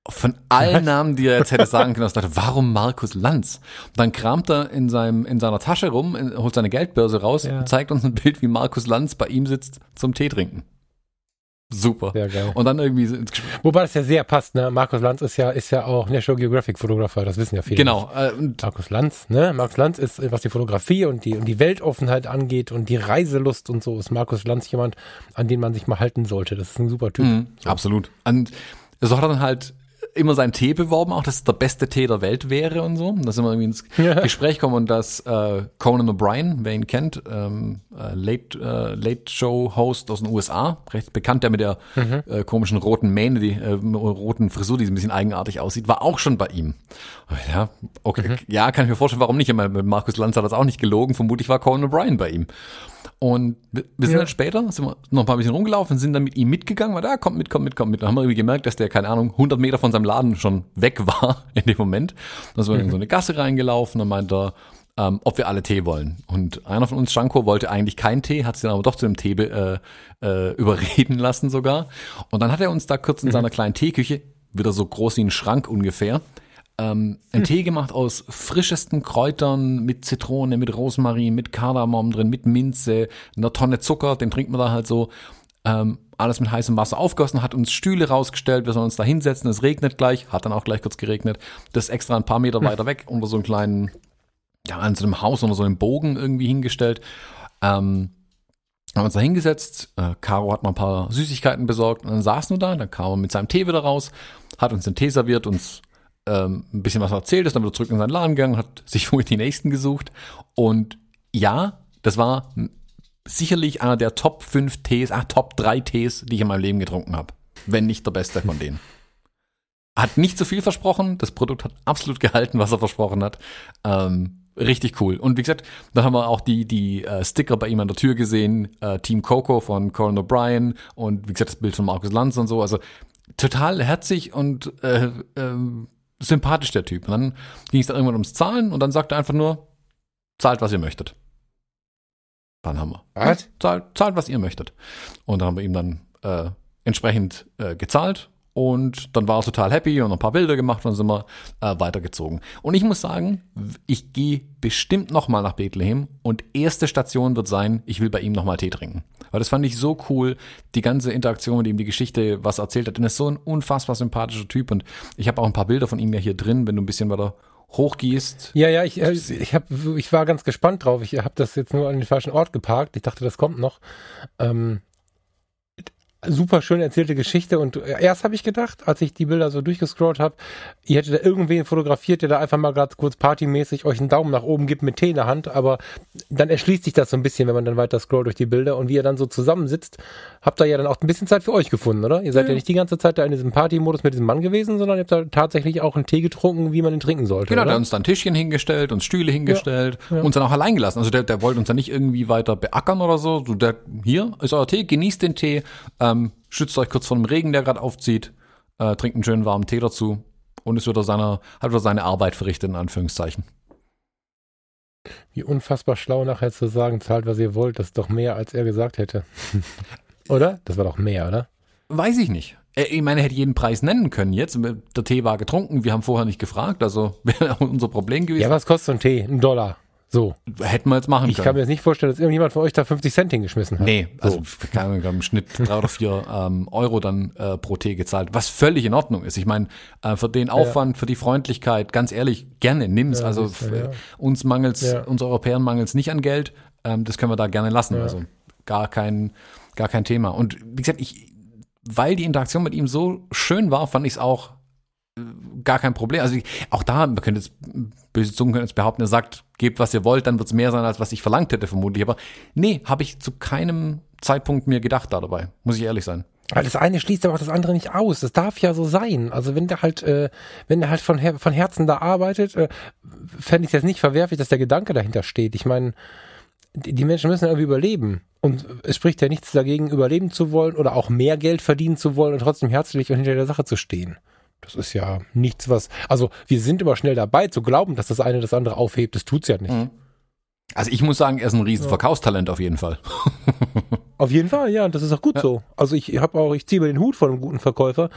[0.07, 3.59] von allen Namen, die er jetzt hätte sagen können, dachte, warum Markus Lanz?
[3.87, 7.59] Und dann kramt er in, seinem, in seiner Tasche rum, holt seine Geldbörse raus ja.
[7.59, 10.63] und zeigt uns ein Bild, wie Markus Lanz bei ihm sitzt zum Tee trinken.
[11.71, 12.11] Super.
[12.13, 12.51] Sehr geil.
[12.55, 13.59] Und dann irgendwie ins Gespräch.
[13.61, 14.71] Wobei das ja sehr passt, ne?
[14.71, 17.75] Markus Lanz ist ja, ist ja auch National Geographic Fotografer, das wissen ja viele.
[17.75, 18.09] Genau.
[18.15, 19.53] Äh, Markus Lanz, ne?
[19.53, 23.69] Markus Lanz ist, was die Fotografie und die, und die Weltoffenheit angeht und die Reiselust
[23.69, 24.95] und so, ist Markus Lanz jemand,
[25.35, 26.55] an den man sich mal halten sollte.
[26.55, 27.25] Das ist ein super Typ.
[27.25, 27.69] Mhm, so.
[27.69, 28.09] Absolut.
[28.23, 28.51] Und
[28.99, 29.75] so hat er dann halt
[30.15, 33.15] immer seinen Tee beworben, auch dass es der beste Tee der Welt wäre und so.
[33.19, 34.19] Dass wir irgendwie ins ja.
[34.19, 39.23] Gespräch kommen und dass äh, Conan O'Brien, wer ihn kennt, ähm, äh, Late, äh, Late
[39.27, 42.23] Show Host aus den USA, recht bekannt, der mit der mhm.
[42.27, 46.19] äh, komischen roten Mähne, die äh, roten Frisur, die ein bisschen eigenartig aussieht, war auch
[46.19, 46.75] schon bei ihm.
[47.51, 47.69] Ja,
[48.03, 48.37] okay, mhm.
[48.47, 49.49] ja, kann ich mir vorstellen, warum nicht?
[49.49, 51.13] Ich meine, Markus Lanz hat das auch nicht gelogen.
[51.13, 52.47] Vermutlich war Conan O'Brien bei ihm.
[53.19, 54.17] Und wir, sind ja.
[54.19, 57.01] dann später, sind wir noch ein paar bisschen rumgelaufen, sind dann mit ihm mitgegangen, weil
[57.01, 58.01] da ah, kommt mit, kommt mit, kommt mit.
[58.01, 60.63] Dann haben wir irgendwie gemerkt, dass der, keine Ahnung, 100 Meter von seinem Laden schon
[60.75, 62.15] weg war in dem Moment.
[62.55, 62.85] Dann sind wir mhm.
[62.85, 64.53] in so eine Gasse reingelaufen, dann meinte er,
[64.97, 66.17] ähm, ob wir alle Tee wollen.
[66.27, 69.05] Und einer von uns, Shanko, wollte eigentlich keinen Tee, hat sich dann aber doch zu
[69.05, 69.79] dem Tee äh,
[70.21, 71.87] äh, überreden lassen sogar.
[72.31, 73.33] Und dann hat er uns da kurz in mhm.
[73.33, 74.21] seiner kleinen Teeküche,
[74.51, 76.21] wieder so groß wie ein Schrank ungefähr,
[76.79, 77.43] ähm, einen hm.
[77.43, 83.53] Tee gemacht aus frischesten Kräutern mit Zitrone, mit Rosmarin, mit Kardamom drin, mit Minze, einer
[83.53, 85.09] Tonne Zucker, den trinkt man da halt so.
[85.65, 89.49] Ähm, alles mit heißem Wasser aufgossen, hat uns Stühle rausgestellt, wir sollen uns da hinsetzen,
[89.49, 91.37] es regnet gleich, hat dann auch gleich kurz geregnet.
[91.73, 92.67] Das extra ein paar Meter hm.
[92.67, 93.91] weiter weg, unter so einem kleinen,
[94.67, 97.01] ja, an so einem Haus, unter so einem Bogen irgendwie hingestellt.
[97.61, 98.11] Ähm,
[98.95, 102.55] haben uns da hingesetzt, äh, Caro hat mal ein paar Süßigkeiten besorgt und dann saßen
[102.55, 104.11] wir da, dann kam er mit seinem Tee wieder raus,
[104.57, 105.81] hat uns den Tee serviert, uns
[106.29, 109.11] ähm, ein bisschen was erzählt, ist dann wieder zurück in seinen Laden gegangen, hat sich
[109.11, 110.11] wohl die nächsten gesucht.
[110.55, 110.97] Und
[111.33, 112.53] ja, das war
[113.27, 116.79] sicherlich einer der Top 5 Tees, ach, Top 3 Tees, die ich in meinem Leben
[116.79, 117.33] getrunken habe.
[117.65, 118.79] Wenn nicht der beste von denen.
[119.97, 123.37] Hat nicht zu so viel versprochen, das Produkt hat absolut gehalten, was er versprochen hat.
[123.83, 125.17] Ähm, richtig cool.
[125.17, 127.97] Und wie gesagt, dann haben wir auch die, die äh, Sticker bei ihm an der
[127.97, 132.13] Tür gesehen, äh, Team Coco von Colin O'Brien und wie gesagt, das Bild von Markus
[132.13, 132.61] Lanz und so.
[132.61, 132.79] Also
[133.35, 135.89] total herzig und äh, ähm,
[136.21, 137.07] sympathisch, der Typ.
[137.07, 137.37] Und dann
[137.71, 139.67] ging es dann irgendwann ums Zahlen und dann sagte er einfach nur,
[140.37, 141.15] zahlt, was ihr möchtet.
[142.61, 143.03] Dann haben wir.
[143.13, 143.49] Was?
[143.59, 144.73] Zahlt, zahlt, was ihr möchtet.
[145.25, 146.51] Und dann haben wir ihm dann äh,
[146.83, 148.29] entsprechend äh, gezahlt
[148.59, 151.25] und dann war er total happy und ein paar Bilder gemacht und dann sind wir
[151.61, 152.41] äh, weitergezogen.
[152.61, 153.41] Und ich muss sagen,
[153.87, 158.33] ich gehe bestimmt nochmal nach Bethlehem und erste Station wird sein, ich will bei ihm
[158.33, 159.05] nochmal Tee trinken.
[159.31, 160.35] Weil das fand ich so cool,
[160.75, 162.97] die ganze Interaktion mit ihm, die Geschichte, was er erzählt hat.
[162.97, 164.83] Denn er ist so ein unfassbar sympathischer Typ und
[165.15, 167.09] ich habe auch ein paar Bilder von ihm ja hier drin, wenn du ein bisschen
[167.09, 167.35] weiter
[167.71, 168.51] hochgehst.
[168.55, 171.01] Ja, ja, ich, äh, ich, hab, ich war ganz gespannt drauf.
[171.01, 172.97] Ich habe das jetzt nur an den falschen Ort geparkt.
[172.97, 173.79] Ich dachte, das kommt noch.
[174.37, 174.81] Ähm,
[176.27, 180.19] super schön erzählte Geschichte und erst habe ich gedacht, als ich die Bilder so durchgescrollt
[180.19, 180.35] habe,
[180.85, 184.31] ihr hättet da irgendwen fotografiert, der da einfach mal gerade kurz partymäßig euch einen Daumen
[184.31, 185.77] nach oben gibt mit Tee in der Hand, aber
[186.29, 188.75] dann erschließt sich das so ein bisschen, wenn man dann weiter scrollt durch die Bilder
[188.75, 189.97] und wie ihr dann so zusammensitzt,
[190.41, 192.21] habt ihr ja dann auch ein bisschen Zeit für euch gefunden, oder?
[192.21, 194.41] Ihr seid ja, ja nicht die ganze Zeit da in diesem Partymodus mit diesem Mann
[194.41, 197.47] gewesen, sondern ihr habt da tatsächlich auch einen Tee getrunken, wie man ihn trinken sollte.
[197.47, 197.67] Genau, oder?
[197.67, 200.23] der hat uns dann Tischchen hingestellt, uns Stühle hingestellt, ja, ja.
[200.23, 200.99] uns dann auch allein gelassen.
[200.99, 203.43] Also der, der wollte uns dann nicht irgendwie weiter beackern oder so.
[203.45, 205.63] so der, hier ist euer Tee, genießt den Tee,
[206.11, 208.33] ähm, schützt euch kurz vor dem Regen, der gerade aufzieht,
[208.77, 210.23] äh, trinkt einen schönen warmen Tee dazu
[210.63, 213.43] und ist wieder seine, hat wieder seine Arbeit verrichtet, in Anführungszeichen.
[215.33, 218.53] Wie unfassbar schlau nachher zu sagen, zahlt, was ihr wollt, das ist doch mehr, als
[218.53, 219.23] er gesagt hätte.
[220.29, 220.59] oder?
[220.65, 221.47] Das war doch mehr, oder?
[221.87, 222.57] Weiß ich nicht.
[222.75, 224.57] Ich meine, er hätte jeden Preis nennen können jetzt.
[224.61, 228.43] Der Tee war getrunken, wir haben vorher nicht gefragt, also wäre unser Problem gewesen.
[228.43, 229.21] Ja, was kostet so ein Tee?
[229.21, 229.77] Ein Dollar.
[230.11, 230.33] So.
[230.59, 231.45] Hätten wir jetzt machen Ich können.
[231.45, 233.85] kann mir jetzt nicht vorstellen, dass irgendjemand von euch da 50 Cent hingeschmissen hat.
[233.85, 234.41] Nee, also
[234.73, 234.79] So.
[234.79, 238.49] Ahnung, haben im Schnitt drei oder vier ähm, Euro dann äh, pro Tee gezahlt, was
[238.49, 239.37] völlig in Ordnung ist.
[239.37, 239.67] Ich meine,
[240.01, 243.19] äh, für den Aufwand, für die Freundlichkeit, ganz ehrlich, gerne nimm's.
[243.19, 243.91] Ja, also f- ja.
[244.17, 245.01] uns mangels, Ja.
[245.03, 246.53] uns Europäern mangels nicht an Geld.
[246.83, 247.95] Ähm, das können wir da gerne lassen.
[248.01, 248.23] Also
[248.65, 249.31] gar kein,
[249.75, 250.29] gar kein Thema.
[250.29, 251.27] Und wie gesagt, ich,
[251.83, 254.51] weil die Interaktion mit ihm so schön war, fand ich es auch
[255.63, 256.21] gar kein Problem.
[256.21, 256.37] Also
[256.69, 257.53] auch da, man könnte jetzt,
[258.13, 260.71] böse Zungen können jetzt behaupten, er sagt, gebt was ihr wollt, dann wird es mehr
[260.71, 262.03] sein, als was ich verlangt hätte, vermutlich.
[262.03, 262.15] Aber
[262.55, 265.49] nee, habe ich zu keinem Zeitpunkt mir gedacht da dabei.
[265.63, 266.25] Muss ich ehrlich sein.
[266.49, 268.21] Das eine schließt aber auch das andere nicht aus.
[268.21, 269.31] Das darf ja so sein.
[269.31, 270.29] Also wenn der halt, äh,
[270.67, 272.69] wenn der halt von, Her von Herzen da arbeitet, äh,
[273.39, 275.53] fände ich es jetzt nicht verwerflich, dass der Gedanke dahinter steht.
[275.53, 275.93] Ich meine,
[276.73, 278.21] die Menschen müssen irgendwie überleben.
[278.41, 282.15] Und es spricht ja nichts dagegen, überleben zu wollen oder auch mehr Geld verdienen zu
[282.15, 284.17] wollen und trotzdem herzlich und hinter der Sache zu stehen.
[284.61, 285.89] Das ist ja nichts, was.
[286.07, 289.15] Also, wir sind immer schnell dabei zu glauben, dass das eine das andere aufhebt.
[289.15, 289.71] Das tut's ja nicht.
[289.73, 289.89] Mhm.
[290.75, 292.99] Also ich muss sagen, er ist ein riesen Verkaufstalent auf jeden Fall.
[294.19, 295.41] Auf jeden Fall, ja, und das ist auch gut Ja.
[295.41, 295.63] so.
[295.77, 298.09] Also ich habe auch, ich ziehe mir den Hut von einem guten Verkäufer.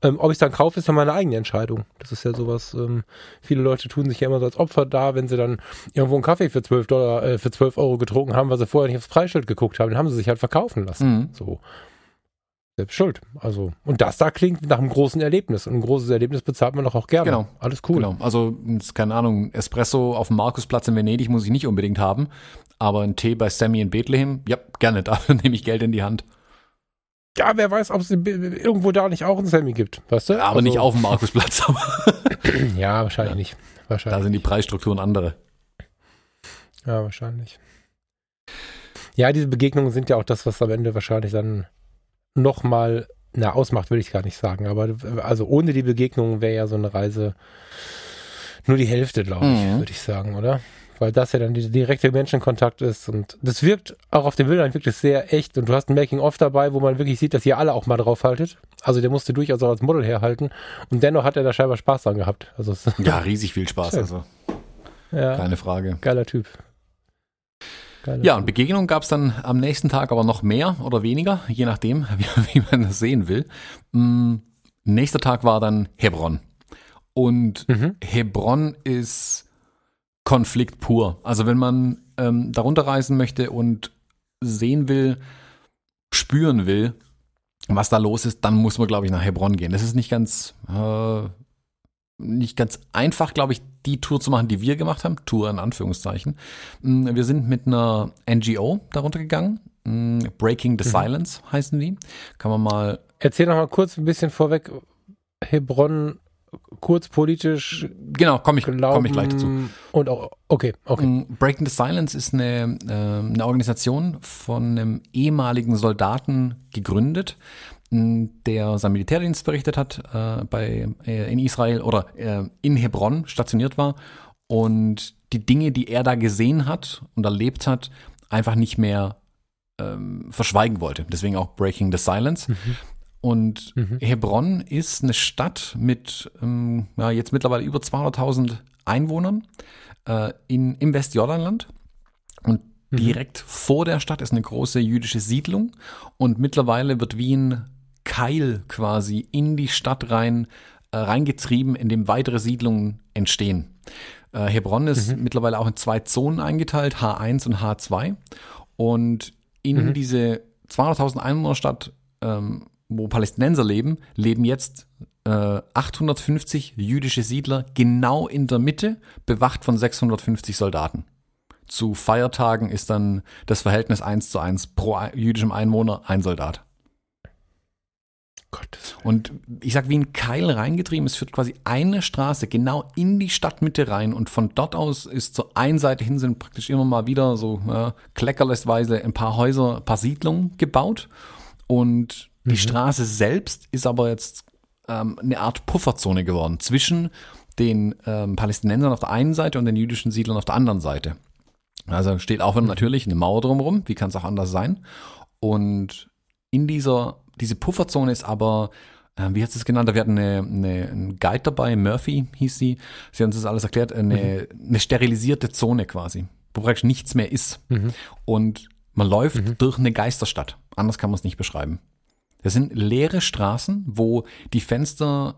[0.00, 1.84] Ähm, ob ich es dann kaufe, ist ja meine eigene Entscheidung.
[1.98, 3.04] Das ist ja sowas, ähm,
[3.42, 5.60] viele Leute tun sich ja immer so als Opfer da, wenn sie dann
[5.92, 8.88] irgendwo einen Kaffee für 12 Dollar, äh, für 12 Euro getrunken haben, weil sie vorher
[8.88, 11.18] nicht aufs Preisschild geguckt haben, dann haben sie sich halt verkaufen lassen.
[11.18, 11.28] Mhm.
[11.34, 11.60] So.
[12.76, 13.20] Selbst schuld.
[13.38, 15.66] Also, und das da klingt nach einem großen Erlebnis.
[15.66, 17.26] Und ein großes Erlebnis bezahlt man doch auch gerne.
[17.30, 17.48] Genau.
[17.58, 17.96] Alles cool.
[17.96, 18.16] Genau.
[18.18, 18.56] Also,
[18.94, 22.28] keine Ahnung, Espresso auf dem Markusplatz in Venedig muss ich nicht unbedingt haben.
[22.78, 26.02] Aber ein Tee bei Sammy in Bethlehem, ja, gerne, dafür nehme ich Geld in die
[26.02, 26.24] Hand.
[27.38, 30.34] Ja, wer weiß, ob es irgendwo da nicht auch einen Sammy gibt, weißt du?
[30.34, 31.80] Aber Also- nicht auf dem Markusplatz, aber
[32.76, 33.56] Ja, wahrscheinlich nicht.
[33.88, 34.18] Wahrscheinlich.
[34.18, 35.34] da sind die Preisstrukturen andere.
[36.86, 37.58] Ja, wahrscheinlich.
[39.14, 41.66] Ja, diese Begegnungen sind ja auch das, was am Ende wahrscheinlich dann
[42.34, 44.66] nochmal, na, ausmacht, will ich gar nicht sagen.
[44.66, 44.88] Aber
[45.22, 47.34] also ohne die Begegnungen wäre ja so eine Reise
[48.66, 49.78] nur die Hälfte, glaube ich, Mhm.
[49.78, 50.60] würde ich sagen, oder?
[50.98, 54.72] Weil das ja dann der direkte Menschenkontakt ist und das wirkt auch auf den Bildern
[54.72, 57.58] wirklich sehr echt und du hast ein Making-of dabei, wo man wirklich sieht, dass ihr
[57.58, 58.58] alle auch mal drauf haltet.
[58.82, 60.50] Also der musste durchaus auch als Model herhalten
[60.90, 62.52] und dennoch hat er da scheinbar Spaß dran gehabt.
[62.56, 63.98] Also Ja, riesig viel Spaß, Schön.
[64.00, 64.22] also
[65.10, 65.98] ja, keine Frage.
[66.00, 66.46] geiler Typ.
[68.02, 71.40] Geiler Ja, und Begegnungen gab es dann am nächsten Tag aber noch mehr oder weniger,
[71.48, 73.46] je nachdem, wie, wie man das sehen will.
[73.92, 74.36] Mm,
[74.84, 76.40] nächster Tag war dann Hebron.
[77.14, 77.96] Und Mhm.
[78.02, 79.48] Hebron ist
[80.24, 81.20] Konflikt pur.
[81.24, 83.90] Also wenn man ähm, darunter reisen möchte und
[84.40, 85.18] sehen will,
[86.12, 86.94] spüren will,
[87.68, 89.72] was da los ist, dann muss man, glaube ich, nach Hebron gehen.
[89.72, 91.22] Das ist nicht ganz, äh,
[92.22, 95.16] nicht ganz einfach, glaube ich, die Tour zu machen, die wir gemacht haben.
[95.26, 96.36] Tour in Anführungszeichen.
[96.82, 99.60] Mm, Wir sind mit einer NGO darunter gegangen.
[99.84, 101.96] Mm, Breaking the Silence heißen die.
[102.38, 104.70] Kann man mal Erzähl noch mal kurz ein bisschen vorweg,
[105.44, 106.18] Hebron
[106.80, 109.48] kurz politisch Genau, komme ich, glauben komm ich gleich dazu.
[109.92, 111.06] und auch, okay, okay.
[111.06, 117.36] Mm, Breaking the Silence ist eine, äh, eine Organisation von einem ehemaligen Soldaten gegründet,
[117.92, 123.76] der seinen Militärdienst verrichtet hat äh, bei, äh, in Israel oder äh, in Hebron stationiert
[123.76, 123.96] war
[124.46, 127.90] und die Dinge, die er da gesehen hat und erlebt hat,
[128.30, 129.16] einfach nicht mehr
[129.80, 131.04] ähm, verschweigen wollte.
[131.10, 132.52] Deswegen auch Breaking the Silence.
[133.20, 133.98] Und Mhm.
[134.00, 139.46] Hebron ist eine Stadt mit ähm, ja, jetzt mittlerweile über 200.000 Einwohnern
[140.06, 141.68] äh, in, im Westjordanland.
[142.42, 142.60] Und
[142.90, 142.96] Mhm.
[142.96, 145.72] direkt vor der Stadt ist eine große jüdische Siedlung.
[146.18, 147.64] Und mittlerweile wird wie ein
[148.04, 150.46] Keil quasi in die Stadt rein
[150.90, 153.68] äh, reingetrieben, in dem weitere Siedlungen entstehen.
[154.32, 158.16] Äh, Hebron ist mittlerweile auch in zwei Zonen eingeteilt, H1 und H2.
[158.76, 164.86] Und in diese 200.000 Einwohnerstadt, ähm, wo Palästinenser leben, leben jetzt
[165.24, 171.04] äh, 850 jüdische Siedler genau in der Mitte, bewacht von 650 Soldaten.
[171.66, 176.64] Zu Feiertagen ist dann das Verhältnis 1 zu 1 pro jüdischem Einwohner ein Soldat.
[178.52, 183.18] Gottes Und ich sag, wie ein Keil reingetrieben, es führt quasi eine Straße genau in
[183.18, 186.84] die Stadtmitte rein und von dort aus ist zur einen Seite hin sind praktisch immer
[186.84, 191.08] mal wieder so äh, kleckerlesweise ein paar Häuser, ein paar Siedlungen gebaut
[191.66, 194.44] und die Straße selbst ist aber jetzt
[194.88, 197.10] ähm, eine Art Pufferzone geworden zwischen
[197.58, 201.16] den ähm, Palästinensern auf der einen Seite und den jüdischen Siedlern auf der anderen Seite.
[201.86, 204.84] Also steht auch wieder natürlich eine Mauer drumherum, wie kann es auch anders sein?
[205.40, 206.10] Und
[206.50, 208.70] in dieser, diese Pufferzone ist aber,
[209.16, 209.92] äh, wie hat sie es genannt?
[209.92, 212.78] Wir hatten eine, eine, einen Guide dabei, Murphy hieß sie.
[213.10, 217.30] Sie haben uns das alles erklärt, eine, eine sterilisierte Zone quasi, wo praktisch nichts mehr
[217.30, 217.60] ist.
[218.24, 220.58] Und man läuft durch eine Geisterstadt.
[220.76, 221.80] Anders kann man es nicht beschreiben.
[222.42, 225.36] Das sind leere Straßen, wo die Fenster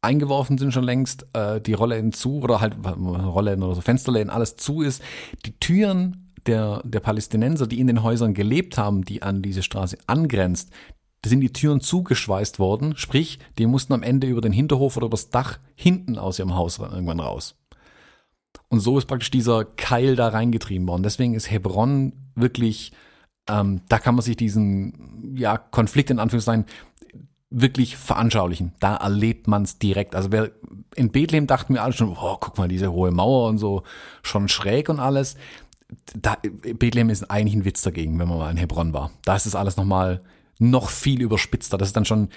[0.00, 4.56] eingeworfen sind schon längst, äh, die Rollläden zu oder halt Rollläden oder so Fensterläden, alles
[4.56, 5.02] zu ist.
[5.44, 9.98] Die Türen der, der Palästinenser, die in den Häusern gelebt haben, die an diese Straße
[10.06, 10.70] angrenzt,
[11.22, 15.06] da sind die Türen zugeschweißt worden, sprich, die mussten am Ende über den Hinterhof oder
[15.06, 17.56] übers Dach hinten aus ihrem Haus irgendwann raus.
[18.68, 21.02] Und so ist praktisch dieser Keil da reingetrieben worden.
[21.02, 22.92] Deswegen ist Hebron wirklich,
[23.48, 26.66] ähm, da kann man sich diesen ja, Konflikt in Anführungszeichen
[27.50, 28.74] wirklich veranschaulichen.
[28.78, 30.14] Da erlebt man es direkt.
[30.14, 30.50] Also wer
[30.94, 33.84] in Bethlehem dachten wir alle schon, oh, guck mal, diese hohe Mauer und so,
[34.22, 35.36] schon schräg und alles.
[36.14, 39.10] Da, Bethlehem ist eigentlich ein Witz dagegen, wenn man mal in Hebron war.
[39.24, 40.22] Da ist es alles nochmal
[40.58, 41.78] noch viel überspitzter.
[41.78, 42.28] Das ist dann schon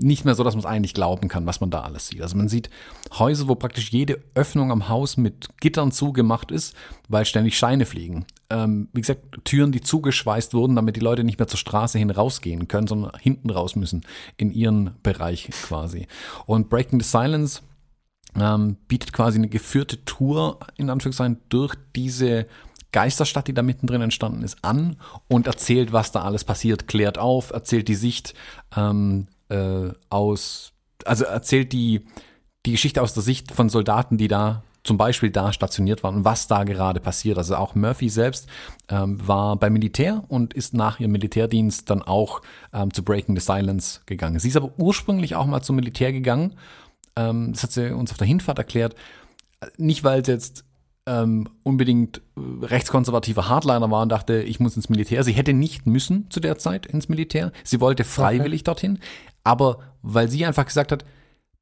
[0.00, 2.22] nicht mehr so, dass man es eigentlich glauben kann, was man da alles sieht.
[2.22, 2.70] Also man sieht
[3.18, 6.76] Häuser, wo praktisch jede Öffnung am Haus mit Gittern zugemacht ist,
[7.08, 8.24] weil ständig Scheine fliegen.
[8.48, 12.10] Ähm, wie gesagt, Türen, die zugeschweißt wurden, damit die Leute nicht mehr zur Straße hin
[12.10, 14.02] rausgehen können, sondern hinten raus müssen,
[14.36, 16.06] in ihren Bereich quasi.
[16.46, 17.62] Und Breaking the Silence
[18.36, 22.46] ähm, bietet quasi eine geführte Tour, in Anführungszeichen, durch diese
[22.92, 24.96] Geisterstadt, die da mittendrin entstanden ist, an
[25.28, 28.34] und erzählt, was da alles passiert, klärt auf, erzählt die Sicht
[28.76, 30.72] ähm, äh, aus,
[31.04, 32.06] also erzählt die,
[32.66, 36.24] die Geschichte aus der Sicht von Soldaten, die da zum Beispiel da stationiert waren und
[36.24, 37.36] was da gerade passiert.
[37.36, 38.48] Also auch Murphy selbst
[38.88, 42.40] ähm, war beim Militär und ist nach ihrem Militärdienst dann auch
[42.72, 44.38] ähm, zu Breaking the Silence gegangen.
[44.38, 46.54] Sie ist aber ursprünglich auch mal zum Militär gegangen.
[47.16, 48.94] Ähm, das hat sie uns auf der Hinfahrt erklärt.
[49.76, 50.64] Nicht, weil sie jetzt
[51.08, 55.24] ähm, unbedingt äh, rechtskonservative Hardliner war und dachte, ich muss ins Militär.
[55.24, 57.52] Sie hätte nicht müssen zu der Zeit ins Militär.
[57.64, 58.64] Sie wollte freiwillig okay.
[58.64, 58.98] dorthin.
[59.42, 61.04] Aber weil sie einfach gesagt hat,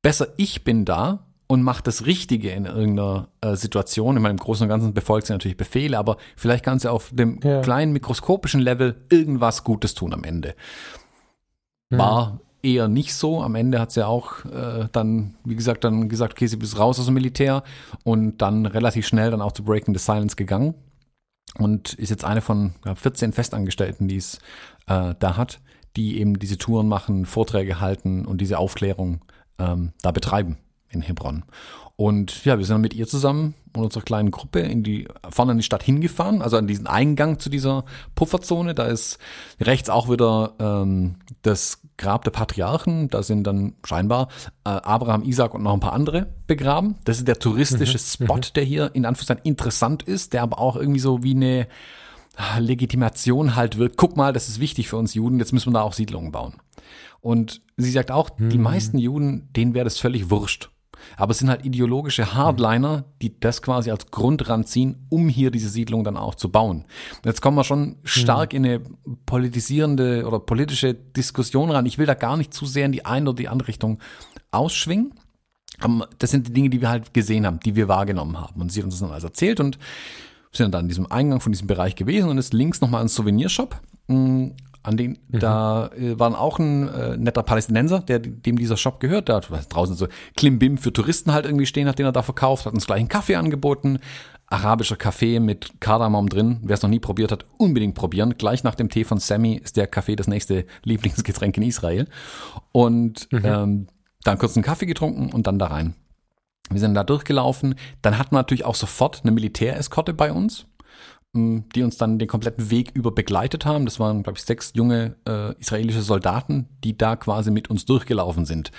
[0.03, 4.17] besser ich bin da und mache das Richtige in irgendeiner äh, Situation.
[4.17, 7.39] In meinem Großen und Ganzen befolgt sie natürlich Befehle, aber vielleicht kann sie auf dem
[7.43, 7.63] ja.
[7.63, 10.57] kleinen mikroskopischen Level irgendwas Gutes tun am Ende.
[11.91, 13.41] War eher nicht so.
[13.43, 16.99] Am Ende hat sie auch äh, dann, wie gesagt, dann gesagt, okay, sie ist raus
[16.99, 17.63] aus dem Militär
[18.05, 20.75] und dann relativ schnell dann auch zu Breaking the Silence gegangen
[21.59, 24.39] und ist jetzt eine von glaub, 14 Festangestellten, die es
[24.89, 25.61] äh, da hat,
[25.97, 29.25] die eben diese Touren machen, Vorträge halten und diese Aufklärung
[29.59, 30.59] ähm, da betreiben
[30.91, 31.45] in Hebron.
[31.97, 35.53] Und ja, wir sind dann mit ihr zusammen und unserer kleinen Gruppe in die, vorne
[35.53, 37.85] in die Stadt hingefahren, also an diesen Eingang zu dieser
[38.15, 38.75] Pufferzone.
[38.75, 39.19] Da ist
[39.61, 43.09] rechts auch wieder ähm, das Grab der Patriarchen.
[43.09, 44.29] Da sind dann scheinbar
[44.65, 46.97] äh, Abraham, Isaac und noch ein paar andere begraben.
[47.05, 48.27] Das ist der touristische mhm.
[48.27, 48.53] Spot, mhm.
[48.55, 51.69] der hier in Anführungszeichen interessant ist, der aber auch irgendwie so wie eine
[52.37, 53.97] ah, Legitimation halt wird.
[53.97, 56.55] Guck mal, das ist wichtig für uns Juden, jetzt müssen wir da auch Siedlungen bauen.
[57.21, 58.51] Und sie sagt auch, mhm.
[58.51, 60.71] die meisten Juden, denen wäre das völlig wurscht
[61.17, 65.69] aber es sind halt ideologische Hardliner, die das quasi als Grund ranziehen, um hier diese
[65.69, 66.85] Siedlung dann auch zu bauen.
[67.25, 68.81] Jetzt kommen wir schon stark in eine
[69.27, 71.87] politisierende oder politische Diskussion ran.
[71.87, 73.99] Ich will da gar nicht zu sehr in die eine oder die andere Richtung
[74.51, 75.15] ausschwingen.
[76.19, 78.61] Das sind die Dinge, die wir halt gesehen haben, die wir wahrgenommen haben.
[78.61, 79.79] Und sie hat uns das dann alles erzählt und
[80.53, 83.81] sind dann an diesem Eingang von diesem Bereich gewesen und ist links nochmal ein Souvenirshop.
[84.87, 85.41] An den, mhm.
[85.41, 89.29] da äh, waren auch ein äh, netter Palästinenser, der, dem dieser Shop gehört.
[89.29, 90.07] Der hat draußen so
[90.37, 93.09] Klimbim für Touristen halt irgendwie stehen, hat den er da verkauft, hat uns gleich einen
[93.09, 93.99] Kaffee angeboten.
[94.47, 96.61] Arabischer Kaffee mit Kardamom drin.
[96.63, 98.39] Wer es noch nie probiert hat, unbedingt probieren.
[98.39, 102.07] Gleich nach dem Tee von Sammy ist der Kaffee das nächste Lieblingsgetränk in Israel.
[102.71, 103.43] Und mhm.
[103.43, 103.87] ähm,
[104.23, 105.95] dann kurz einen Kaffee getrunken und dann da rein.
[106.71, 107.75] Wir sind da durchgelaufen.
[108.03, 110.67] Dann hatten wir natürlich auch sofort eine Militäreskorte bei uns
[111.37, 113.85] die uns dann den kompletten Weg über begleitet haben.
[113.85, 118.45] Das waren, glaube ich, sechs junge äh, israelische Soldaten, die da quasi mit uns durchgelaufen
[118.45, 118.71] sind.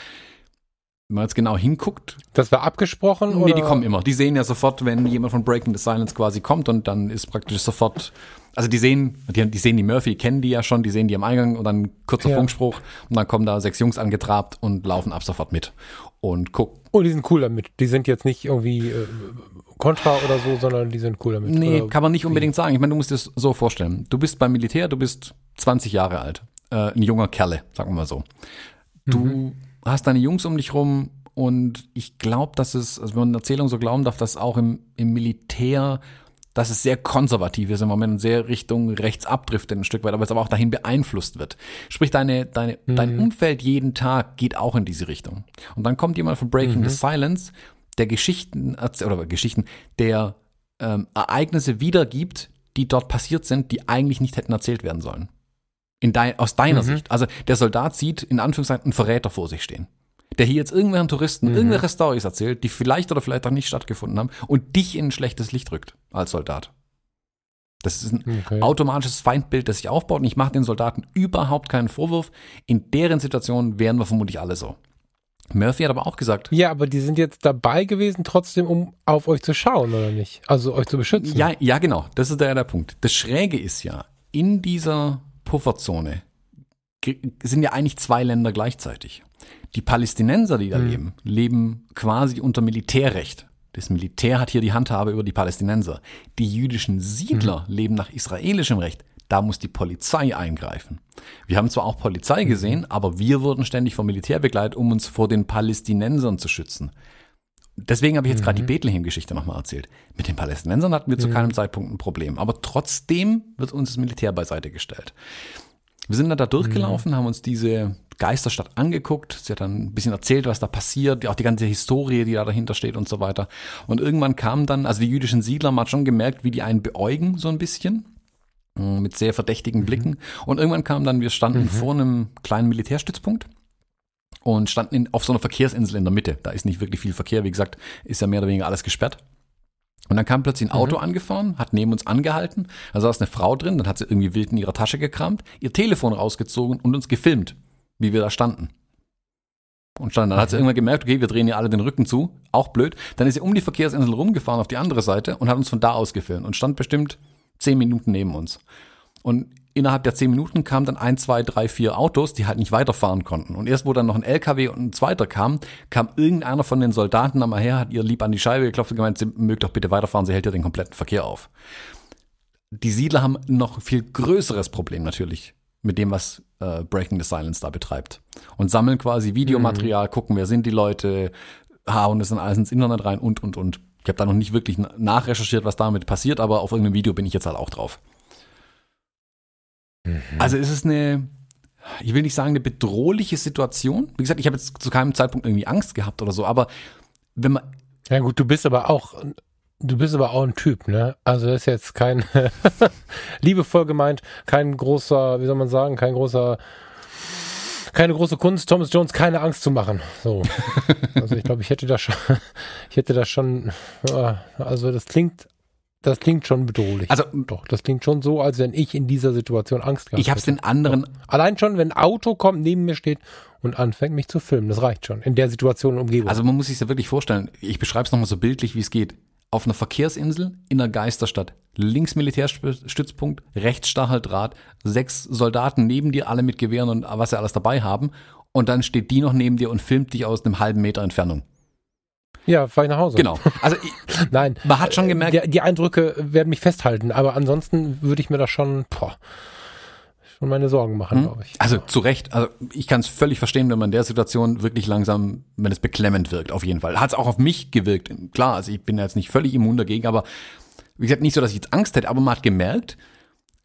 [1.09, 2.17] Wenn man jetzt genau hinguckt.
[2.33, 3.29] Das war abgesprochen?
[3.29, 3.55] Nee, oder?
[3.55, 4.01] die kommen immer.
[4.01, 7.27] Die sehen ja sofort, wenn jemand von Breaking the Silence quasi kommt und dann ist
[7.27, 8.11] praktisch sofort,
[8.55, 11.15] also die sehen, die, die sehen die Murphy, kennen die ja schon, die sehen die
[11.15, 12.35] am Eingang und dann kurzer ja.
[12.35, 15.71] Funkspruch und dann kommen da sechs Jungs angetrabt und laufen ab sofort mit
[16.19, 16.77] und gucken.
[16.91, 17.67] Oh, die sind cool damit.
[17.79, 19.07] Die sind jetzt nicht irgendwie äh,
[19.77, 21.51] Contra oder so, sondern die sind cool damit.
[21.51, 22.73] Nee, oder kann man nicht unbedingt sagen.
[22.73, 24.05] Ich meine, du musst es so vorstellen.
[24.09, 26.43] Du bist beim Militär, du bist 20 Jahre alt.
[26.69, 28.23] Äh, ein junger Kerle, sagen wir mal so.
[29.05, 29.51] Du mhm.
[29.85, 33.67] hast deine Jungs um dich rum und ich glaube, dass es, also wenn man Erzählung
[33.67, 35.99] so glauben darf, dass auch im, im Militär
[36.57, 40.23] dass es sehr konservativ ist im Moment sehr Richtung rechts abdriftet ein Stück weit, aber
[40.23, 41.55] es aber auch dahin beeinflusst wird.
[41.87, 42.95] Sprich, deine, deine, mhm.
[42.95, 45.43] dein Umfeld jeden Tag geht auch in diese Richtung.
[45.75, 46.89] Und dann kommt jemand von Breaking mhm.
[46.89, 47.51] the Silence
[47.97, 49.65] der Geschichten oder Geschichten
[49.99, 50.35] der
[50.79, 55.29] ähm, Ereignisse wiedergibt, die dort passiert sind, die eigentlich nicht hätten erzählt werden sollen.
[55.99, 56.87] In dein, aus deiner mhm.
[56.87, 57.11] Sicht.
[57.11, 59.87] Also der Soldat sieht in Anführungszeichen einen Verräter vor sich stehen.
[60.37, 61.55] Der hier jetzt irgendwelchen Touristen mhm.
[61.55, 65.11] irgendwelche Stories erzählt, die vielleicht oder vielleicht auch nicht stattgefunden haben und dich in ein
[65.11, 66.71] schlechtes Licht rückt als Soldat.
[67.81, 68.61] Das ist ein okay.
[68.61, 72.31] automatisches Feindbild, das sich aufbaut und ich mache den Soldaten überhaupt keinen Vorwurf.
[72.65, 74.75] In deren Situation wären wir vermutlich alle so.
[75.53, 76.49] Murphy hat aber auch gesagt.
[76.51, 80.41] Ja, aber die sind jetzt dabei gewesen, trotzdem, um auf euch zu schauen, oder nicht?
[80.47, 81.37] Also euch zu beschützen.
[81.37, 82.05] Ja, ja, genau.
[82.15, 82.97] Das ist der, der Punkt.
[83.01, 86.23] Das Schräge ist ja, in dieser Pufferzone
[87.41, 89.23] sind ja eigentlich zwei Länder gleichzeitig.
[89.75, 90.89] Die Palästinenser, die da hm.
[90.89, 93.46] leben, leben quasi unter Militärrecht.
[93.77, 96.01] Das Militär hat hier die Handhabe über die Palästinenser.
[96.39, 97.75] Die jüdischen Siedler hm.
[97.75, 99.05] leben nach israelischem Recht.
[99.29, 100.99] Da muss die Polizei eingreifen.
[101.45, 102.49] Wir haben zwar auch Polizei mhm.
[102.49, 106.91] gesehen, aber wir wurden ständig vom Militär begleitet, um uns vor den Palästinensern zu schützen.
[107.75, 108.45] Deswegen habe ich jetzt mhm.
[108.45, 108.67] gerade die mhm.
[108.67, 109.89] Bethlehem-Geschichte nochmal erzählt.
[110.15, 111.33] Mit den Palästinensern hatten wir zu mhm.
[111.33, 112.39] keinem Zeitpunkt ein Problem.
[112.39, 115.13] Aber trotzdem wird uns das Militär beiseite gestellt.
[116.07, 117.15] Wir sind dann da durchgelaufen, mhm.
[117.15, 119.33] haben uns diese Geisterstadt angeguckt.
[119.33, 122.45] Sie hat dann ein bisschen erzählt, was da passiert, auch die ganze Historie, die da
[122.45, 123.47] dahinter steht und so weiter.
[123.85, 126.81] Und irgendwann kam dann, also die jüdischen Siedler, man hat schon gemerkt, wie die einen
[126.81, 128.05] beäugen, so ein bisschen.
[128.77, 129.85] Äh, mit sehr verdächtigen mhm.
[129.85, 130.17] Blicken.
[130.45, 131.69] Und irgendwann kam dann, wir standen mhm.
[131.69, 133.47] vor einem kleinen Militärstützpunkt
[134.41, 136.37] und standen in, auf so einer Verkehrsinsel in der Mitte.
[136.43, 139.17] Da ist nicht wirklich viel Verkehr, wie gesagt, ist ja mehr oder weniger alles gesperrt.
[140.09, 141.03] Und dann kam plötzlich ein Auto mhm.
[141.03, 144.51] angefahren, hat neben uns angehalten, da saß eine Frau drin, dann hat sie irgendwie wild
[144.51, 147.57] in ihrer Tasche gekramt, ihr Telefon rausgezogen und uns gefilmt,
[147.99, 148.69] wie wir da standen.
[149.99, 150.31] Und standen.
[150.31, 152.95] Dann hat sie irgendwann gemerkt, okay, wir drehen ihr alle den Rücken zu, auch blöd.
[153.15, 155.79] Dann ist sie um die Verkehrsinsel rumgefahren auf die andere Seite und hat uns von
[155.79, 157.17] da aus gefilmt und stand bestimmt
[157.57, 158.59] zehn Minuten neben uns.
[159.23, 162.71] Und innerhalb der zehn Minuten kamen dann ein, zwei, drei, vier Autos, die halt nicht
[162.71, 163.55] weiterfahren konnten.
[163.55, 165.59] Und erst wo dann noch ein LKW und ein zweiter kam,
[165.89, 168.97] kam irgendeiner von den Soldaten einmal her, hat ihr lieb an die Scheibe geklopft und
[168.97, 171.49] gemeint, sie mögt doch bitte weiterfahren, sie hält ja den kompletten Verkehr auf.
[172.69, 175.56] Die Siedler haben noch viel größeres Problem natürlich
[175.87, 178.21] mit dem, was äh, Breaking the Silence da betreibt.
[178.57, 180.11] Und sammeln quasi Videomaterial, mhm.
[180.11, 181.31] gucken, wer sind die Leute,
[181.89, 183.79] hauen das dann alles ins Internet rein und, und, und.
[184.03, 187.25] Ich habe da noch nicht wirklich nachrecherchiert, was damit passiert, aber auf irgendeinem Video bin
[187.25, 187.99] ich jetzt halt auch drauf.
[190.05, 190.21] Mhm.
[190.39, 191.27] Also es ist eine,
[192.01, 194.11] ich will nicht sagen eine bedrohliche Situation.
[194.17, 196.67] Wie gesagt, ich habe jetzt zu keinem Zeitpunkt irgendwie Angst gehabt oder so, aber
[197.35, 197.63] wenn man.
[198.09, 199.21] Ja gut, du bist aber auch,
[199.79, 201.15] du bist aber auch ein Typ, ne?
[201.23, 202.23] Also das ist jetzt kein,
[203.41, 206.57] liebevoll gemeint, kein großer, wie soll man sagen, kein großer
[207.93, 210.01] keine große Kunst, Thomas Jones keine Angst zu machen.
[210.23, 210.43] So.
[211.15, 212.15] Also ich glaube, ich hätte das schon,
[212.91, 213.71] ich hätte das schon,
[214.59, 215.47] also das klingt,
[216.03, 217.09] das klingt schon bedrohlich.
[217.09, 220.29] Also doch, das klingt schon so, als wenn ich in dieser Situation Angst gehabt Ich
[220.29, 221.01] habe es den anderen.
[221.01, 221.09] Doch.
[221.27, 223.17] Allein schon, wenn ein Auto kommt, neben mir steht
[223.63, 226.29] und anfängt mich zu filmen, das reicht schon in der Situation und Umgebung.
[226.29, 227.49] Also man muss sich das wirklich vorstellen.
[227.61, 229.15] Ich beschreibe es nochmal so bildlich, wie es geht
[229.51, 231.53] auf einer Verkehrsinsel in einer Geisterstadt.
[231.75, 237.53] Links Militärstützpunkt, rechts Stacheldraht, sechs Soldaten neben dir, alle mit Gewehren und was sie alles
[237.53, 238.11] dabei haben.
[238.51, 241.43] Und dann steht die noch neben dir und filmt dich aus einem halben Meter Entfernung.
[242.47, 243.17] Ja, fahr ich nach Hause.
[243.17, 243.37] Genau.
[243.61, 243.77] Also
[244.31, 248.29] nein, man hat schon gemerkt, die, die Eindrücke werden mich festhalten, aber ansonsten würde ich
[248.29, 249.17] mir das schon, boah,
[250.37, 251.23] schon meine Sorgen machen, hm?
[251.25, 251.59] glaube ich.
[251.59, 254.85] Also zu Recht, also ich kann es völlig verstehen, wenn man in der Situation wirklich
[254.85, 256.99] langsam, wenn es beklemmend wirkt, auf jeden Fall.
[256.99, 258.11] Hat es auch auf mich gewirkt.
[258.33, 260.23] Klar, also ich bin jetzt nicht völlig immun dagegen, aber
[260.97, 262.97] wie gesagt, nicht so, dass ich jetzt Angst hätte, aber man hat gemerkt,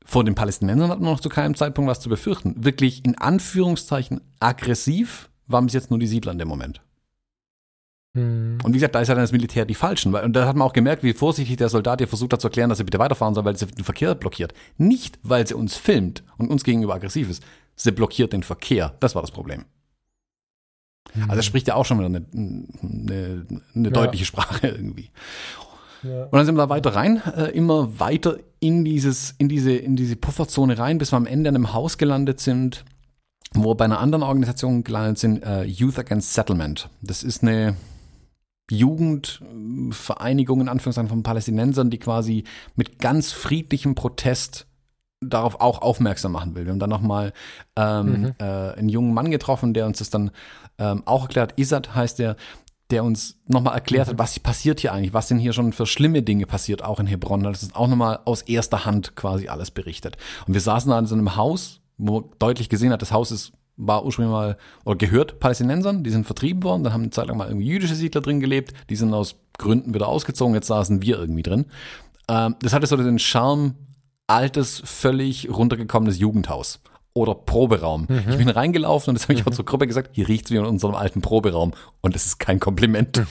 [0.05, 2.65] vor den Palästinensern hat man noch zu keinem Zeitpunkt was zu befürchten.
[2.65, 6.81] Wirklich in Anführungszeichen aggressiv waren bis jetzt nur die Siedler in dem Moment.
[8.15, 8.59] Hm.
[8.63, 10.15] Und wie gesagt, da ist ja dann das Militär die Falschen.
[10.15, 12.69] Und da hat man auch gemerkt, wie vorsichtig der Soldat hier versucht hat zu erklären,
[12.69, 14.53] dass er bitte weiterfahren soll, weil sie den Verkehr blockiert.
[14.77, 17.43] Nicht, weil sie uns filmt und uns gegenüber aggressiv ist.
[17.75, 18.95] Sie blockiert den Verkehr.
[19.01, 19.65] Das war das Problem.
[21.13, 21.23] Hm.
[21.23, 23.91] Also das spricht ja auch schon wieder eine, eine, eine ja.
[23.91, 25.11] deutliche Sprache irgendwie.
[26.03, 26.25] Ja.
[26.25, 29.97] Und dann sind wir da weiter rein, äh, immer weiter in dieses, in diese, in
[29.97, 32.85] diese Pufferzone rein, bis wir am Ende an einem Haus gelandet sind,
[33.55, 36.91] wo wir bei einer anderen Organisation gelandet sind, äh, Youth Against Settlement.
[37.03, 37.77] Das ist eine
[38.71, 42.45] Jugendvereinigung in Anführungszeichen von Palästinensern, die quasi
[42.75, 44.67] mit ganz friedlichem Protest
[45.21, 46.65] darauf auch aufmerksam machen will.
[46.65, 47.33] Wir haben dann nochmal
[47.77, 48.35] ähm, mhm.
[48.39, 50.31] äh, einen jungen Mann getroffen, der uns das dann
[50.79, 51.59] ähm, auch erklärt.
[51.59, 52.37] Isat heißt der,
[52.91, 54.13] der uns nochmal erklärt mhm.
[54.13, 57.07] hat, was passiert hier eigentlich, was denn hier schon für schlimme Dinge passiert, auch in
[57.07, 57.43] Hebron.
[57.43, 60.17] Das ist auch nochmal aus erster Hand quasi alles berichtet.
[60.47, 63.31] Und wir saßen da in so einem Haus, wo man deutlich gesehen hat, das Haus
[63.31, 67.29] ist war ursprünglich mal oder gehört Palästinensern, die sind vertrieben worden, dann haben eine Zeit
[67.29, 71.03] lang mal irgendwie jüdische Siedler drin gelebt, die sind aus Gründen wieder ausgezogen, jetzt saßen
[71.03, 71.67] wir irgendwie drin.
[72.29, 73.75] Ähm, das hatte so den Charme,
[74.27, 76.81] altes, völlig runtergekommenes Jugendhaus
[77.15, 78.07] oder Proberaum.
[78.09, 78.25] Mhm.
[78.31, 79.53] Ich bin reingelaufen und das habe ich mhm.
[79.53, 82.61] auch zur Gruppe gesagt, hier riecht's wie in unserem alten Proberaum und das ist kein
[82.61, 83.19] Kompliment.
[83.19, 83.27] Mhm.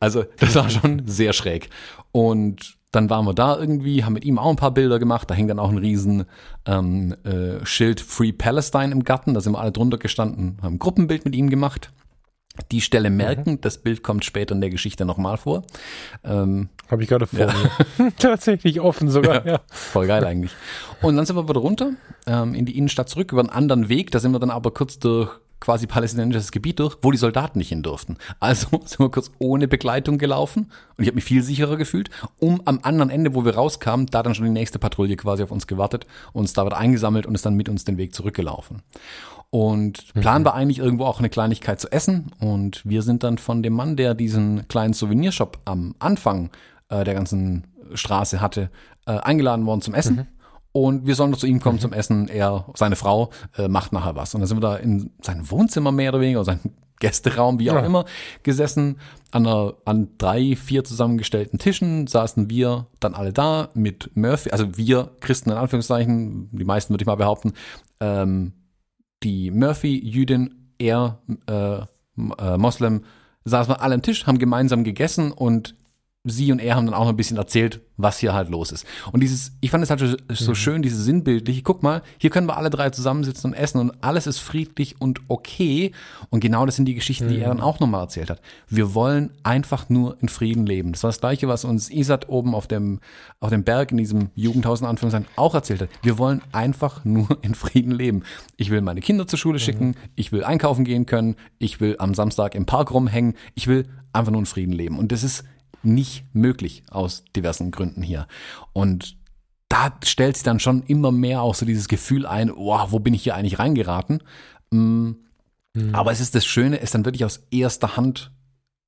[0.00, 1.70] Also das war schon sehr schräg.
[2.12, 5.30] Und dann waren wir da irgendwie, haben mit ihm auch ein paar Bilder gemacht.
[5.30, 6.24] Da hing dann auch ein riesen
[6.66, 9.34] ähm, äh, Schild Free Palestine im Garten.
[9.34, 11.90] Da sind wir alle drunter gestanden, haben ein Gruppenbild mit ihm gemacht.
[12.72, 13.60] Die Stelle merken, mhm.
[13.60, 15.62] das Bild kommt später in der Geschichte nochmal vor.
[16.24, 17.54] Ähm, Habe ich gerade vor ja.
[17.98, 18.12] mir.
[18.18, 19.46] Tatsächlich offen sogar.
[19.46, 19.60] Ja, ja.
[19.68, 20.52] Voll geil eigentlich.
[21.02, 21.92] Und dann sind wir wieder runter
[22.26, 24.10] ähm, in die Innenstadt zurück über einen anderen Weg.
[24.10, 27.70] Da sind wir dann aber kurz durch quasi palästinensisches Gebiet durch, wo die Soldaten nicht
[27.70, 28.16] hin durften.
[28.40, 32.62] Also sind wir kurz ohne Begleitung gelaufen und ich habe mich viel sicherer gefühlt, um
[32.64, 35.66] am anderen Ende, wo wir rauskamen, da dann schon die nächste Patrouille quasi auf uns
[35.66, 38.82] gewartet, uns da wird eingesammelt und ist dann mit uns den Weg zurückgelaufen.
[39.50, 42.32] Und Plan war eigentlich irgendwo auch eine Kleinigkeit zu essen.
[42.38, 46.50] Und wir sind dann von dem Mann, der diesen kleinen Souvenirshop am Anfang
[46.90, 48.70] äh, der ganzen Straße hatte,
[49.06, 50.26] äh, eingeladen worden zum Essen.
[50.72, 52.28] Und wir sollen noch zu ihm kommen zum Essen.
[52.28, 54.34] Er, seine Frau, äh, macht nachher was.
[54.34, 56.60] Und dann sind wir da in sein Wohnzimmer mehr oder weniger, oder sein
[57.00, 57.86] Gästeraum, wie auch Ja.
[57.86, 58.04] immer,
[58.42, 58.98] gesessen.
[59.30, 64.76] An, einer, an drei, vier zusammengestellten Tischen saßen wir dann alle da mit Murphy, also
[64.76, 67.52] wir Christen in Anführungszeichen, die meisten würde ich mal behaupten,
[68.00, 68.52] ähm,
[69.22, 71.78] die Murphy, Jüdin, er, äh,
[72.38, 73.04] äh, Moslem,
[73.44, 75.74] saßen wir alle am Tisch, haben gemeinsam gegessen und
[76.28, 78.86] sie und er haben dann auch noch ein bisschen erzählt, was hier halt los ist.
[79.12, 82.46] Und dieses, ich fand es halt so- so schön, dieses sinnbildliche, guck mal, hier können
[82.46, 85.92] wir alle drei zusammensitzen und essen und alles ist friedlich und okay.
[86.30, 88.40] Und genau das sind die Geschichten, die er dann auch nochmal erzählt hat.
[88.68, 90.92] Wir wollen einfach nur in Frieden leben.
[90.92, 93.00] Das war das Gleiche, was uns Isat oben auf dem,
[93.40, 95.88] auf dem Berg in diesem Jugendhaus in Anführungszeichen auch erzählt hat.
[96.02, 98.22] Wir wollen einfach nur in Frieden leben.
[98.56, 102.14] Ich will meine Kinder zur Schule schicken, ich will einkaufen gehen können, ich will am
[102.14, 104.98] Samstag im Park rumhängen, ich will einfach nur in Frieden leben.
[104.98, 105.44] Und das ist
[105.82, 108.26] nicht möglich aus diversen Gründen hier.
[108.72, 109.16] Und
[109.68, 113.14] da stellt sich dann schon immer mehr auch so dieses Gefühl ein, wow, wo bin
[113.14, 114.22] ich hier eigentlich reingeraten?
[114.70, 115.12] Mm,
[115.92, 118.32] Aber es ist das Schöne, es dann wirklich aus erster Hand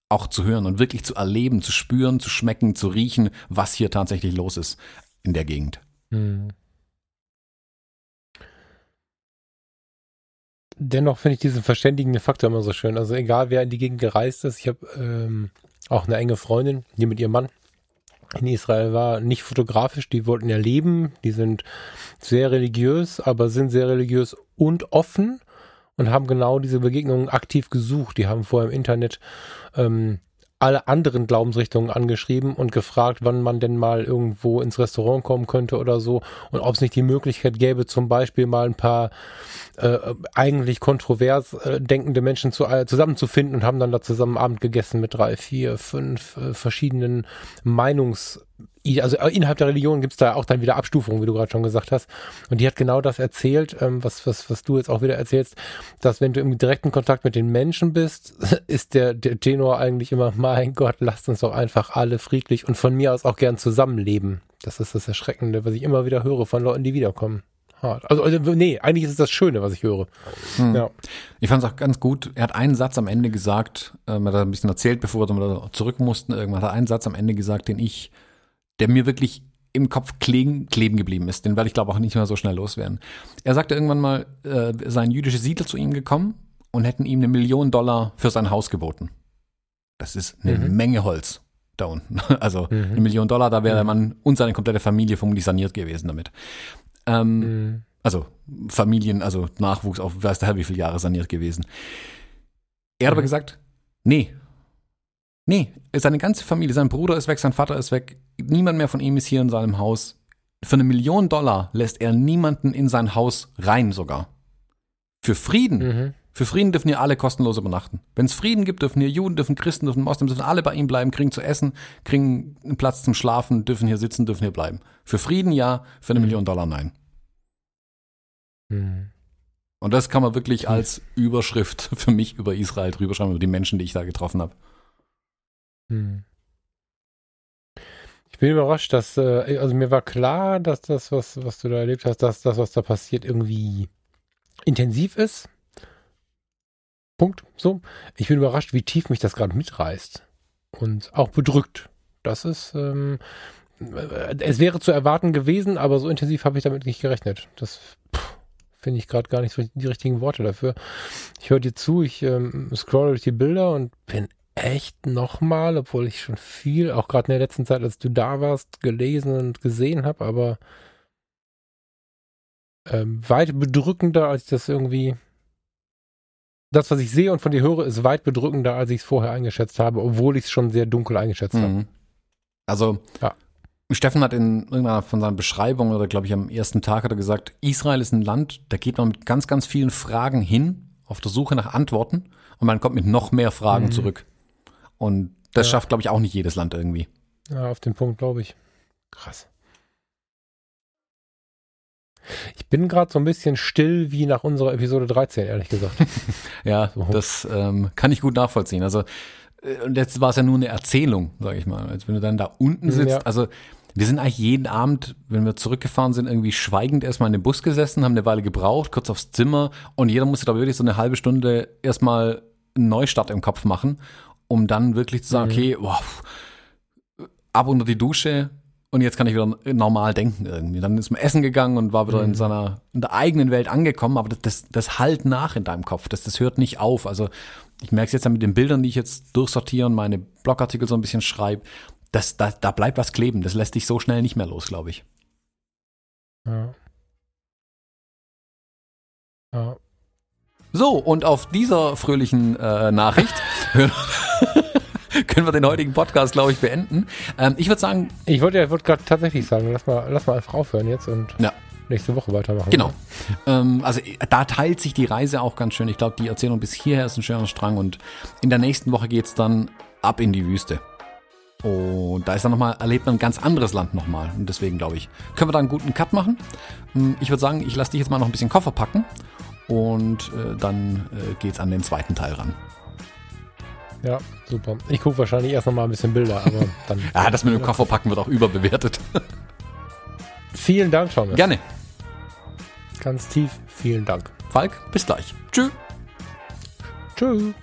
[0.08, 3.90] auch zu hören und wirklich zu erleben, zu spüren, zu schmecken, zu riechen, was hier
[3.90, 4.78] tatsächlich los ist
[5.22, 5.80] in der Gegend.
[6.10, 6.48] Hm.
[10.82, 12.96] Dennoch finde ich diesen verständigenden Faktor immer so schön.
[12.96, 15.50] Also egal, wer in die Gegend gereist ist, ich habe ähm,
[15.90, 17.48] auch eine enge Freundin, die mit ihrem Mann
[18.38, 21.64] in Israel war, nicht fotografisch, die wollten ja leben, die sind
[22.20, 25.40] sehr religiös, aber sind sehr religiös und offen
[25.96, 28.16] und haben genau diese Begegnungen aktiv gesucht.
[28.18, 29.18] Die haben vorher im Internet
[29.76, 30.20] ähm,
[30.60, 35.78] alle anderen Glaubensrichtungen angeschrieben und gefragt, wann man denn mal irgendwo ins Restaurant kommen könnte
[35.78, 39.10] oder so und ob es nicht die Möglichkeit gäbe, zum Beispiel mal ein paar
[39.78, 39.98] äh,
[40.34, 45.00] eigentlich kontrovers äh, denkende Menschen zu, äh, zusammenzufinden und haben dann da zusammen Abend gegessen
[45.00, 47.26] mit drei, vier, fünf äh, verschiedenen
[47.64, 48.44] Meinungs
[49.00, 51.50] also äh, innerhalb der Religion gibt es da auch dann wieder Abstufungen, wie du gerade
[51.50, 52.08] schon gesagt hast.
[52.50, 55.54] Und die hat genau das erzählt, ähm, was, was, was du jetzt auch wieder erzählst,
[56.00, 58.34] dass wenn du im direkten Kontakt mit den Menschen bist,
[58.66, 62.76] ist der, der Tenor eigentlich immer, mein Gott, lasst uns doch einfach alle friedlich und
[62.76, 64.40] von mir aus auch gern zusammenleben.
[64.62, 67.42] Das ist das Erschreckende, was ich immer wieder höre von Leuten, die wiederkommen.
[67.82, 68.10] Hart.
[68.10, 70.06] Also, also nee, eigentlich ist es das Schöne, was ich höre.
[70.56, 70.74] Hm.
[70.74, 70.90] Ja.
[71.40, 72.30] Ich fand es auch ganz gut.
[72.34, 75.70] Er hat einen Satz am Ende gesagt, ähm, er hat ein bisschen erzählt, bevor wir
[75.72, 76.32] zurück mussten.
[76.32, 78.10] Irgendwann hat er einen Satz am Ende gesagt, den ich,
[78.80, 79.42] der mir wirklich
[79.72, 81.44] im Kopf kleben, kleben geblieben ist.
[81.44, 82.98] Den werde ich glaube auch nicht mehr so schnell loswerden.
[83.44, 86.34] Er sagte irgendwann mal, äh, seien jüdische Siedler zu ihm gekommen
[86.72, 89.10] und hätten ihm eine Million Dollar für sein Haus geboten.
[89.98, 90.74] Das ist eine Mhm.
[90.76, 91.40] Menge Holz
[91.76, 92.16] da unten.
[92.40, 92.84] Also Mhm.
[92.92, 93.86] eine Million Dollar, da wäre Mhm.
[93.86, 96.32] man und seine komplette Familie vermutlich saniert gewesen damit.
[97.06, 97.82] Ähm, Mhm.
[98.02, 98.26] also
[98.68, 101.64] Familien, also Nachwuchs auf weiß der Herr wie viele Jahre saniert gewesen.
[102.98, 103.24] Er hat aber Mhm.
[103.26, 103.58] gesagt,
[104.04, 104.32] nee,
[105.46, 109.00] nee, seine ganze Familie, sein Bruder ist weg, sein Vater ist weg, niemand mehr von
[109.00, 110.16] ihm ist hier in seinem Haus.
[110.64, 114.28] Für eine Million Dollar lässt er niemanden in sein Haus rein sogar.
[115.22, 116.14] Für Frieden, Mhm.
[116.32, 118.00] für Frieden dürfen hier alle kostenlos übernachten.
[118.14, 120.86] Wenn es Frieden gibt, dürfen hier Juden, dürfen Christen, dürfen Moslems, dürfen alle bei ihm
[120.86, 121.72] bleiben, kriegen zu essen,
[122.04, 124.80] kriegen einen Platz zum Schlafen, dürfen hier sitzen, dürfen hier bleiben.
[125.04, 126.26] Für Frieden ja, für eine Mhm.
[126.26, 126.92] Million Dollar nein.
[128.68, 129.10] Mhm.
[129.82, 133.46] Und das kann man wirklich als Überschrift für mich über Israel drüber schreiben, über die
[133.46, 134.54] Menschen, die ich da getroffen habe.
[135.90, 136.22] Hm.
[138.32, 141.76] Ich bin überrascht, dass, äh, also mir war klar, dass das, was, was du da
[141.76, 143.88] erlebt hast, dass das, was da passiert, irgendwie
[144.64, 145.48] intensiv ist.
[147.18, 147.44] Punkt.
[147.56, 147.80] So.
[148.16, 150.26] Ich bin überrascht, wie tief mich das gerade mitreißt.
[150.78, 151.90] Und auch bedrückt.
[152.22, 153.18] Das ist, ähm,
[153.80, 157.48] äh, es wäre zu erwarten gewesen, aber so intensiv habe ich damit nicht gerechnet.
[157.56, 157.80] Das
[158.80, 160.74] finde ich gerade gar nicht so die richtigen Worte dafür.
[161.40, 164.28] Ich höre dir zu, ich ähm, scroll durch die Bilder und bin
[164.64, 168.40] echt nochmal, obwohl ich schon viel, auch gerade in der letzten Zeit, als du da
[168.40, 170.58] warst, gelesen und gesehen habe, aber
[172.88, 175.16] ähm, weit bedrückender, als ich das irgendwie.
[176.72, 179.32] Das, was ich sehe und von dir höre, ist weit bedrückender, als ich es vorher
[179.32, 181.66] eingeschätzt habe, obwohl ich es schon sehr dunkel eingeschätzt habe.
[181.68, 181.88] Mhm.
[182.66, 183.34] Also, Ja.
[183.92, 187.16] Steffen hat in irgendeiner von seinen Beschreibungen oder glaube ich am ersten Tag hat er
[187.16, 191.20] gesagt, Israel ist ein Land, da geht man mit ganz, ganz vielen Fragen hin, auf
[191.20, 193.90] der Suche nach Antworten und man kommt mit noch mehr Fragen Mhm.
[193.92, 194.26] zurück.
[195.00, 195.72] Und das Ja.
[195.72, 197.08] schafft, glaube ich, auch nicht jedes Land irgendwie.
[197.48, 198.54] Ja, auf den Punkt glaube ich.
[199.10, 199.48] Krass.
[202.54, 205.94] Ich bin gerade so ein bisschen still wie nach unserer Episode 13, ehrlich gesagt.
[206.64, 207.08] ja, so.
[207.10, 208.82] das ähm, kann ich gut nachvollziehen.
[208.82, 209.04] Also
[209.62, 211.88] äh, und jetzt war es ja nur eine Erzählung, sage ich mal.
[211.88, 213.18] Als wenn du dann da unten sitzt, ja.
[213.18, 213.48] also
[213.94, 217.62] wir sind eigentlich jeden Abend, wenn wir zurückgefahren sind, irgendwie schweigend erstmal in den Bus
[217.62, 220.96] gesessen, haben eine Weile gebraucht, kurz aufs Zimmer und jeder musste da wirklich so eine
[220.98, 222.42] halbe Stunde erstmal
[222.76, 223.98] einen Neustart im Kopf machen,
[224.50, 225.56] um dann wirklich zu sagen, mhm.
[225.56, 226.22] okay, wow,
[227.52, 228.50] ab unter die Dusche
[228.90, 230.80] und jetzt kann ich wieder normal denken irgendwie.
[230.80, 232.30] Dann ist man essen gegangen und war wieder mhm.
[232.30, 235.84] in seiner in der eigenen Welt angekommen, aber das, das, das halt nach in deinem
[235.84, 237.06] Kopf, das, das hört nicht auf.
[237.06, 237.28] Also
[237.80, 240.88] ich merke es jetzt ja mit den Bildern, die ich jetzt durchsortiere und meine Blogartikel
[240.88, 241.62] so ein bisschen schreibe,
[242.10, 243.42] das, da, da bleibt was kleben.
[243.42, 245.04] Das lässt dich so schnell nicht mehr los, glaube ich.
[246.44, 246.74] Ja.
[249.54, 249.76] Ja.
[250.72, 253.34] So, und auf dieser fröhlichen äh, Nachricht
[255.26, 257.08] können wir den heutigen Podcast, glaube ich, beenden.
[257.38, 258.08] Ähm, ich würde sagen.
[258.26, 261.34] Ich wollte ja wollt gerade tatsächlich sagen, lass mal, lass mal einfach aufhören jetzt und
[261.38, 261.52] ja.
[261.88, 262.70] nächste Woche weitermachen.
[262.70, 262.92] Genau.
[263.46, 265.88] Ähm, also da teilt sich die Reise auch ganz schön.
[265.88, 267.98] Ich glaube, die Erzählung bis hierher ist ein schöner Strang und
[268.40, 269.70] in der nächsten Woche geht es dann
[270.02, 270.80] ab in die Wüste.
[271.64, 274.30] Und da ist dann nochmal, erlebt man ein ganz anderes Land nochmal.
[274.38, 276.38] Und deswegen glaube ich, können wir da einen guten Cut machen.
[276.92, 279.04] Hm, ich würde sagen, ich lasse dich jetzt mal noch ein bisschen Koffer packen
[279.70, 281.08] und äh, dann
[281.40, 282.54] äh, es an den zweiten Teil ran.
[284.02, 284.76] Ja, super.
[284.88, 287.00] Ich gucke wahrscheinlich erst nochmal ein bisschen Bilder, aber dann.
[287.14, 288.98] ja, das mit dem Koffer packen wird auch überbewertet.
[290.54, 291.36] vielen Dank, Thomas.
[291.36, 291.58] Gerne.
[293.00, 294.30] Ganz tief, vielen Dank.
[294.50, 295.34] Falk, bis gleich.
[295.52, 295.70] Tschüss.
[297.16, 297.54] Tschüss.